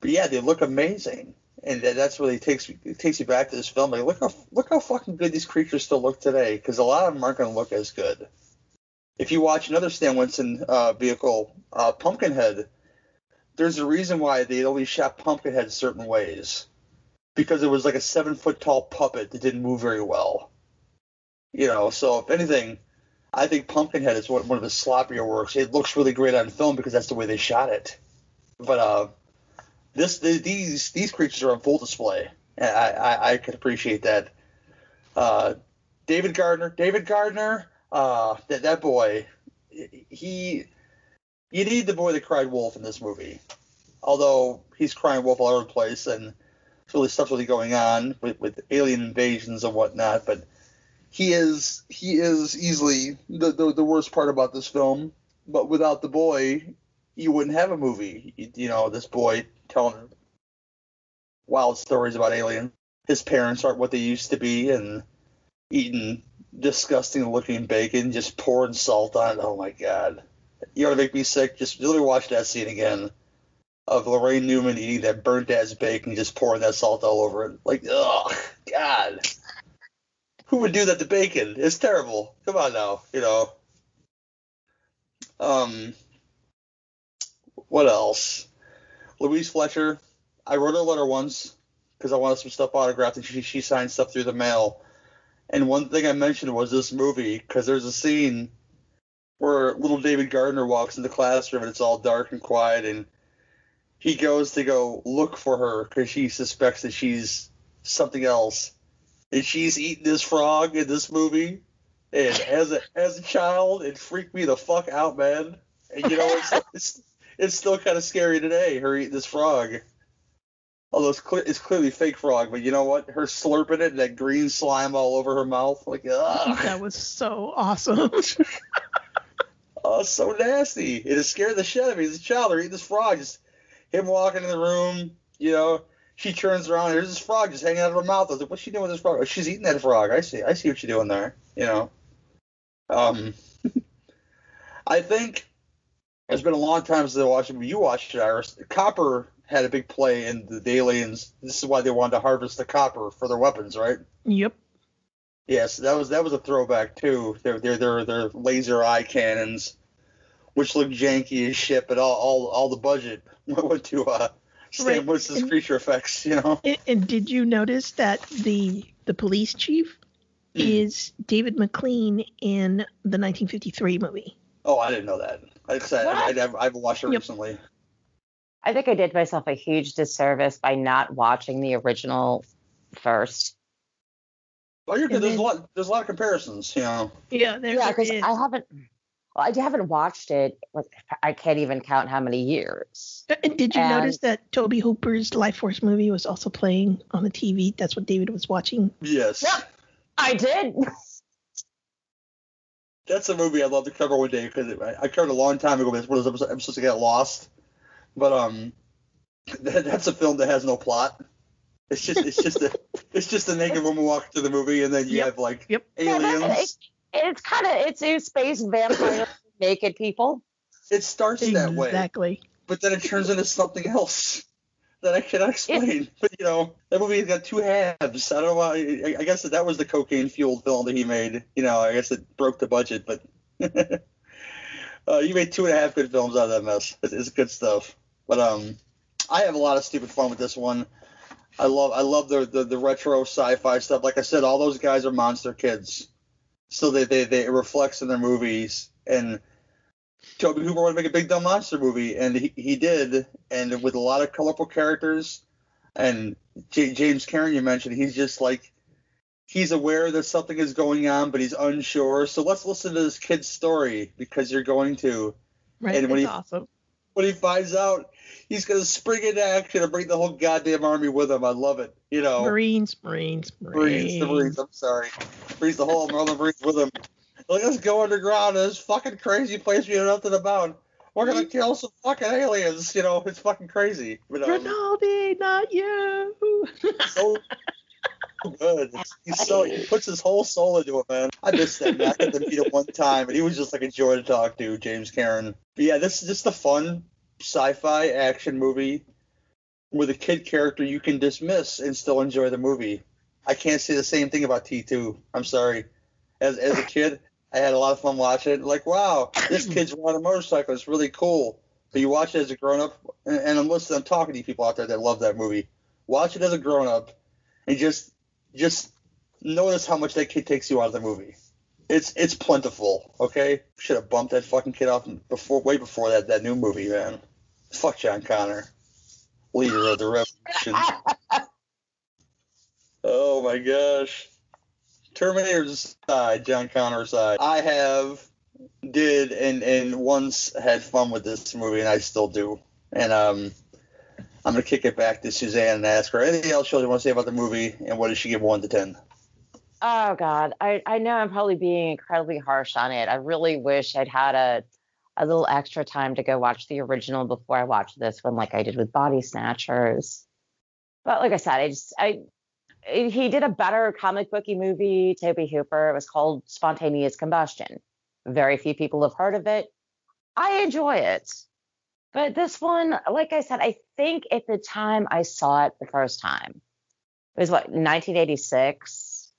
but 0.02 0.12
yeah, 0.12 0.28
they 0.28 0.40
look 0.40 0.62
amazing. 0.62 1.34
And 1.64 1.82
that's 1.82 2.20
really 2.20 2.40
takes 2.40 2.70
it 2.70 3.00
takes 3.00 3.20
you 3.20 3.26
back 3.26 3.50
to 3.50 3.56
this 3.56 3.68
film. 3.68 3.92
Like, 3.92 4.06
look 4.06 4.20
how 4.20 4.34
look 4.52 4.70
how 4.70 4.80
fucking 4.80 5.18
good 5.18 5.32
these 5.32 5.46
creatures 5.46 5.84
still 5.84 6.02
look 6.02 6.22
today, 6.22 6.56
because 6.56 6.78
a 6.78 6.84
lot 6.84 7.08
of 7.08 7.16
them 7.16 7.24
aren't 7.24 7.40
going 7.40 7.50
to 7.50 7.56
look 7.56 7.72
as 7.72 7.92
good 7.92 8.28
if 9.20 9.34
you 9.34 9.42
watch 9.42 9.70
another 9.70 9.90
Stan 9.90 10.16
Winston 10.16 10.64
uh, 10.68 10.94
vehicle, 10.94 11.54
uh, 11.74 11.92
Pumpkinhead, 11.92 12.70
there's 13.58 13.78
a 13.78 13.86
reason 13.86 14.20
why 14.20 14.46
they 14.46 14.64
only 14.64 14.86
shot 14.86 15.18
Pumpkinhead 15.18 15.72
certain 15.72 16.06
ways. 16.06 16.66
Because 17.36 17.62
it 17.62 17.70
was 17.70 17.86
like 17.86 17.96
a 17.96 18.02
seven 18.02 18.36
foot 18.36 18.60
tall 18.60 18.82
puppet 18.82 19.32
that 19.32 19.42
didn't 19.42 19.62
move 19.62 19.82
very 19.82 20.02
well. 20.02 20.52
You 21.52 21.68
know, 21.68 21.90
so 21.90 22.20
if 22.20 22.32
anything, 22.32 22.80
I 23.34 23.48
think 23.48 23.68
Pumpkinhead 23.68 24.16
is 24.16 24.30
one, 24.30 24.48
one 24.48 24.58
of 24.58 24.64
the 24.64 24.70
sloppier 24.70 25.28
works. 25.28 25.56
It 25.56 25.74
looks 25.74 25.98
really 25.98 26.14
great 26.14 26.34
on 26.34 26.50
film 26.50 26.76
because 26.76 26.94
that's 26.94 27.08
the 27.08 27.16
way 27.16 27.26
they 27.26 27.38
shot 27.38 27.70
it. 27.70 27.98
But 28.58 28.80
uh, 28.80 29.08
this 29.94 30.20
the, 30.20 30.38
these 30.38 30.92
these 30.92 31.12
creatures 31.12 31.44
are 31.44 31.52
on 31.52 31.60
full 31.60 31.78
display. 31.78 32.30
I 32.60 32.66
I, 32.66 33.32
I 33.34 33.38
can 33.38 33.54
appreciate 33.54 34.04
that. 34.04 34.30
Uh, 35.16 35.56
David 36.08 36.34
Gardner, 36.34 36.70
David 36.70 37.06
Gardner, 37.06 37.68
uh, 37.92 38.36
that 38.48 38.64
that 38.64 38.82
boy, 38.82 39.26
he, 39.70 40.66
you 41.52 41.66
need 41.66 41.88
the 41.88 41.94
boy 41.94 42.14
that 42.14 42.26
cried 42.26 42.52
wolf 42.52 42.76
in 42.76 42.82
this 42.82 43.02
movie. 43.02 43.40
Although 44.02 44.62
he's 44.78 44.94
crying 44.94 45.24
wolf 45.24 45.40
all 45.40 45.48
over 45.48 45.66
the 45.66 45.74
place, 45.74 46.08
and 46.08 46.34
really 46.94 47.10
stuff's 47.10 47.32
really 47.32 47.46
going 47.46 47.74
on 47.74 48.16
with, 48.22 48.40
with 48.40 48.60
alien 48.72 49.02
invasions 49.02 49.64
and 49.64 49.74
whatnot. 49.74 50.26
But 50.26 50.46
he 51.10 51.34
is 51.34 51.84
he 51.90 52.14
is 52.14 52.58
easily 52.58 53.18
the, 53.30 53.52
the 53.52 53.74
the 53.74 53.84
worst 53.84 54.12
part 54.12 54.30
about 54.30 54.54
this 54.54 54.68
film. 54.68 55.12
But 55.48 55.68
without 55.70 56.02
the 56.02 56.10
boy, 56.10 56.76
you 57.16 57.32
wouldn't 57.32 57.58
have 57.58 57.72
a 57.72 57.78
movie. 57.78 58.34
You, 58.38 58.52
you 58.56 58.68
know, 58.70 58.90
this 58.90 59.08
boy 59.08 59.46
telling 59.68 60.10
wild 61.48 61.78
stories 61.78 62.16
about 62.16 62.34
aliens. 62.34 62.72
His 63.08 63.24
parents 63.24 63.66
aren't 63.66 63.80
what 63.80 63.90
they 63.90 63.98
used 63.98 64.30
to 64.30 64.38
be, 64.38 64.70
and 64.70 65.02
eating 65.72 66.24
disgusting 66.58 67.32
looking 67.32 67.66
bacon, 67.66 68.12
just 68.12 68.38
pouring 68.38 68.74
salt 68.74 69.16
on 69.16 69.38
it. 69.38 69.42
Oh 69.42 69.56
my 69.56 69.72
god. 69.72 70.24
You 70.74 70.88
ought 70.88 70.92
to 70.92 70.96
make 70.96 71.14
me 71.14 71.24
sick. 71.24 71.58
Just 71.58 71.80
literally 71.80 72.06
watch 72.06 72.30
that 72.30 72.48
scene 72.48 72.68
again 72.68 73.12
of 73.88 74.06
Laraine 74.06 74.44
Newman 74.44 74.78
eating 74.78 75.02
that 75.02 75.24
burnt 75.24 75.50
ass 75.50 75.74
bacon, 75.74 76.16
just 76.16 76.36
pouring 76.36 76.62
that 76.62 76.76
salt 76.76 77.04
all 77.04 77.22
over 77.22 77.46
it. 77.46 77.60
Like, 77.66 77.84
oh 77.90 78.32
god. 78.72 79.20
Who 80.48 80.58
would 80.58 80.72
do 80.72 80.86
that 80.86 81.00
to 81.00 81.06
bacon? 81.06 81.56
It's 81.58 81.78
terrible. 81.78 82.36
Come 82.46 82.58
on 82.58 82.74
now, 82.74 83.02
you 83.14 83.22
know. 83.22 83.52
Um 85.40 85.94
what 87.68 87.88
else? 87.88 88.48
Louise 89.20 89.50
Fletcher. 89.50 90.00
I 90.46 90.56
wrote 90.56 90.74
her 90.74 90.80
a 90.80 90.84
letter 90.84 91.06
once 91.06 91.56
because 91.98 92.12
I 92.12 92.18
wanted 92.18 92.38
some 92.38 92.52
stuff 92.52 92.72
autographed 92.74 93.18
and 93.18 93.26
she 93.26 93.42
she 93.42 93.62
signed 93.62 93.92
stuff 93.92 94.12
through 94.12 94.24
the 94.24 94.34
mail 94.34 94.82
and 95.50 95.68
one 95.68 95.90
thing 95.90 96.06
I 96.06 96.14
mentioned 96.14 96.54
was 96.54 96.72
this 96.72 96.92
movie 96.92 97.38
because 97.38 97.66
there's 97.66 97.86
a 97.86 97.92
scene 97.92 98.50
where 99.40 99.74
little 99.74 100.00
David 100.00 100.30
Gardner 100.30 100.66
walks 100.66 100.98
in 100.98 101.04
the 101.04 101.10
classroom 101.10 101.64
and 101.64 101.70
it's 101.70 101.82
all 101.82 101.98
dark 101.98 102.32
and 102.32 102.42
quiet, 102.42 102.86
and 102.86 103.06
he 103.98 104.16
goes 104.16 104.54
to 104.54 104.64
go 104.64 105.02
look 105.06 105.38
for 105.38 105.58
her 105.58 105.84
because 105.86 106.10
she 106.10 106.30
suspects 106.30 106.84
that 106.84 106.94
she's 106.94 107.50
something 107.84 108.24
else, 108.24 108.72
and 109.32 109.44
she's 109.44 109.80
eating 109.80 110.04
this 110.04 110.22
frog 110.22 110.76
in 110.76 110.88
this 110.88 111.12
movie. 111.12 111.62
And 112.12 112.40
as 112.42 112.72
a 112.72 112.82
as 112.96 113.18
a 113.18 113.22
child, 113.22 113.84
it 113.84 113.98
freaked 113.98 114.34
me 114.34 114.46
the 114.46 114.58
fuck 114.58 114.90
out, 114.90 115.18
man. 115.18 115.58
And 115.94 116.12
you 116.12 116.18
know, 116.18 116.28
it's 116.28 116.54
it's, 116.74 117.02
it's 117.38 117.56
still 117.56 117.78
kind 117.78 117.98
of 117.98 118.04
scary 118.04 118.40
today. 118.40 118.80
Her 118.80 118.96
eating 118.96 119.14
this 119.14 119.26
frog. 119.26 119.76
Although 120.92 121.10
it's, 121.10 121.20
clear, 121.20 121.44
it's 121.46 121.60
clearly 121.60 121.92
fake 121.92 122.18
frog, 122.18 122.50
but 122.50 122.62
you 122.62 122.72
know 122.72 122.84
what? 122.84 123.12
Her 123.12 123.24
slurping 123.24 123.80
it, 123.80 123.98
that 123.98 124.16
green 124.16 124.50
slime 124.50 124.96
all 124.96 125.18
over 125.18 125.36
her 125.36 125.46
mouth, 125.46 125.86
like 125.86 126.06
ugh. 126.10 126.58
That 126.64 126.80
was 126.80 126.96
so 126.96 127.54
awesome. 127.56 128.10
oh, 129.84 130.02
so 130.02 130.32
nasty! 130.32 130.96
It 130.96 131.16
has 131.16 131.30
scared 131.30 131.56
the 131.58 131.64
shit 131.64 131.84
out 131.84 131.92
of 131.92 131.98
me 131.98 132.06
as 132.06 132.16
a 132.16 132.20
child. 132.20 132.52
They're 132.52 132.60
eating 132.60 132.72
this 132.72 132.82
frog, 132.82 133.20
just 133.20 133.38
him 133.92 134.08
walking 134.08 134.44
in 134.44 134.50
the 134.50 134.58
room, 134.58 135.12
you 135.38 135.52
know. 135.52 135.84
She 136.16 136.34
turns 136.34 136.70
around, 136.70 136.92
there's 136.92 137.08
this 137.08 137.20
frog 137.20 137.52
just 137.52 137.64
hanging 137.64 137.80
out 137.80 137.92
of 137.92 137.96
her 137.96 138.04
mouth. 138.04 138.28
I 138.30 138.34
was 138.34 138.42
like, 138.42 138.50
what's 138.50 138.62
she 138.62 138.72
doing 138.72 138.82
with 138.82 138.92
this 138.92 139.00
frog? 139.00 139.20
Oh, 139.22 139.24
she's 139.24 139.48
eating 139.48 139.64
that 139.64 139.80
frog. 139.80 140.12
I 140.12 140.20
see. 140.20 140.44
I 140.44 140.54
see 140.54 140.68
what 140.68 140.84
you're 140.84 140.98
doing 140.98 141.08
there. 141.08 141.36
You 141.56 141.66
know. 141.66 141.92
Um, 142.90 143.36
I 144.88 145.02
think 145.02 145.48
it's 146.28 146.42
been 146.42 146.54
a 146.54 146.58
long 146.58 146.82
time 146.82 147.08
since 147.08 147.22
I 147.22 147.26
watched 147.26 147.52
it. 147.52 147.64
You 147.64 147.80
watched 147.80 148.16
it, 148.16 148.22
Iris. 148.22 148.58
Copper 148.68 149.30
had 149.50 149.66
a 149.66 149.70
big 149.70 149.88
play 149.88 150.28
in 150.28 150.46
the 150.48 150.72
aliens. 150.78 151.34
This 151.42 151.58
is 151.58 151.66
why 151.66 151.82
they 151.82 151.90
wanted 151.90 152.12
to 152.12 152.20
harvest 152.20 152.58
the 152.58 152.66
copper 152.66 153.10
for 153.10 153.28
their 153.28 153.38
weapons, 153.38 153.76
right? 153.76 153.98
Yep. 154.26 154.54
Yes, 155.48 155.78
that 155.78 155.98
was 155.98 156.10
that 156.10 156.24
was 156.24 156.34
a 156.34 156.38
throwback 156.38 156.96
too. 156.96 157.36
Their 157.42 157.60
their 157.60 157.78
their 157.78 158.06
their 158.06 158.30
laser 158.30 158.84
eye 158.84 159.02
cannons, 159.02 159.76
which 160.54 160.76
look 160.76 160.90
janky 160.90 161.50
as 161.50 161.56
shit, 161.56 161.88
but 161.88 161.98
all 161.98 162.14
all, 162.14 162.48
all 162.50 162.70
the 162.70 162.78
budget 162.78 163.24
went 163.48 163.86
to 163.86 164.06
uh 164.06 164.28
Stan 164.72 164.88
right. 164.88 165.06
Winston's 165.06 165.50
creature 165.50 165.76
effects, 165.76 166.28
you 166.28 166.36
know. 166.36 166.62
And, 166.64 166.78
and, 166.88 167.08
did 167.08 167.32
you 167.32 167.44
notice 167.44 167.94
that 167.94 168.22
the 168.30 168.86
the 169.06 169.16
police 169.16 169.56
chief 169.56 169.98
mm. 170.56 170.62
is 170.62 171.12
David 171.26 171.58
McLean 171.58 172.24
in 172.40 172.78
the 173.04 173.18
1953 173.18 173.98
movie? 173.98 174.38
Oh, 174.64 174.78
I 174.78 174.92
didn't 174.92 175.08
know 175.08 175.18
that. 175.18 175.42
I, 175.68 175.80
I, 175.96 176.34
I, 176.40 176.60
I, 176.60 176.64
have 176.66 176.76
watched 176.76 177.04
it 177.04 177.12
yep. 177.12 177.22
recently. 177.22 177.58
I 178.64 178.74
think 178.74 178.88
I 178.88 178.94
did 178.96 179.14
myself 179.14 179.48
a 179.48 179.54
huge 179.54 179.94
disservice 179.94 180.58
by 180.58 180.76
not 180.76 181.14
watching 181.14 181.62
the 181.62 181.76
original 181.76 182.44
first. 182.96 183.56
Well, 184.86 185.00
you're 185.00 185.08
good. 185.08 185.22
There's 185.22 185.38
a 185.38 185.42
lot. 185.42 185.70
There's 185.76 185.88
a 185.88 185.92
lot 185.92 186.02
of 186.02 186.08
comparisons, 186.08 186.76
you 186.76 186.82
know. 186.82 187.12
Yeah, 187.30 187.60
yeah, 187.62 187.90
because 187.90 188.10
I 188.10 188.34
haven't. 188.34 188.66
Well, 189.36 189.46
I 189.46 189.60
haven't 189.60 189.88
watched 189.88 190.32
it. 190.32 190.60
I 191.22 191.34
can't 191.34 191.60
even 191.60 191.82
count 191.82 192.10
how 192.10 192.20
many 192.20 192.42
years. 192.42 193.26
Uh, 193.30 193.36
and 193.44 193.56
did 193.56 193.76
you 193.76 193.82
and, 193.82 194.00
notice 194.00 194.18
that 194.20 194.52
Tobe 194.52 194.74
Hooper's 194.74 195.36
Life 195.36 195.58
Force 195.58 195.84
movie 195.84 196.10
was 196.10 196.26
also 196.26 196.50
playing 196.50 197.02
on 197.12 197.24
the 197.24 197.30
TV? 197.30 197.78
That's 197.78 197.96
what 197.96 198.08
David 198.08 198.32
was 198.32 198.50
watching. 198.50 198.90
Yes. 199.02 199.44
Yep, 199.44 199.72
I 200.18 200.34
did. 200.34 200.76
That's 203.08 203.30
a 203.30 203.38
movie 203.38 203.64
I'd 203.64 203.72
love 203.72 203.86
to 203.86 203.92
cover 203.92 204.18
one 204.18 204.32
day 204.32 204.48
because 204.48 204.74
I 205.00 205.08
covered 205.08 205.30
a 205.30 205.34
long 205.34 205.60
time 205.60 205.80
ago. 205.80 205.92
But 205.92 206.00
it's 206.00 206.08
one 206.08 206.18
of 206.18 206.26
those 206.26 206.42
episodes 206.42 206.76
that 206.76 206.82
get 206.82 206.98
lost. 206.98 207.50
But 208.20 208.34
um, 208.34 208.74
that, 209.62 209.86
that's 209.86 210.08
a 210.08 210.14
film 210.14 210.38
that 210.38 210.48
has 210.48 210.66
no 210.66 210.78
plot. 210.78 211.24
It's 211.90 212.02
just 212.02 212.20
it's 212.20 212.42
just 212.42 212.62
a 212.62 212.72
it's 213.14 213.28
just 213.28 213.50
a 213.50 213.56
naked 213.56 213.84
woman 213.84 214.04
walking 214.04 214.30
through 214.32 214.44
the 214.44 214.50
movie, 214.50 214.84
and 214.84 214.94
then 214.94 215.08
you 215.08 215.18
yep. 215.18 215.26
have 215.26 215.38
like 215.40 215.66
yep. 215.70 215.86
aliens. 215.98 216.42
Yeah, 216.42 217.22
it, 217.22 217.28
it's 217.28 217.42
kind 217.42 217.66
of 217.66 217.88
it's 217.88 218.02
a 218.04 218.20
space 218.20 218.62
vampire 218.62 219.28
naked 219.60 219.96
people. 219.96 220.44
It 220.92 221.04
starts 221.04 221.42
exactly. 221.42 221.76
that 221.76 221.80
way, 221.80 221.88
exactly, 221.88 222.42
but 222.68 222.82
then 222.82 222.94
it 222.94 223.04
turns 223.04 223.30
into 223.30 223.46
something 223.46 223.88
else 223.88 224.44
that 225.02 225.14
I 225.14 225.22
cannot 225.22 225.50
explain. 225.50 226.04
It, 226.04 226.12
but 226.22 226.32
you 226.40 226.46
know, 226.46 226.76
that 226.90 227.00
movie's 227.00 227.26
got 227.26 227.44
two 227.44 227.58
halves. 227.58 228.32
I 228.32 228.42
don't 228.42 228.50
know 228.50 228.56
why. 228.56 228.74
I, 228.76 229.16
I 229.20 229.24
guess 229.24 229.44
that, 229.44 229.54
that 229.54 229.66
was 229.66 229.78
the 229.78 229.86
cocaine 229.86 230.30
fueled 230.30 230.64
film 230.64 230.86
that 230.86 230.96
he 230.96 231.04
made. 231.06 231.44
You 231.56 231.64
know, 231.64 231.80
I 231.80 231.94
guess 231.94 232.12
it 232.12 232.38
broke 232.38 232.60
the 232.60 232.68
budget, 232.68 233.06
but 233.08 233.24
uh, 235.08 235.20
you 235.20 235.34
made 235.34 235.52
two 235.52 235.66
and 235.66 235.76
a 235.76 235.80
half 235.80 235.96
good 235.96 236.12
films 236.12 236.36
out 236.36 236.44
of 236.46 236.50
that 236.50 236.64
mess. 236.64 236.96
It's, 237.02 237.14
it's 237.14 237.30
good 237.30 237.50
stuff. 237.50 237.96
But 238.30 238.40
um, 238.40 238.78
I 239.28 239.42
have 239.42 239.56
a 239.56 239.58
lot 239.58 239.78
of 239.78 239.84
stupid 239.84 240.12
fun 240.12 240.30
with 240.30 240.38
this 240.38 240.56
one. 240.56 240.86
I 241.58 241.66
love 241.66 241.92
I 241.92 242.02
love 242.02 242.30
the, 242.30 242.46
the, 242.46 242.64
the 242.64 242.78
retro 242.78 243.22
sci-fi 243.24 243.80
stuff. 243.80 244.04
Like 244.04 244.20
I 244.20 244.22
said, 244.22 244.44
all 244.44 244.60
those 244.60 244.78
guys 244.78 245.04
are 245.06 245.12
monster 245.12 245.52
kids, 245.52 246.08
so 246.70 246.92
they 246.92 247.06
they, 247.06 247.24
they 247.26 247.46
it 247.46 247.52
reflects 247.52 248.04
in 248.04 248.08
their 248.08 248.20
movies. 248.20 248.90
And 249.08 249.40
Tobe 250.38 250.60
Hooper 250.60 250.80
wanted 250.80 250.96
to 250.96 251.02
make 251.02 251.10
a 251.10 251.14
big 251.14 251.28
dumb 251.28 251.44
monster 251.44 251.80
movie, 251.80 252.16
and 252.18 252.36
he, 252.36 252.54
he 252.56 252.76
did, 252.76 253.26
and 253.50 253.82
with 253.82 253.96
a 253.96 254.00
lot 254.00 254.22
of 254.22 254.32
colorful 254.32 254.68
characters. 254.68 255.42
And 255.96 256.36
J- 256.70 256.94
James 256.94 257.26
Karen, 257.26 257.56
you 257.56 257.64
mentioned, 257.64 257.96
he's 257.96 258.16
just 258.16 258.42
like 258.42 258.72
he's 259.48 259.72
aware 259.72 260.12
that 260.12 260.24
something 260.24 260.60
is 260.60 260.74
going 260.74 261.08
on, 261.08 261.32
but 261.32 261.42
he's 261.42 261.54
unsure. 261.54 262.28
So 262.28 262.44
let's 262.44 262.64
listen 262.64 262.94
to 262.94 263.02
this 263.02 263.18
kid's 263.18 263.48
story 263.48 264.14
because 264.18 264.52
you're 264.52 264.62
going 264.62 264.98
to. 264.98 265.34
Right. 265.82 265.96
And 265.96 266.10
when 266.10 266.20
he- 266.20 266.26
awesome. 266.28 266.68
When 267.20 267.26
he 267.26 267.34
finds 267.34 267.76
out, 267.76 268.12
he's 268.48 268.64
gonna 268.64 268.86
spring 268.86 269.26
into 269.26 269.44
action 269.44 269.84
and 269.84 269.92
bring 269.92 270.08
the 270.08 270.16
whole 270.16 270.30
goddamn 270.30 270.86
army 270.86 271.10
with 271.10 271.30
him. 271.30 271.44
I 271.44 271.50
love 271.50 271.82
it. 271.82 271.94
You 272.10 272.22
know, 272.22 272.44
Marines, 272.44 272.96
Marines, 273.04 273.52
Marines, 273.60 273.76
Marines. 273.76 274.20
the 274.22 274.26
Marines. 274.26 274.58
I'm 274.58 274.68
sorry, 274.72 275.10
brings 275.60 275.76
the 275.76 275.84
whole 275.84 276.08
Northern 276.08 276.38
Marines 276.38 276.62
with 276.64 276.78
him. 276.80 276.90
Let's 277.50 277.80
go 277.80 278.04
underground 278.04 278.56
in 278.56 278.64
this 278.70 278.78
fucking 278.78 279.18
crazy 279.18 279.58
place 279.58 279.86
we 279.86 279.96
know 279.96 280.06
nothing 280.06 280.34
about. 280.34 280.82
We're 281.14 281.26
gonna 281.26 281.44
kill 281.44 281.76
some 281.76 281.90
fucking 282.06 282.30
aliens. 282.30 282.96
You 282.96 283.04
know, 283.04 283.22
it's 283.26 283.40
fucking 283.40 283.68
crazy. 283.68 284.20
But, 284.30 284.44
um, 284.44 284.52
Rinaldi, 284.52 285.36
not 285.42 285.74
you. 285.74 286.36
so 287.10 287.36
good. 288.60 288.92
He's 289.26 289.46
so 289.46 289.64
he 289.64 289.86
puts 289.86 290.06
his 290.06 290.22
whole 290.22 290.44
soul 290.44 290.78
into 290.78 291.00
it, 291.00 291.06
man. 291.10 291.30
I 291.44 291.52
missed 291.52 291.80
that. 291.80 291.98
Man. 291.98 292.14
I 292.20 292.26
got 292.26 292.34
to 292.34 292.40
meet 292.40 292.54
him 292.60 292.66
one 292.72 292.86
time, 292.86 293.28
and 293.28 293.36
he 293.36 293.42
was 293.42 293.58
just 293.58 293.74
like 293.74 293.82
a 293.82 293.90
joy 293.90 294.16
to 294.16 294.24
talk 294.24 294.58
to, 294.58 294.78
James 294.78 295.12
Karen. 295.12 295.56
But 295.76 295.86
yeah, 295.86 295.98
this 295.98 296.22
is 296.22 296.28
just 296.28 296.46
a 296.46 296.52
fun 296.52 297.04
sci-fi 297.42 298.10
action 298.10 298.60
movie 298.60 299.06
with 299.92 300.10
a 300.10 300.14
kid 300.14 300.46
character 300.46 300.84
you 300.84 301.00
can 301.00 301.20
dismiss 301.20 301.80
and 301.80 301.96
still 301.96 302.22
enjoy 302.22 302.50
the 302.50 302.58
movie. 302.58 303.04
I 303.46 303.56
can't 303.56 303.82
say 303.82 303.96
the 303.96 304.04
same 304.04 304.30
thing 304.30 304.44
about 304.44 304.66
T2. 304.66 305.18
I'm 305.34 305.44
sorry. 305.44 305.86
As 306.40 306.58
as 306.58 306.78
a 306.78 306.84
kid, 306.84 307.20
I 307.52 307.58
had 307.58 307.74
a 307.74 307.80
lot 307.80 307.94
of 307.94 308.00
fun 308.00 308.18
watching 308.18 308.54
it. 308.54 308.62
Like, 308.62 308.86
wow, 308.86 309.32
this 309.50 309.68
kid's 309.68 309.94
riding 309.94 310.22
a 310.22 310.24
motorcycle. 310.24 310.74
It's 310.74 310.88
really 310.88 311.10
cool. 311.10 311.60
But 311.92 312.02
you 312.02 312.10
watch 312.10 312.36
it 312.36 312.40
as 312.40 312.52
a 312.52 312.58
grown 312.58 312.80
up, 312.80 313.00
and, 313.26 313.40
and 313.40 313.60
I'm 313.60 313.68
listening. 313.68 313.98
I'm 313.98 314.04
talking 314.04 314.34
to 314.34 314.38
you 314.38 314.44
people 314.44 314.66
out 314.66 314.76
there 314.76 314.88
that 314.88 315.00
love 315.00 315.22
that 315.22 315.38
movie. 315.38 315.68
Watch 316.06 316.36
it 316.36 316.42
as 316.44 316.54
a 316.54 316.58
grown 316.58 316.88
up, 316.88 317.20
and 317.68 317.78
just 317.78 318.12
just 318.56 318.92
notice 319.42 319.86
how 319.86 319.98
much 319.98 320.14
that 320.16 320.30
kid 320.30 320.48
takes 320.48 320.70
you 320.70 320.82
out 320.82 320.88
of 320.88 320.94
the 320.94 321.00
movie. 321.00 321.36
It's 321.88 322.14
it's 322.16 322.36
plentiful. 322.36 323.16
Okay, 323.20 323.62
should 323.78 323.96
have 323.96 324.10
bumped 324.10 324.32
that 324.32 324.44
fucking 324.44 324.74
kid 324.74 324.90
off 324.90 325.08
before, 325.28 325.62
way 325.62 325.78
before 325.78 326.10
that 326.10 326.28
that 326.28 326.44
new 326.44 326.56
movie, 326.56 326.90
man. 326.90 327.20
Fuck 327.72 327.98
John 327.98 328.22
Connor, 328.22 328.66
leader 329.54 329.88
of 329.88 329.98
the 329.98 330.08
revolution. 330.08 330.76
oh 333.04 333.42
my 333.42 333.58
gosh. 333.58 334.28
Terminator's 335.16 335.98
side, 336.08 336.46
John 336.46 336.70
Connor 336.70 337.06
side. 337.06 337.38
I 337.42 337.62
have 337.62 338.22
did 338.90 339.32
and 339.32 339.64
and 339.64 339.96
once 339.96 340.54
had 340.56 340.84
fun 340.84 341.12
with 341.12 341.24
this 341.24 341.56
movie, 341.56 341.80
and 341.80 341.90
I 341.90 341.98
still 342.00 342.28
do. 342.28 342.60
And 342.92 343.12
um, 343.12 343.52
I'm 344.46 344.54
gonna 344.54 344.64
kick 344.64 344.86
it 344.86 344.96
back 344.96 345.22
to 345.22 345.32
Suzanne 345.32 345.78
and 345.78 345.86
ask 345.86 346.12
her 346.14 346.22
anything 346.22 346.52
else 346.52 346.68
she 346.68 346.76
want 346.76 346.92
to 346.92 347.00
say 347.00 347.12
about 347.12 347.26
the 347.26 347.32
movie, 347.32 347.76
and 347.86 347.98
what 347.98 348.08
does 348.08 348.18
she 348.18 348.30
give 348.30 348.42
one 348.42 348.62
to 348.62 348.68
ten? 348.68 348.98
Oh 349.82 350.16
God, 350.16 350.54
I, 350.60 350.82
I 350.86 350.98
know 350.98 351.12
I'm 351.12 351.30
probably 351.30 351.56
being 351.56 351.92
incredibly 351.92 352.38
harsh 352.38 352.76
on 352.76 352.92
it. 352.92 353.08
I 353.08 353.16
really 353.16 353.58
wish 353.58 353.96
I'd 353.96 354.08
had 354.08 354.36
a 354.36 354.64
a 355.18 355.26
little 355.26 355.48
extra 355.48 355.84
time 355.84 356.16
to 356.16 356.24
go 356.24 356.40
watch 356.40 356.68
the 356.68 356.80
original 356.80 357.26
before 357.26 357.58
I 357.58 357.66
watched 357.66 358.00
this 358.00 358.24
one, 358.24 358.36
like 358.36 358.54
I 358.54 358.64
did 358.64 358.78
with 358.78 358.92
Body 358.92 359.22
Snatchers. 359.22 360.26
But 361.04 361.20
like 361.20 361.34
I 361.34 361.38
said, 361.38 361.60
I 361.60 361.68
just 361.68 361.94
I 362.00 362.20
he 362.88 363.30
did 363.30 363.44
a 363.44 363.50
better 363.50 363.94
comic 364.00 364.32
booky 364.32 364.56
movie, 364.56 365.16
Tobe 365.20 365.50
Hooper. 365.50 365.90
It 365.90 365.94
was 365.94 366.10
called 366.10 366.44
Spontaneous 366.46 367.18
Combustion. 367.18 367.80
Very 368.26 368.58
few 368.58 368.74
people 368.74 369.04
have 369.04 369.14
heard 369.14 369.36
of 369.36 369.48
it. 369.48 369.68
I 370.36 370.62
enjoy 370.62 370.96
it. 370.96 371.30
But 372.14 372.34
this 372.34 372.60
one, 372.60 373.00
like 373.12 373.34
I 373.34 373.42
said, 373.42 373.60
I 373.60 373.76
think 373.96 374.24
at 374.32 374.48
the 374.48 374.58
time 374.58 375.08
I 375.12 375.22
saw 375.22 375.66
it 375.68 375.74
the 375.80 375.86
first 375.86 376.22
time, 376.22 376.62
it 377.36 377.42
was 377.42 377.52
what 377.52 377.70
1986. 377.70 379.32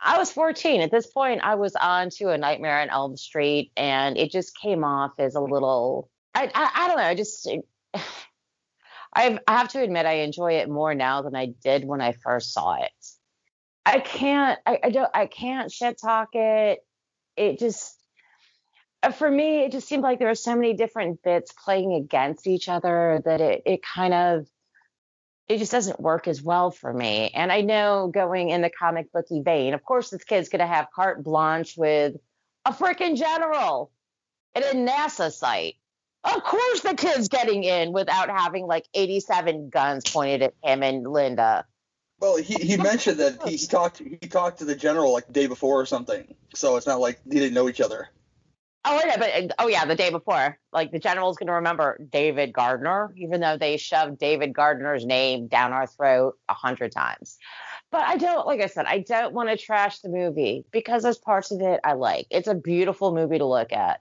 I 0.00 0.18
was 0.18 0.30
14 0.30 0.82
at 0.82 0.90
this 0.90 1.06
point. 1.06 1.40
I 1.42 1.54
was 1.54 1.74
on 1.76 2.10
to 2.18 2.30
a 2.30 2.38
Nightmare 2.38 2.80
on 2.80 2.90
Elm 2.90 3.16
Street, 3.16 3.72
and 3.76 4.18
it 4.18 4.30
just 4.30 4.58
came 4.58 4.84
off 4.84 5.12
as 5.18 5.34
a 5.34 5.40
little. 5.40 6.10
I 6.34 6.50
I, 6.54 6.70
I 6.74 6.88
don't 6.88 6.98
know. 6.98 7.04
I 7.04 7.14
just 7.14 7.48
I've, 9.14 9.38
I 9.46 9.58
have 9.58 9.68
to 9.68 9.80
admit 9.80 10.06
I 10.06 10.14
enjoy 10.14 10.54
it 10.54 10.68
more 10.68 10.94
now 10.94 11.22
than 11.22 11.36
I 11.36 11.54
did 11.62 11.84
when 11.84 12.00
I 12.00 12.12
first 12.12 12.52
saw 12.52 12.74
it. 12.74 12.90
I 13.86 14.00
can't 14.00 14.58
I, 14.66 14.80
I 14.84 14.90
don't 14.90 15.10
I 15.14 15.26
can't 15.26 15.70
shit 15.70 15.98
talk 16.00 16.30
it. 16.34 16.80
It 17.36 17.58
just 17.58 17.98
Uh, 19.04 19.10
for 19.10 19.30
me 19.30 19.64
it 19.64 19.72
just 19.72 19.86
seemed 19.86 20.02
like 20.02 20.18
there 20.18 20.28
were 20.28 20.34
so 20.34 20.56
many 20.56 20.72
different 20.72 21.22
bits 21.22 21.52
playing 21.52 21.92
against 21.92 22.46
each 22.46 22.68
other 22.70 23.20
that 23.24 23.40
it 23.40 23.62
it 23.66 23.80
kind 23.82 24.14
of 24.14 24.46
it 25.46 25.58
just 25.58 25.72
doesn't 25.72 26.00
work 26.00 26.26
as 26.26 26.42
well 26.42 26.70
for 26.70 26.90
me. 26.90 27.30
And 27.34 27.52
I 27.52 27.60
know 27.60 28.10
going 28.12 28.48
in 28.48 28.62
the 28.62 28.70
comic 28.70 29.12
booky 29.12 29.42
vein, 29.42 29.74
of 29.74 29.84
course 29.84 30.08
this 30.08 30.24
kid's 30.24 30.48
gonna 30.48 30.66
have 30.66 30.88
carte 30.94 31.22
blanche 31.22 31.76
with 31.76 32.16
a 32.64 32.72
freaking 32.72 33.16
general 33.16 33.90
at 34.54 34.62
a 34.62 34.74
NASA 34.74 35.30
site. 35.30 35.74
Of 36.24 36.42
course 36.42 36.80
the 36.80 36.94
kid's 36.94 37.28
getting 37.28 37.62
in 37.62 37.92
without 37.92 38.30
having 38.30 38.66
like 38.66 38.86
87 38.94 39.68
guns 39.68 40.10
pointed 40.10 40.42
at 40.42 40.54
him 40.62 40.82
and 40.82 41.06
Linda. 41.06 41.66
Well, 42.20 42.38
he, 42.38 42.54
he 42.54 42.76
mentioned 42.92 43.20
that 43.20 43.42
he, 43.46 43.56
he 43.56 43.66
talked 43.66 43.98
he 43.98 44.16
talked 44.16 44.60
to 44.60 44.64
the 44.64 44.74
general 44.74 45.12
like 45.12 45.26
the 45.26 45.34
day 45.34 45.46
before 45.46 45.78
or 45.78 45.84
something, 45.84 46.34
so 46.54 46.76
it's 46.76 46.86
not 46.86 47.00
like 47.00 47.20
he 47.24 47.38
didn't 47.38 47.52
know 47.52 47.68
each 47.68 47.82
other. 47.82 48.08
Oh 48.86 49.00
yeah, 49.04 49.16
but 49.16 49.30
uh, 49.30 49.54
oh 49.60 49.68
yeah, 49.68 49.86
the 49.86 49.94
day 49.94 50.10
before, 50.10 50.58
like 50.72 50.90
the 50.92 50.98
general's 50.98 51.38
gonna 51.38 51.54
remember 51.54 51.98
David 52.10 52.52
Gardner, 52.52 53.14
even 53.16 53.40
though 53.40 53.56
they 53.56 53.78
shoved 53.78 54.18
David 54.18 54.52
Gardner's 54.52 55.06
name 55.06 55.48
down 55.48 55.72
our 55.72 55.86
throat 55.86 56.36
a 56.50 56.54
hundred 56.54 56.92
times. 56.92 57.38
But 57.90 58.02
I 58.02 58.18
don't, 58.18 58.46
like 58.46 58.60
I 58.60 58.66
said, 58.66 58.86
I 58.86 58.98
don't 58.98 59.32
want 59.32 59.48
to 59.48 59.56
trash 59.56 60.00
the 60.00 60.10
movie 60.10 60.64
because 60.70 61.02
there's 61.02 61.18
parts 61.18 61.50
of 61.50 61.60
it 61.62 61.80
I 61.84 61.94
like. 61.94 62.26
It's 62.30 62.48
a 62.48 62.54
beautiful 62.54 63.14
movie 63.14 63.38
to 63.38 63.46
look 63.46 63.72
at. 63.72 64.00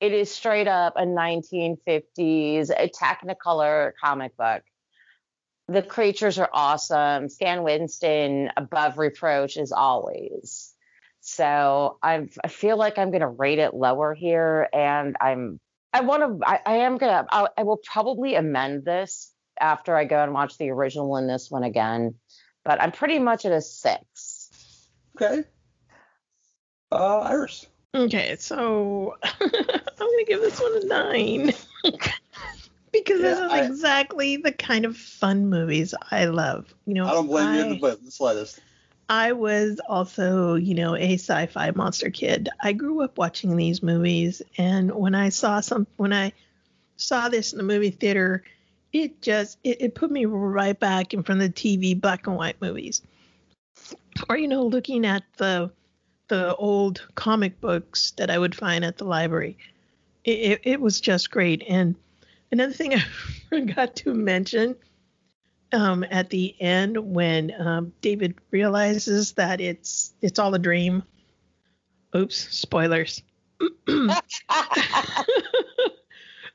It 0.00 0.12
is 0.12 0.30
straight 0.30 0.68
up 0.68 0.94
a 0.96 1.04
1950s 1.04 2.70
a 2.70 2.88
Technicolor 2.88 3.92
comic 4.02 4.36
book. 4.36 4.62
The 5.68 5.82
creatures 5.82 6.38
are 6.38 6.50
awesome. 6.52 7.28
Stan 7.28 7.62
Winston, 7.62 8.50
above 8.56 8.98
reproach 8.98 9.56
as 9.56 9.72
always. 9.72 10.69
So 11.20 11.98
I've, 12.02 12.36
I 12.42 12.48
feel 12.48 12.76
like 12.76 12.98
I'm 12.98 13.10
going 13.10 13.20
to 13.20 13.28
rate 13.28 13.58
it 13.58 13.74
lower 13.74 14.14
here, 14.14 14.68
and 14.72 15.16
I'm 15.20 15.60
I 15.92 16.00
want 16.02 16.22
to 16.40 16.46
I, 16.48 16.60
I 16.64 16.76
am 16.78 16.98
gonna 16.98 17.26
I'll, 17.30 17.48
I 17.56 17.62
will 17.64 17.80
probably 17.84 18.36
amend 18.36 18.84
this 18.84 19.32
after 19.60 19.94
I 19.96 20.04
go 20.04 20.22
and 20.22 20.32
watch 20.32 20.56
the 20.56 20.70
original 20.70 21.16
and 21.16 21.28
this 21.28 21.50
one 21.50 21.64
again, 21.64 22.14
but 22.64 22.80
I'm 22.80 22.92
pretty 22.92 23.18
much 23.18 23.44
at 23.44 23.52
a 23.52 23.60
six. 23.60 24.88
Okay. 25.20 25.44
Uh, 26.92 27.18
Iris. 27.20 27.66
Okay, 27.94 28.36
so 28.38 29.16
I'm 29.22 29.50
gonna 29.50 30.24
give 30.26 30.40
this 30.40 30.60
one 30.60 30.82
a 30.82 30.86
nine 30.86 31.52
because 32.92 33.20
this 33.20 33.38
is 33.38 33.50
I- 33.50 33.64
exactly 33.66 34.36
the 34.36 34.52
kind 34.52 34.84
of 34.84 34.96
fun 34.96 35.50
movies 35.50 35.92
I 36.10 36.26
love. 36.26 36.72
You 36.86 36.94
know, 36.94 37.06
I 37.06 37.12
don't 37.12 37.26
blame 37.26 37.54
you 37.54 37.60
in 37.60 37.66
I- 37.66 37.74
the 37.74 37.80
bit- 37.80 38.04
the 38.04 38.10
slightest. 38.10 38.60
I 39.10 39.32
was 39.32 39.80
also, 39.88 40.54
you 40.54 40.72
know, 40.72 40.94
a 40.94 41.14
sci-fi 41.14 41.72
monster 41.72 42.10
kid. 42.10 42.48
I 42.60 42.72
grew 42.72 43.02
up 43.02 43.18
watching 43.18 43.56
these 43.56 43.82
movies, 43.82 44.40
and 44.56 44.94
when 44.94 45.16
I 45.16 45.30
saw 45.30 45.58
some, 45.58 45.88
when 45.96 46.12
I 46.12 46.32
saw 46.96 47.28
this 47.28 47.52
in 47.52 47.58
the 47.58 47.64
movie 47.64 47.90
theater, 47.90 48.44
it 48.92 49.20
just 49.20 49.58
it, 49.64 49.82
it 49.82 49.94
put 49.96 50.12
me 50.12 50.26
right 50.26 50.78
back 50.78 51.12
in 51.12 51.24
front 51.24 51.42
of 51.42 51.48
the 51.48 51.52
TV 51.52 52.00
black 52.00 52.28
and 52.28 52.36
white 52.36 52.62
movies, 52.62 53.02
or 54.28 54.38
you 54.38 54.46
know, 54.46 54.64
looking 54.64 55.04
at 55.04 55.24
the 55.38 55.72
the 56.28 56.54
old 56.54 57.04
comic 57.16 57.60
books 57.60 58.12
that 58.12 58.30
I 58.30 58.38
would 58.38 58.54
find 58.54 58.84
at 58.84 58.96
the 58.96 59.06
library. 59.06 59.58
It, 60.22 60.38
it, 60.38 60.60
it 60.62 60.80
was 60.80 61.00
just 61.00 61.32
great. 61.32 61.64
And 61.68 61.96
another 62.52 62.72
thing 62.72 62.94
I 62.94 63.02
forgot 63.48 63.96
to 63.96 64.14
mention 64.14 64.76
um, 65.72 66.04
at 66.10 66.30
the 66.30 66.54
end 66.60 66.96
when 66.96 67.52
um, 67.58 67.92
David 68.00 68.36
realizes 68.50 69.32
that 69.32 69.60
it's 69.60 70.12
it's 70.20 70.38
all 70.38 70.54
a 70.54 70.58
dream. 70.58 71.02
Oops, 72.14 72.36
spoilers. 72.36 73.22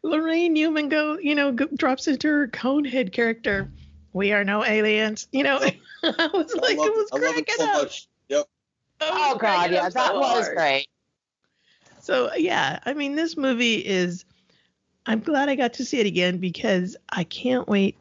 Laraine 0.03 0.51
Newman 0.51 0.89
go, 0.89 1.17
you 1.17 1.35
know, 1.35 1.51
go, 1.51 1.67
drops 1.75 2.07
into 2.07 2.27
her 2.27 2.47
Conehead 2.47 3.11
character. 3.11 3.69
We 4.13 4.31
are 4.33 4.43
no 4.43 4.63
aliens. 4.65 5.27
You 5.31 5.43
know, 5.43 5.57
I 6.03 6.29
was 6.33 6.53
like, 6.55 6.77
love 6.77 6.87
it 6.87 6.93
was 6.95 7.09
I 7.13 7.17
love 7.17 7.37
it 7.37 7.47
cracking 7.47 7.55
so 7.57 7.65
up. 7.65 7.83
much. 7.83 8.07
Yep. 8.29 8.45
Oh 9.01 9.37
god, 9.39 9.71
yeah, 9.71 9.89
that 9.89 9.93
so 9.93 10.19
was 10.19 10.45
hard. 10.45 10.55
great. 10.57 10.87
So 12.01 12.33
yeah, 12.35 12.79
I 12.85 12.93
mean, 12.93 13.15
this 13.15 13.37
movie 13.37 13.75
is. 13.75 14.25
I'm 15.07 15.19
glad 15.19 15.49
I 15.49 15.55
got 15.55 15.73
to 15.75 15.85
see 15.85 15.99
it 15.99 16.07
again 16.07 16.39
because 16.39 16.97
I 17.09 17.25
can't 17.25 17.67
wait 17.67 17.95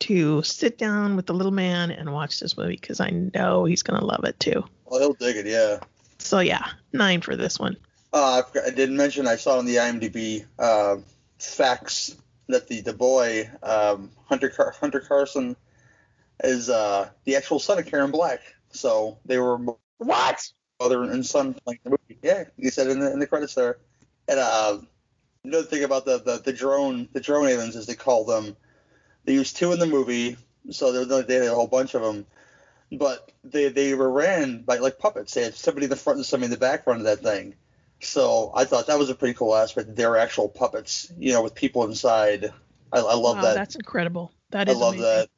to 0.00 0.42
sit 0.42 0.78
down 0.78 1.16
with 1.16 1.26
the 1.26 1.34
little 1.34 1.52
man 1.52 1.90
and 1.90 2.12
watch 2.12 2.40
this 2.40 2.56
movie 2.56 2.76
because 2.80 3.00
I 3.00 3.10
know 3.10 3.64
he's 3.64 3.82
gonna 3.82 4.04
love 4.04 4.24
it 4.24 4.38
too. 4.40 4.64
Well, 4.86 5.00
he'll 5.00 5.12
dig 5.14 5.36
it. 5.36 5.46
Yeah. 5.46 5.80
So 6.18 6.40
yeah, 6.40 6.66
nine 6.92 7.20
for 7.20 7.36
this 7.36 7.58
one. 7.58 7.76
Uh, 8.12 8.42
I, 8.42 8.48
forgot, 8.48 8.66
I 8.66 8.70
didn't 8.70 8.96
mention 8.96 9.26
I 9.26 9.36
saw 9.36 9.58
on 9.58 9.66
the 9.66 9.76
IMDb 9.76 10.44
uh, 10.58 10.96
facts 11.38 12.16
that 12.48 12.68
the 12.68 12.80
the 12.80 12.92
boy 12.92 13.48
um, 13.62 14.10
Hunter 14.26 14.48
Car- 14.48 14.74
Hunter 14.80 15.00
Carson 15.00 15.56
is 16.42 16.68
uh, 16.68 17.10
the 17.24 17.36
actual 17.36 17.58
son 17.58 17.78
of 17.78 17.86
Karen 17.86 18.10
Black. 18.10 18.40
So 18.72 19.18
they 19.24 19.38
were 19.38 19.56
what 19.98 20.50
mother 20.80 21.02
and 21.02 21.24
son 21.24 21.54
playing 21.64 21.80
the 21.84 21.90
movie. 21.90 22.18
Yeah, 22.22 22.44
he 22.56 22.70
said 22.70 22.88
in 22.88 23.00
the 23.00 23.12
in 23.12 23.18
the 23.18 23.26
credits 23.26 23.54
there. 23.54 23.78
And 24.28 24.40
uh, 24.40 24.78
another 25.44 25.66
thing 25.66 25.84
about 25.84 26.04
the, 26.04 26.18
the 26.18 26.38
the 26.38 26.52
drone 26.52 27.08
the 27.12 27.20
drone 27.20 27.46
aliens 27.46 27.76
as 27.76 27.86
they 27.86 27.94
call 27.94 28.24
them, 28.24 28.56
they 29.30 29.36
used 29.36 29.56
two 29.56 29.70
in 29.70 29.78
the 29.78 29.86
movie, 29.86 30.36
so 30.70 30.90
there 30.90 31.06
was 31.06 31.26
they 31.26 31.34
had 31.36 31.44
a 31.44 31.54
whole 31.54 31.68
bunch 31.68 31.94
of 31.94 32.02
them. 32.02 32.26
But 32.90 33.30
they 33.44 33.68
they 33.68 33.94
were 33.94 34.10
ran 34.10 34.62
by 34.62 34.78
like 34.78 34.98
puppets. 34.98 35.34
They 35.34 35.44
had 35.44 35.54
somebody 35.54 35.84
in 35.84 35.90
the 35.90 35.94
front 35.94 36.16
and 36.16 36.26
somebody 36.26 36.46
in 36.46 36.50
the 36.50 36.56
background 36.56 36.98
of 36.98 37.06
that 37.06 37.20
thing. 37.20 37.54
So 38.00 38.50
I 38.56 38.64
thought 38.64 38.88
that 38.88 38.98
was 38.98 39.08
a 39.08 39.14
pretty 39.14 39.34
cool 39.34 39.54
aspect. 39.54 39.94
They're 39.94 40.16
actual 40.16 40.48
puppets, 40.48 41.12
you 41.16 41.32
know, 41.32 41.44
with 41.44 41.54
people 41.54 41.84
inside. 41.84 42.52
I, 42.92 42.98
I 42.98 43.14
love 43.14 43.36
wow, 43.36 43.42
that. 43.42 43.54
That's 43.54 43.76
incredible. 43.76 44.32
That 44.50 44.68
is. 44.68 44.74
I 44.74 44.80
love 44.80 44.94
amazing. 44.94 45.28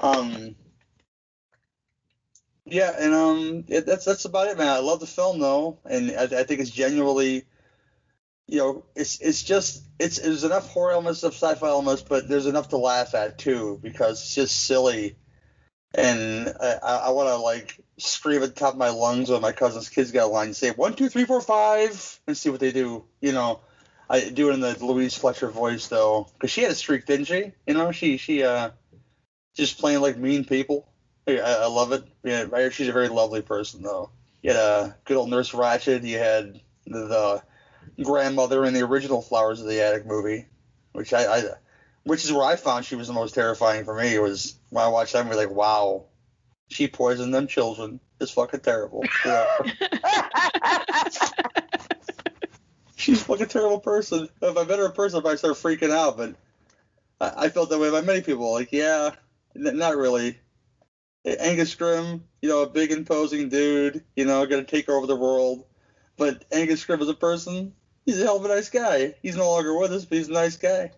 that. 0.00 0.06
Um. 0.06 0.54
Yeah, 2.66 2.94
and 2.98 3.14
um, 3.14 3.64
it, 3.68 3.86
that's 3.86 4.04
that's 4.04 4.26
about 4.26 4.48
it, 4.48 4.58
man. 4.58 4.68
I 4.68 4.80
love 4.80 5.00
the 5.00 5.06
film 5.06 5.38
though, 5.38 5.78
and 5.86 6.10
I, 6.10 6.24
I 6.24 6.42
think 6.42 6.60
it's 6.60 6.68
genuinely, 6.68 7.44
you 8.46 8.58
know, 8.58 8.84
it's 8.94 9.20
it's 9.20 9.42
just 9.42 9.82
it's 9.98 10.18
there's 10.18 10.44
enough 10.44 10.68
horror 10.68 10.92
elements, 10.92 11.22
of 11.22 11.32
sci-fi 11.32 11.66
elements, 11.66 12.02
but 12.02 12.28
there's 12.28 12.46
enough 12.46 12.68
to 12.70 12.76
laugh 12.76 13.14
at 13.14 13.38
too 13.38 13.78
because 13.82 14.20
it's 14.20 14.34
just 14.34 14.62
silly, 14.64 15.16
and 15.94 16.52
I, 16.60 17.00
I, 17.06 17.10
want 17.10 17.28
to 17.30 17.36
like 17.36 17.80
scream 17.98 18.42
at 18.42 18.54
the 18.54 18.60
top 18.60 18.74
of 18.74 18.78
my 18.78 18.90
lungs 18.90 19.30
when 19.30 19.40
my 19.40 19.52
cousin's 19.52 19.88
kids 19.88 20.12
got 20.12 20.24
a 20.24 20.26
line 20.26 20.48
and 20.48 20.56
say 20.56 20.70
one 20.72 20.94
two 20.94 21.08
three 21.08 21.24
four 21.24 21.40
five 21.40 22.20
and 22.26 22.36
see 22.36 22.50
what 22.50 22.60
they 22.60 22.72
do, 22.72 23.04
you 23.20 23.32
know. 23.32 23.60
I 24.10 24.28
do 24.28 24.50
it 24.50 24.54
in 24.54 24.60
the 24.60 24.84
Louise 24.84 25.16
Fletcher 25.16 25.48
voice 25.50 25.88
though, 25.88 26.28
because 26.34 26.50
she 26.50 26.60
had 26.60 26.70
a 26.70 26.74
streak, 26.74 27.06
didn't 27.06 27.26
she? 27.26 27.52
You 27.66 27.74
know, 27.74 27.92
she 27.92 28.18
she 28.18 28.42
uh 28.42 28.70
just 29.54 29.78
playing 29.78 30.02
like 30.02 30.18
mean 30.18 30.44
people. 30.44 30.86
I, 31.26 31.38
I 31.38 31.66
love 31.66 31.92
it. 31.92 32.04
Yeah, 32.22 32.68
she's 32.68 32.88
a 32.88 32.92
very 32.92 33.08
lovely 33.08 33.40
person 33.40 33.82
though. 33.82 34.10
You 34.42 34.50
had 34.50 34.60
a 34.60 34.96
good 35.06 35.16
old 35.16 35.30
Nurse 35.30 35.52
Ratched. 35.52 36.04
You 36.04 36.18
had 36.18 36.60
the, 36.86 37.06
the 37.06 37.42
grandmother 38.02 38.64
in 38.64 38.74
the 38.74 38.82
original 38.82 39.22
Flowers 39.22 39.60
of 39.60 39.66
the 39.66 39.82
Attic 39.82 40.06
movie, 40.06 40.46
which 40.92 41.12
I, 41.12 41.24
I 41.24 41.42
which 42.04 42.24
is 42.24 42.32
where 42.32 42.44
I 42.44 42.56
found 42.56 42.84
she 42.84 42.96
was 42.96 43.08
the 43.08 43.14
most 43.14 43.34
terrifying 43.34 43.84
for 43.84 43.94
me. 43.94 44.18
Was 44.18 44.56
when 44.70 44.84
I 44.84 44.88
watched 44.88 45.12
that 45.14 45.24
movie, 45.24 45.36
like 45.36 45.50
wow, 45.50 46.04
she 46.68 46.88
poisoned 46.88 47.34
them 47.34 47.46
children. 47.46 48.00
It's 48.20 48.30
fucking 48.30 48.60
terrible. 48.60 49.04
Know? 49.24 49.46
she's 52.96 53.20
a 53.20 53.24
fucking 53.24 53.48
terrible 53.48 53.80
person. 53.80 54.28
If 54.40 54.56
I 54.56 54.64
met 54.64 54.78
her 54.78 54.86
in 54.86 54.92
person, 54.92 55.20
I 55.20 55.22
might 55.22 55.38
start 55.38 55.56
freaking 55.56 55.90
out. 55.90 56.16
But 56.16 56.34
I, 57.20 57.46
I 57.46 57.48
felt 57.48 57.70
that 57.70 57.78
way 57.78 57.88
about 57.88 58.04
many 58.04 58.20
people. 58.22 58.52
Like, 58.52 58.72
yeah, 58.72 59.10
n- 59.56 59.76
not 59.76 59.96
really. 59.96 60.38
Angus 61.24 61.74
Scrimm, 61.74 62.20
you 62.42 62.48
know, 62.50 62.62
a 62.62 62.68
big 62.68 62.92
imposing 62.92 63.48
dude, 63.48 64.04
you 64.14 64.26
know, 64.26 64.44
gonna 64.46 64.62
take 64.62 64.88
over 64.90 65.06
the 65.06 65.16
world. 65.16 65.64
But 66.16 66.44
Angus 66.52 66.84
Scrimm 66.84 67.00
as 67.00 67.08
a 67.08 67.14
person, 67.14 67.74
he's 68.06 68.20
a 68.20 68.24
hell 68.24 68.36
of 68.36 68.44
a 68.44 68.48
nice 68.48 68.70
guy. 68.70 69.14
He's 69.22 69.36
no 69.36 69.50
longer 69.50 69.76
with 69.76 69.92
us, 69.92 70.04
but 70.04 70.18
he's 70.18 70.28
a 70.28 70.32
nice 70.32 70.56
guy. 70.56 70.92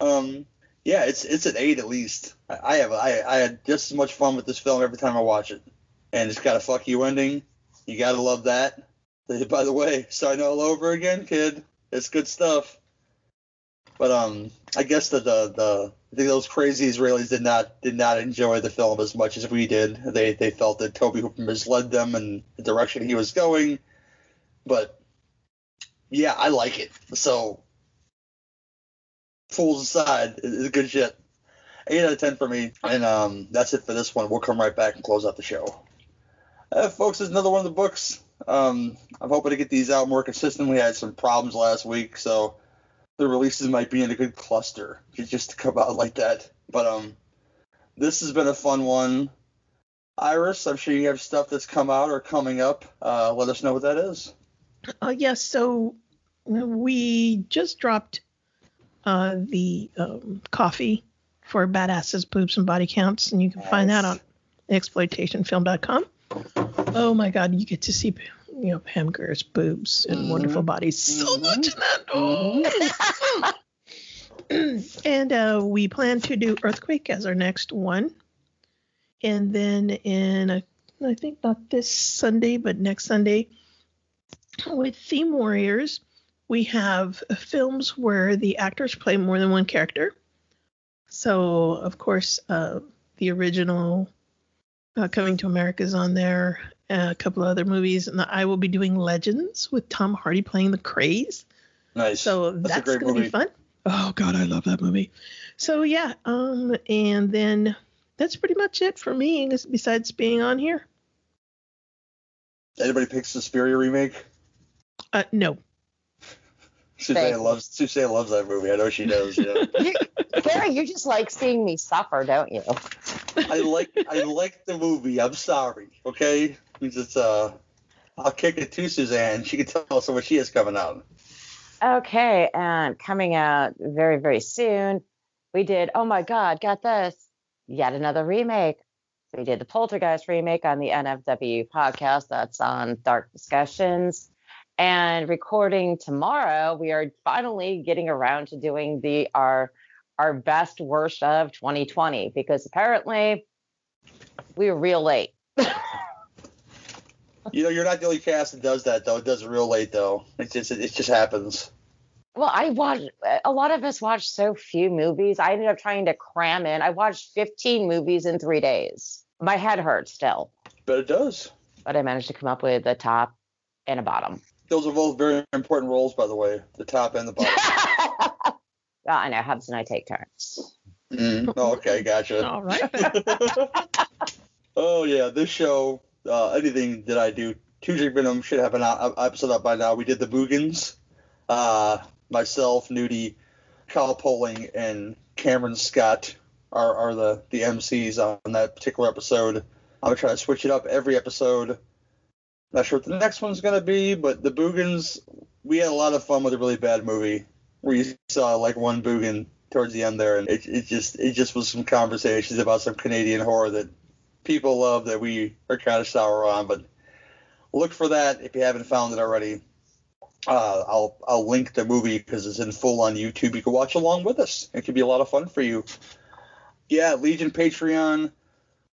Um, 0.00 0.46
yeah, 0.84 1.04
it's 1.04 1.24
it's 1.24 1.46
an 1.46 1.56
eight 1.56 1.78
at 1.78 1.88
least. 1.88 2.34
I, 2.48 2.58
I 2.62 2.76
have 2.76 2.92
I, 2.92 3.22
I 3.26 3.36
had 3.36 3.64
just 3.64 3.90
as 3.90 3.96
much 3.96 4.14
fun 4.14 4.36
with 4.36 4.46
this 4.46 4.58
film 4.58 4.82
every 4.82 4.98
time 4.98 5.16
I 5.16 5.20
watch 5.20 5.50
it, 5.50 5.62
and 6.12 6.30
it's 6.30 6.40
got 6.40 6.56
a 6.56 6.60
fuck 6.60 6.86
you 6.88 7.02
ending. 7.04 7.42
You 7.86 7.98
gotta 7.98 8.20
love 8.20 8.44
that. 8.44 8.82
By 9.48 9.64
the 9.64 9.72
way, 9.72 10.06
starting 10.08 10.44
all 10.44 10.60
over 10.60 10.92
again, 10.92 11.26
kid. 11.26 11.62
It's 11.90 12.08
good 12.08 12.28
stuff. 12.28 12.76
But 13.98 14.10
um, 14.10 14.50
I 14.76 14.84
guess 14.84 15.10
that 15.10 15.24
the 15.24 15.52
the 15.54 15.92
I 16.12 16.16
think 16.16 16.28
those 16.28 16.46
crazy 16.46 16.88
Israelis 16.88 17.28
did 17.28 17.42
not 17.42 17.80
did 17.82 17.96
not 17.96 18.18
enjoy 18.18 18.60
the 18.60 18.70
film 18.70 19.00
as 19.00 19.14
much 19.14 19.36
as 19.36 19.50
we 19.50 19.66
did. 19.66 19.96
They 19.96 20.32
they 20.32 20.50
felt 20.50 20.78
that 20.78 20.94
Tobe 20.94 21.16
Hooper 21.16 21.42
misled 21.42 21.90
them 21.90 22.14
in 22.14 22.44
the 22.56 22.62
direction 22.62 23.06
he 23.06 23.14
was 23.14 23.32
going. 23.32 23.78
But 24.68 25.00
yeah, 26.10 26.34
I 26.36 26.48
like 26.48 26.78
it. 26.80 26.90
So 27.14 27.60
fools 29.50 29.82
aside, 29.82 30.38
it- 30.38 30.44
it's 30.44 30.70
good 30.70 30.90
shit. 30.90 31.16
Eight 31.88 32.04
out 32.04 32.12
of 32.12 32.18
ten 32.18 32.36
for 32.36 32.48
me, 32.48 32.72
and 32.84 33.04
um, 33.04 33.48
that's 33.50 33.74
it 33.74 33.84
for 33.84 33.94
this 33.94 34.14
one. 34.14 34.30
We'll 34.30 34.40
come 34.40 34.60
right 34.60 34.76
back 34.76 34.94
and 34.96 35.04
close 35.04 35.26
out 35.26 35.36
the 35.36 35.42
show. 35.42 35.66
Uh, 36.72 36.88
folks, 36.88 37.18
there's 37.18 37.30
another 37.30 37.50
one 37.50 37.60
of 37.60 37.64
the 37.64 37.70
books. 37.70 38.22
Um, 38.46 38.96
I'm 39.20 39.30
hoping 39.30 39.50
to 39.50 39.56
get 39.56 39.70
these 39.70 39.90
out 39.90 40.08
more 40.08 40.22
consistently. 40.22 40.80
I 40.80 40.86
had 40.86 40.96
some 40.96 41.14
problems 41.14 41.54
last 41.54 41.84
week, 41.86 42.16
so 42.18 42.56
the 43.18 43.28
releases 43.28 43.68
might 43.68 43.90
be 43.90 44.02
in 44.02 44.10
a 44.10 44.16
good 44.16 44.36
cluster 44.36 45.00
just 45.14 45.50
to 45.50 45.56
come 45.56 45.78
out 45.78 45.96
like 45.96 46.14
that. 46.16 46.50
But 46.70 46.86
um, 46.86 47.16
this 47.96 48.20
has 48.20 48.32
been 48.32 48.48
a 48.48 48.54
fun 48.54 48.84
one. 48.84 49.30
Iris, 50.18 50.66
I'm 50.66 50.76
sure 50.76 50.94
you 50.94 51.08
have 51.08 51.20
stuff 51.20 51.48
that's 51.48 51.66
come 51.66 51.90
out 51.90 52.10
or 52.10 52.20
coming 52.20 52.60
up. 52.60 52.84
Uh, 53.02 53.32
let 53.34 53.48
us 53.48 53.62
know 53.62 53.72
what 53.72 53.82
that 53.82 53.98
is. 53.98 54.34
Uh, 55.02 55.14
yes, 55.16 55.40
so 55.42 55.94
we 56.44 57.38
just 57.48 57.78
dropped 57.78 58.20
uh, 59.04 59.36
the 59.38 59.90
um, 59.96 60.42
Coffy 60.50 61.04
for 61.42 61.66
badasses, 61.66 62.28
boobs, 62.28 62.56
and 62.56 62.66
body 62.66 62.86
counts, 62.86 63.32
and 63.32 63.42
you 63.42 63.50
can 63.50 63.62
find 63.62 63.90
that 63.90 64.04
on 64.04 64.20
exploitationfilm.com. 64.68 66.04
Oh 66.94 67.14
my 67.14 67.30
God, 67.30 67.54
you 67.54 67.64
get 67.64 67.82
to 67.82 67.92
see 67.92 68.14
you 68.54 68.72
know 68.72 68.78
Pam 68.80 69.10
Grier's 69.10 69.42
boobs 69.42 70.06
and 70.06 70.30
wonderful 70.30 70.62
bodies. 70.62 70.98
So 70.98 71.38
much 71.38 71.68
in 71.68 71.72
that. 71.78 72.04
Oh. 72.12 73.52
and 75.04 75.32
uh, 75.32 75.60
we 75.64 75.88
plan 75.88 76.20
to 76.22 76.36
do 76.36 76.56
Earthquake 76.62 77.08
as 77.10 77.24
our 77.26 77.34
next 77.34 77.72
one, 77.72 78.14
and 79.22 79.52
then 79.52 79.90
in 79.90 80.50
a, 80.50 80.62
I 81.04 81.14
think 81.14 81.38
not 81.42 81.70
this 81.70 81.90
Sunday, 81.90 82.56
but 82.56 82.78
next 82.78 83.06
Sunday 83.06 83.48
with 84.66 84.96
Theme 84.96 85.32
Warriors, 85.32 86.00
we 86.48 86.64
have 86.64 87.22
films 87.36 87.96
where 87.96 88.36
the 88.36 88.58
actors 88.58 88.94
play 88.94 89.16
more 89.16 89.38
than 89.38 89.50
one 89.50 89.64
character. 89.64 90.14
So, 91.08 91.72
of 91.72 91.98
course, 91.98 92.40
uh, 92.48 92.80
the 93.16 93.30
original 93.30 94.08
uh, 94.96 95.08
Coming 95.08 95.36
to 95.38 95.46
America 95.46 95.82
is 95.82 95.94
on 95.94 96.14
there, 96.14 96.60
uh, 96.90 97.08
a 97.10 97.14
couple 97.14 97.42
of 97.42 97.48
other 97.48 97.64
movies, 97.64 98.08
and 98.08 98.20
I 98.20 98.44
will 98.46 98.56
be 98.56 98.68
doing 98.68 98.96
Legends 98.96 99.70
with 99.70 99.88
Tom 99.88 100.14
Hardy 100.14 100.42
playing 100.42 100.70
the 100.70 100.78
Krays. 100.78 101.44
Nice. 101.94 102.20
So 102.20 102.52
That's 102.52 102.78
a 102.78 102.80
that's, 102.82 102.98
going 102.98 103.14
to 103.14 103.20
be 103.20 103.28
fun. 103.28 103.48
Oh 103.86 104.12
God, 104.14 104.34
I 104.34 104.44
love 104.44 104.64
that 104.64 104.80
movie. 104.80 105.12
So 105.56 105.82
yeah, 105.82 106.14
um, 106.24 106.74
and 106.88 107.30
then 107.30 107.76
that's 108.16 108.36
pretty 108.36 108.54
much 108.54 108.82
it 108.82 108.98
for 108.98 109.14
me. 109.14 109.48
Besides 109.70 110.12
being 110.12 110.42
on 110.42 110.58
here, 110.58 110.86
Anybody 112.80 113.06
pick 113.06 113.24
Suspiria 113.24 113.76
remake? 113.76 114.24
Uh, 115.12 115.24
no. 115.32 115.58
Suzanne 116.98 117.40
loves 117.40 117.64
Suzanne 117.66 118.10
loves 118.10 118.30
that 118.30 118.48
movie. 118.48 118.72
I 118.72 118.76
know 118.76 118.90
she 118.90 119.06
does. 119.06 119.38
Yeah. 119.38 119.92
Carrie, 120.42 120.70
you 120.70 120.86
just 120.86 121.06
like 121.06 121.30
seeing 121.30 121.64
me 121.64 121.76
suffer, 121.76 122.24
don't 122.24 122.50
you? 122.50 122.62
I 123.36 123.60
like 123.60 123.90
I 124.10 124.22
like 124.24 124.64
the 124.66 124.76
movie. 124.76 125.20
I'm 125.20 125.34
sorry. 125.34 125.88
Okay, 126.04 126.56
means 126.80 126.96
it's 126.96 127.16
uh. 127.16 127.52
I'll 128.18 128.32
kick 128.32 128.58
it 128.58 128.72
to 128.72 128.88
Suzanne. 128.88 129.44
She 129.44 129.56
can 129.56 129.66
tell 129.66 129.86
us 129.92 130.08
what 130.08 130.24
she 130.24 130.36
has 130.36 130.50
coming 130.50 130.76
out. 130.76 131.06
Okay, 131.82 132.50
and 132.52 132.98
coming 132.98 133.36
out 133.36 133.74
very, 133.78 134.16
very 134.16 134.40
soon, 134.40 135.02
we 135.54 135.62
did, 135.62 135.90
oh 135.94 136.04
my 136.04 136.22
God, 136.22 136.60
got 136.60 136.82
this, 136.82 137.14
yet 137.68 137.92
another 137.92 138.24
remake. 138.24 138.78
We 139.36 139.44
did 139.44 139.60
the 139.60 139.64
Poltergeist 139.64 140.26
remake 140.26 140.64
on 140.64 140.78
the 140.78 140.88
NFW 140.88 141.68
podcast. 141.68 142.28
That's 142.28 142.60
on 142.60 142.98
Dark 143.02 143.30
Discussions. 143.30 144.30
And 144.78 145.28
recording 145.28 145.98
tomorrow, 145.98 146.76
we 146.76 146.92
are 146.92 147.06
finally 147.24 147.82
getting 147.84 148.08
around 148.08 148.48
to 148.48 148.56
doing 148.56 149.00
the 149.00 149.28
our 149.34 149.72
our 150.18 150.32
best 150.32 150.80
worst 150.80 151.22
of 151.22 151.52
2020 151.52 152.32
because 152.34 152.66
apparently 152.66 153.46
we 154.56 154.70
were 154.70 154.78
real 154.78 155.02
late. 155.02 155.30
You 157.50 157.62
know, 157.62 157.70
you're 157.70 157.84
not 157.84 158.00
the 158.00 158.04
only 158.06 158.18
cast 158.18 158.52
that 158.52 158.60
does 158.60 158.84
that 158.84 159.06
though. 159.06 159.16
It 159.16 159.24
does 159.24 159.42
it 159.42 159.48
real 159.48 159.66
late 159.68 159.90
though. 159.90 160.24
It 160.38 160.52
just 160.52 160.70
it 160.70 160.92
just 160.92 161.08
happens. 161.08 161.70
Well, 162.36 162.50
I 162.52 162.68
watched 162.70 163.08
a 163.42 163.50
lot 163.50 163.70
of 163.70 163.82
us 163.84 164.02
watched 164.02 164.28
so 164.30 164.54
few 164.54 164.90
movies. 164.90 165.38
I 165.38 165.52
ended 165.54 165.66
up 165.68 165.78
trying 165.78 166.04
to 166.06 166.14
cram 166.14 166.66
in. 166.66 166.82
I 166.82 166.90
watched 166.90 167.30
15 167.34 167.88
movies 167.88 168.26
in 168.26 168.38
three 168.38 168.60
days. 168.60 169.24
My 169.40 169.56
head 169.56 169.78
hurts 169.78 170.12
still, 170.12 170.52
But 170.84 170.98
it 170.98 171.06
does. 171.08 171.50
but 171.84 171.96
I 171.96 172.02
managed 172.02 172.26
to 172.28 172.34
come 172.34 172.50
up 172.50 172.62
with 172.62 172.84
a 172.86 172.94
top 172.94 173.34
and 173.86 173.98
a 173.98 174.02
bottom. 174.02 174.42
Those 174.68 174.86
are 174.86 174.92
both 174.92 175.18
very 175.18 175.44
important 175.52 175.90
roles, 175.90 176.14
by 176.14 176.26
the 176.26 176.36
way, 176.36 176.60
the 176.76 176.84
top 176.84 177.14
and 177.14 177.26
the 177.28 177.32
bottom. 177.32 177.54
Well, 179.08 179.16
I 179.16 179.30
know 179.30 179.40
Hubs 179.40 179.70
and 179.70 179.78
I 179.78 179.84
take 179.84 180.06
turns. 180.06 180.76
Mm, 181.10 181.54
oh, 181.56 181.76
okay, 181.76 182.02
gotcha. 182.02 182.46
All 182.50 182.62
right. 182.62 182.82
oh 184.76 185.04
yeah, 185.04 185.28
this 185.28 185.48
show, 185.48 186.02
uh, 186.26 186.50
anything 186.50 187.04
that 187.04 187.16
I 187.16 187.30
do, 187.30 187.54
Two 187.80 187.96
Drink 187.96 188.14
Venom 188.14 188.42
should 188.42 188.58
have 188.58 188.74
an 188.74 188.82
o- 188.82 189.14
episode 189.16 189.50
up 189.50 189.62
by 189.62 189.76
now. 189.76 189.94
We 189.94 190.04
did 190.04 190.18
the 190.18 190.26
Boogens, 190.26 190.96
uh, 191.48 191.98
myself, 192.28 192.90
Nudie, 192.90 193.36
Kyle 193.86 194.14
Poling, 194.14 194.68
and 194.74 195.16
Cameron 195.36 195.76
Scott 195.76 196.36
are, 196.70 196.94
are 196.94 197.14
the 197.14 197.42
the 197.48 197.62
MCs 197.62 198.18
on 198.18 198.52
that 198.52 198.76
particular 198.76 199.08
episode. 199.08 199.56
I'm 200.02 200.10
gonna 200.10 200.16
try 200.16 200.30
to 200.32 200.36
switch 200.36 200.66
it 200.66 200.70
up 200.70 200.84
every 200.84 201.16
episode. 201.16 201.78
Not 202.72 202.86
sure 202.86 202.98
what 202.98 203.06
the 203.06 203.18
next 203.18 203.40
one's 203.40 203.60
gonna 203.60 203.80
be, 203.80 204.14
but 204.14 204.42
the 204.42 204.50
Boogens, 204.50 205.18
we 205.64 205.78
had 205.78 205.88
a 205.88 205.94
lot 205.94 206.12
of 206.12 206.24
fun 206.24 206.42
with 206.42 206.54
a 206.54 206.58
really 206.58 206.76
bad 206.76 207.04
movie 207.04 207.46
where 207.80 207.96
you 207.96 208.14
saw 208.28 208.56
like 208.56 208.76
one 208.76 209.02
Boogen 209.02 209.46
towards 209.70 209.92
the 209.92 210.02
end 210.02 210.20
there, 210.20 210.38
and 210.38 210.48
it, 210.48 210.66
it 210.66 210.86
just 210.86 211.18
it 211.18 211.32
just 211.32 211.54
was 211.54 211.68
some 211.68 211.84
conversations 211.84 212.58
about 212.58 212.80
some 212.80 212.94
Canadian 212.94 213.40
horror 213.40 213.70
that 213.70 213.88
people 214.44 214.78
love 214.78 215.06
that 215.06 215.20
we 215.20 215.56
are 215.68 215.78
kind 215.78 216.00
of 216.00 216.08
sour 216.08 216.44
on. 216.44 216.66
But 216.66 216.84
look 217.72 217.92
for 217.92 218.08
that 218.08 218.42
if 218.42 218.54
you 218.54 218.62
haven't 218.62 218.84
found 218.84 219.12
it 219.12 219.18
already. 219.18 219.60
Uh, 220.46 220.84
I'll 220.86 221.16
I'll 221.26 221.48
link 221.48 221.74
the 221.74 221.84
movie 221.84 222.18
because 222.18 222.46
it's 222.46 222.58
in 222.58 222.72
full 222.72 223.00
on 223.00 223.16
YouTube. 223.16 223.54
You 223.54 223.62
can 223.62 223.72
watch 223.72 223.94
along 223.94 224.24
with 224.24 224.38
us. 224.38 224.68
It 224.72 224.82
could 224.82 224.94
be 224.94 225.00
a 225.00 225.06
lot 225.06 225.20
of 225.20 225.28
fun 225.28 225.48
for 225.48 225.62
you. 225.62 225.84
Yeah, 226.88 227.14
Legion 227.14 227.50
Patreon, 227.50 228.32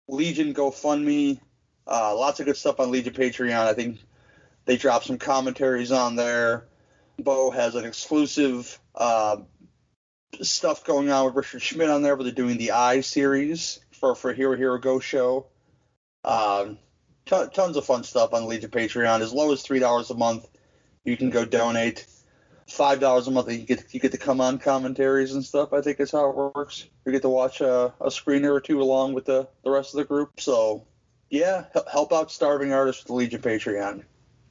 Legion 0.08 0.54
GoFundMe, 0.54 1.40
uh, 1.88 2.16
lots 2.16 2.40
of 2.40 2.46
good 2.46 2.58
stuff 2.58 2.80
on 2.80 2.92
Legion 2.92 3.14
Patreon. 3.14 3.68
I 3.68 3.74
think 3.74 4.00
they 4.66 4.78
drop 4.78 5.04
some 5.04 5.18
commentaries 5.18 5.92
on 5.92 6.16
there. 6.16 6.66
Bo 7.20 7.52
has 7.52 7.76
an 7.76 7.86
exclusive 7.86 8.80
uh, 8.96 9.38
stuff 10.42 10.84
going 10.84 11.10
on 11.10 11.26
with 11.26 11.36
Richard 11.36 11.62
Schmidt 11.62 11.90
on 11.90 12.02
there, 12.02 12.16
where 12.16 12.24
they're 12.24 12.34
doing 12.34 12.58
the 12.58 12.72
Eye 12.72 13.02
series 13.02 13.80
for 13.92 14.16
for 14.16 14.34
Hero 14.34 14.56
Hero 14.56 14.78
Go 14.78 15.00
show. 15.00 15.48
Um, 16.24 16.78
t- 17.26 17.46
tons 17.54 17.78
of 17.78 17.86
fun 17.86 18.04
stuff 18.04 18.34
on 18.34 18.48
Legion 18.48 18.72
Patreon. 18.72 19.22
As 19.22 19.34
low 19.34 19.52
as 19.52 19.62
three 19.62 19.80
dollars 19.80 20.10
a 20.10 20.16
month, 20.16 20.48
you 21.04 21.18
can 21.18 21.30
go 21.30 21.46
donate. 21.46 22.08
Five 22.68 23.02
dollars 23.02 23.28
a 23.28 23.32
month, 23.32 23.52
you 23.52 23.60
get 23.60 23.94
you 23.94 24.00
get 24.00 24.14
to 24.14 24.18
come 24.18 24.40
on 24.40 24.58
commentaries 24.58 25.34
and 25.34 25.44
stuff. 25.44 25.74
I 25.74 25.82
think 25.82 26.00
is 26.00 26.12
how 26.12 26.30
it 26.30 26.36
works. 26.56 26.88
You 27.06 27.12
get 27.12 27.22
to 27.24 27.30
watch 27.30 27.60
a, 27.60 27.94
a 28.00 28.08
screener 28.08 28.52
or 28.52 28.62
two 28.62 28.82
along 28.82 29.14
with 29.14 29.26
the 29.26 29.50
the 29.64 29.70
rest 29.70 29.94
of 29.94 29.98
the 29.98 30.06
group. 30.06 30.40
So 30.40 30.86
yeah, 31.34 31.66
help 31.92 32.14
out 32.14 32.32
starving 32.32 32.74
artists 32.74 33.02
with 33.02 33.08
the 33.08 33.14
Legion 33.16 33.42
Patreon. 33.42 34.04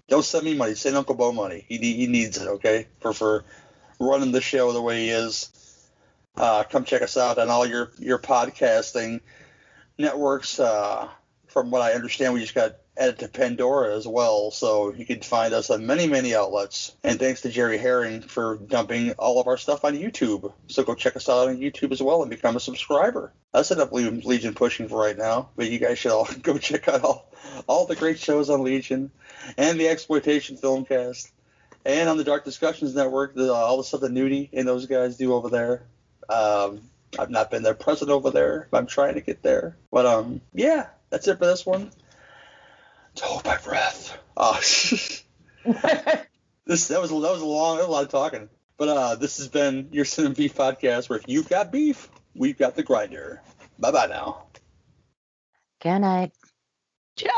Don't 0.08 0.24
send 0.24 0.44
me 0.44 0.54
money. 0.54 0.74
Send 0.74 0.96
Uncle 0.96 1.14
Bo 1.14 1.30
money. 1.30 1.64
He 1.68 1.78
he 1.78 2.08
needs 2.08 2.42
it. 2.42 2.48
Okay, 2.48 2.88
for 2.98 3.12
for 3.12 3.44
running 4.00 4.32
the 4.32 4.40
show 4.40 4.72
the 4.72 4.82
way 4.82 5.04
he 5.04 5.10
is. 5.10 5.48
Uh, 6.36 6.64
come 6.64 6.84
check 6.84 7.02
us 7.02 7.16
out 7.16 7.38
on 7.38 7.50
all 7.50 7.64
your 7.64 7.92
your 8.00 8.18
podcasting 8.18 9.20
networks. 9.96 10.58
Uh, 10.58 11.08
from 11.46 11.70
what 11.70 11.82
I 11.82 11.92
understand, 11.92 12.34
we 12.34 12.40
just 12.40 12.54
got 12.54 12.74
added 12.96 13.18
to 13.20 13.28
Pandora 13.28 13.96
as 13.96 14.06
well, 14.06 14.50
so 14.50 14.92
you 14.92 15.06
can 15.06 15.20
find 15.20 15.54
us 15.54 15.70
on 15.70 15.86
many, 15.86 16.06
many 16.06 16.34
outlets. 16.34 16.94
And 17.02 17.18
thanks 17.18 17.40
to 17.42 17.48
Jerry 17.48 17.78
Herring 17.78 18.20
for 18.20 18.56
dumping 18.56 19.12
all 19.12 19.40
of 19.40 19.46
our 19.46 19.56
stuff 19.56 19.84
on 19.84 19.94
YouTube. 19.94 20.52
So 20.68 20.82
go 20.82 20.94
check 20.94 21.16
us 21.16 21.28
out 21.28 21.48
on 21.48 21.58
YouTube 21.58 21.92
as 21.92 22.02
well 22.02 22.22
and 22.22 22.30
become 22.30 22.56
a 22.56 22.60
subscriber. 22.60 23.32
That's 23.52 23.70
enough 23.70 23.92
Legion 23.92 24.54
pushing 24.54 24.88
for 24.88 25.00
right 25.00 25.16
now, 25.16 25.50
but 25.56 25.70
you 25.70 25.78
guys 25.78 25.98
should 25.98 26.12
all 26.12 26.28
go 26.42 26.58
check 26.58 26.88
out 26.88 27.02
all, 27.02 27.32
all 27.66 27.86
the 27.86 27.96
great 27.96 28.18
shows 28.18 28.50
on 28.50 28.62
Legion 28.62 29.10
and 29.56 29.80
the 29.80 29.88
Exploitation 29.88 30.56
Filmcast. 30.56 31.30
And 31.84 32.08
on 32.08 32.16
the 32.16 32.24
Dark 32.24 32.44
Discussions 32.44 32.94
Network, 32.94 33.34
the, 33.34 33.52
all 33.52 33.76
the 33.76 33.84
stuff 33.84 34.02
that 34.02 34.12
Nudie 34.12 34.50
and 34.52 34.68
those 34.68 34.86
guys 34.86 35.16
do 35.16 35.32
over 35.32 35.48
there. 35.48 35.82
Um, 36.28 36.80
I've 37.18 37.30
not 37.30 37.50
been 37.50 37.62
there 37.62 37.74
present 37.74 38.10
over 38.10 38.30
there. 38.30 38.68
But 38.70 38.78
I'm 38.78 38.86
trying 38.86 39.14
to 39.14 39.20
get 39.20 39.42
there. 39.42 39.76
But 39.90 40.06
um, 40.06 40.40
yeah, 40.54 40.86
that's 41.10 41.26
it 41.26 41.38
for 41.38 41.46
this 41.46 41.66
one. 41.66 41.90
To 43.16 43.24
hold 43.24 43.44
my 43.44 43.58
breath. 43.58 44.18
Oh, 44.36 44.54
this 46.64 46.88
that 46.88 47.00
was 47.00 47.10
that 47.10 47.10
was 47.10 47.40
a 47.40 47.44
long, 47.44 47.76
that 47.76 47.82
was 47.82 47.88
a 47.88 47.90
lot 47.90 48.04
of 48.04 48.10
talking. 48.10 48.48
But 48.76 48.88
uh, 48.88 49.14
this 49.16 49.38
has 49.38 49.48
been 49.48 49.88
your 49.92 50.04
Sin 50.04 50.26
and 50.26 50.36
Beef 50.36 50.54
podcast, 50.54 51.08
where 51.08 51.18
if 51.18 51.24
you've 51.28 51.48
got 51.48 51.70
beef, 51.70 52.08
we've 52.34 52.58
got 52.58 52.74
the 52.74 52.82
grinder. 52.82 53.42
Bye 53.78 53.92
bye 53.92 54.06
now. 54.06 54.46
Good 55.80 55.98
night. 55.98 56.32
Ciao. 57.16 57.30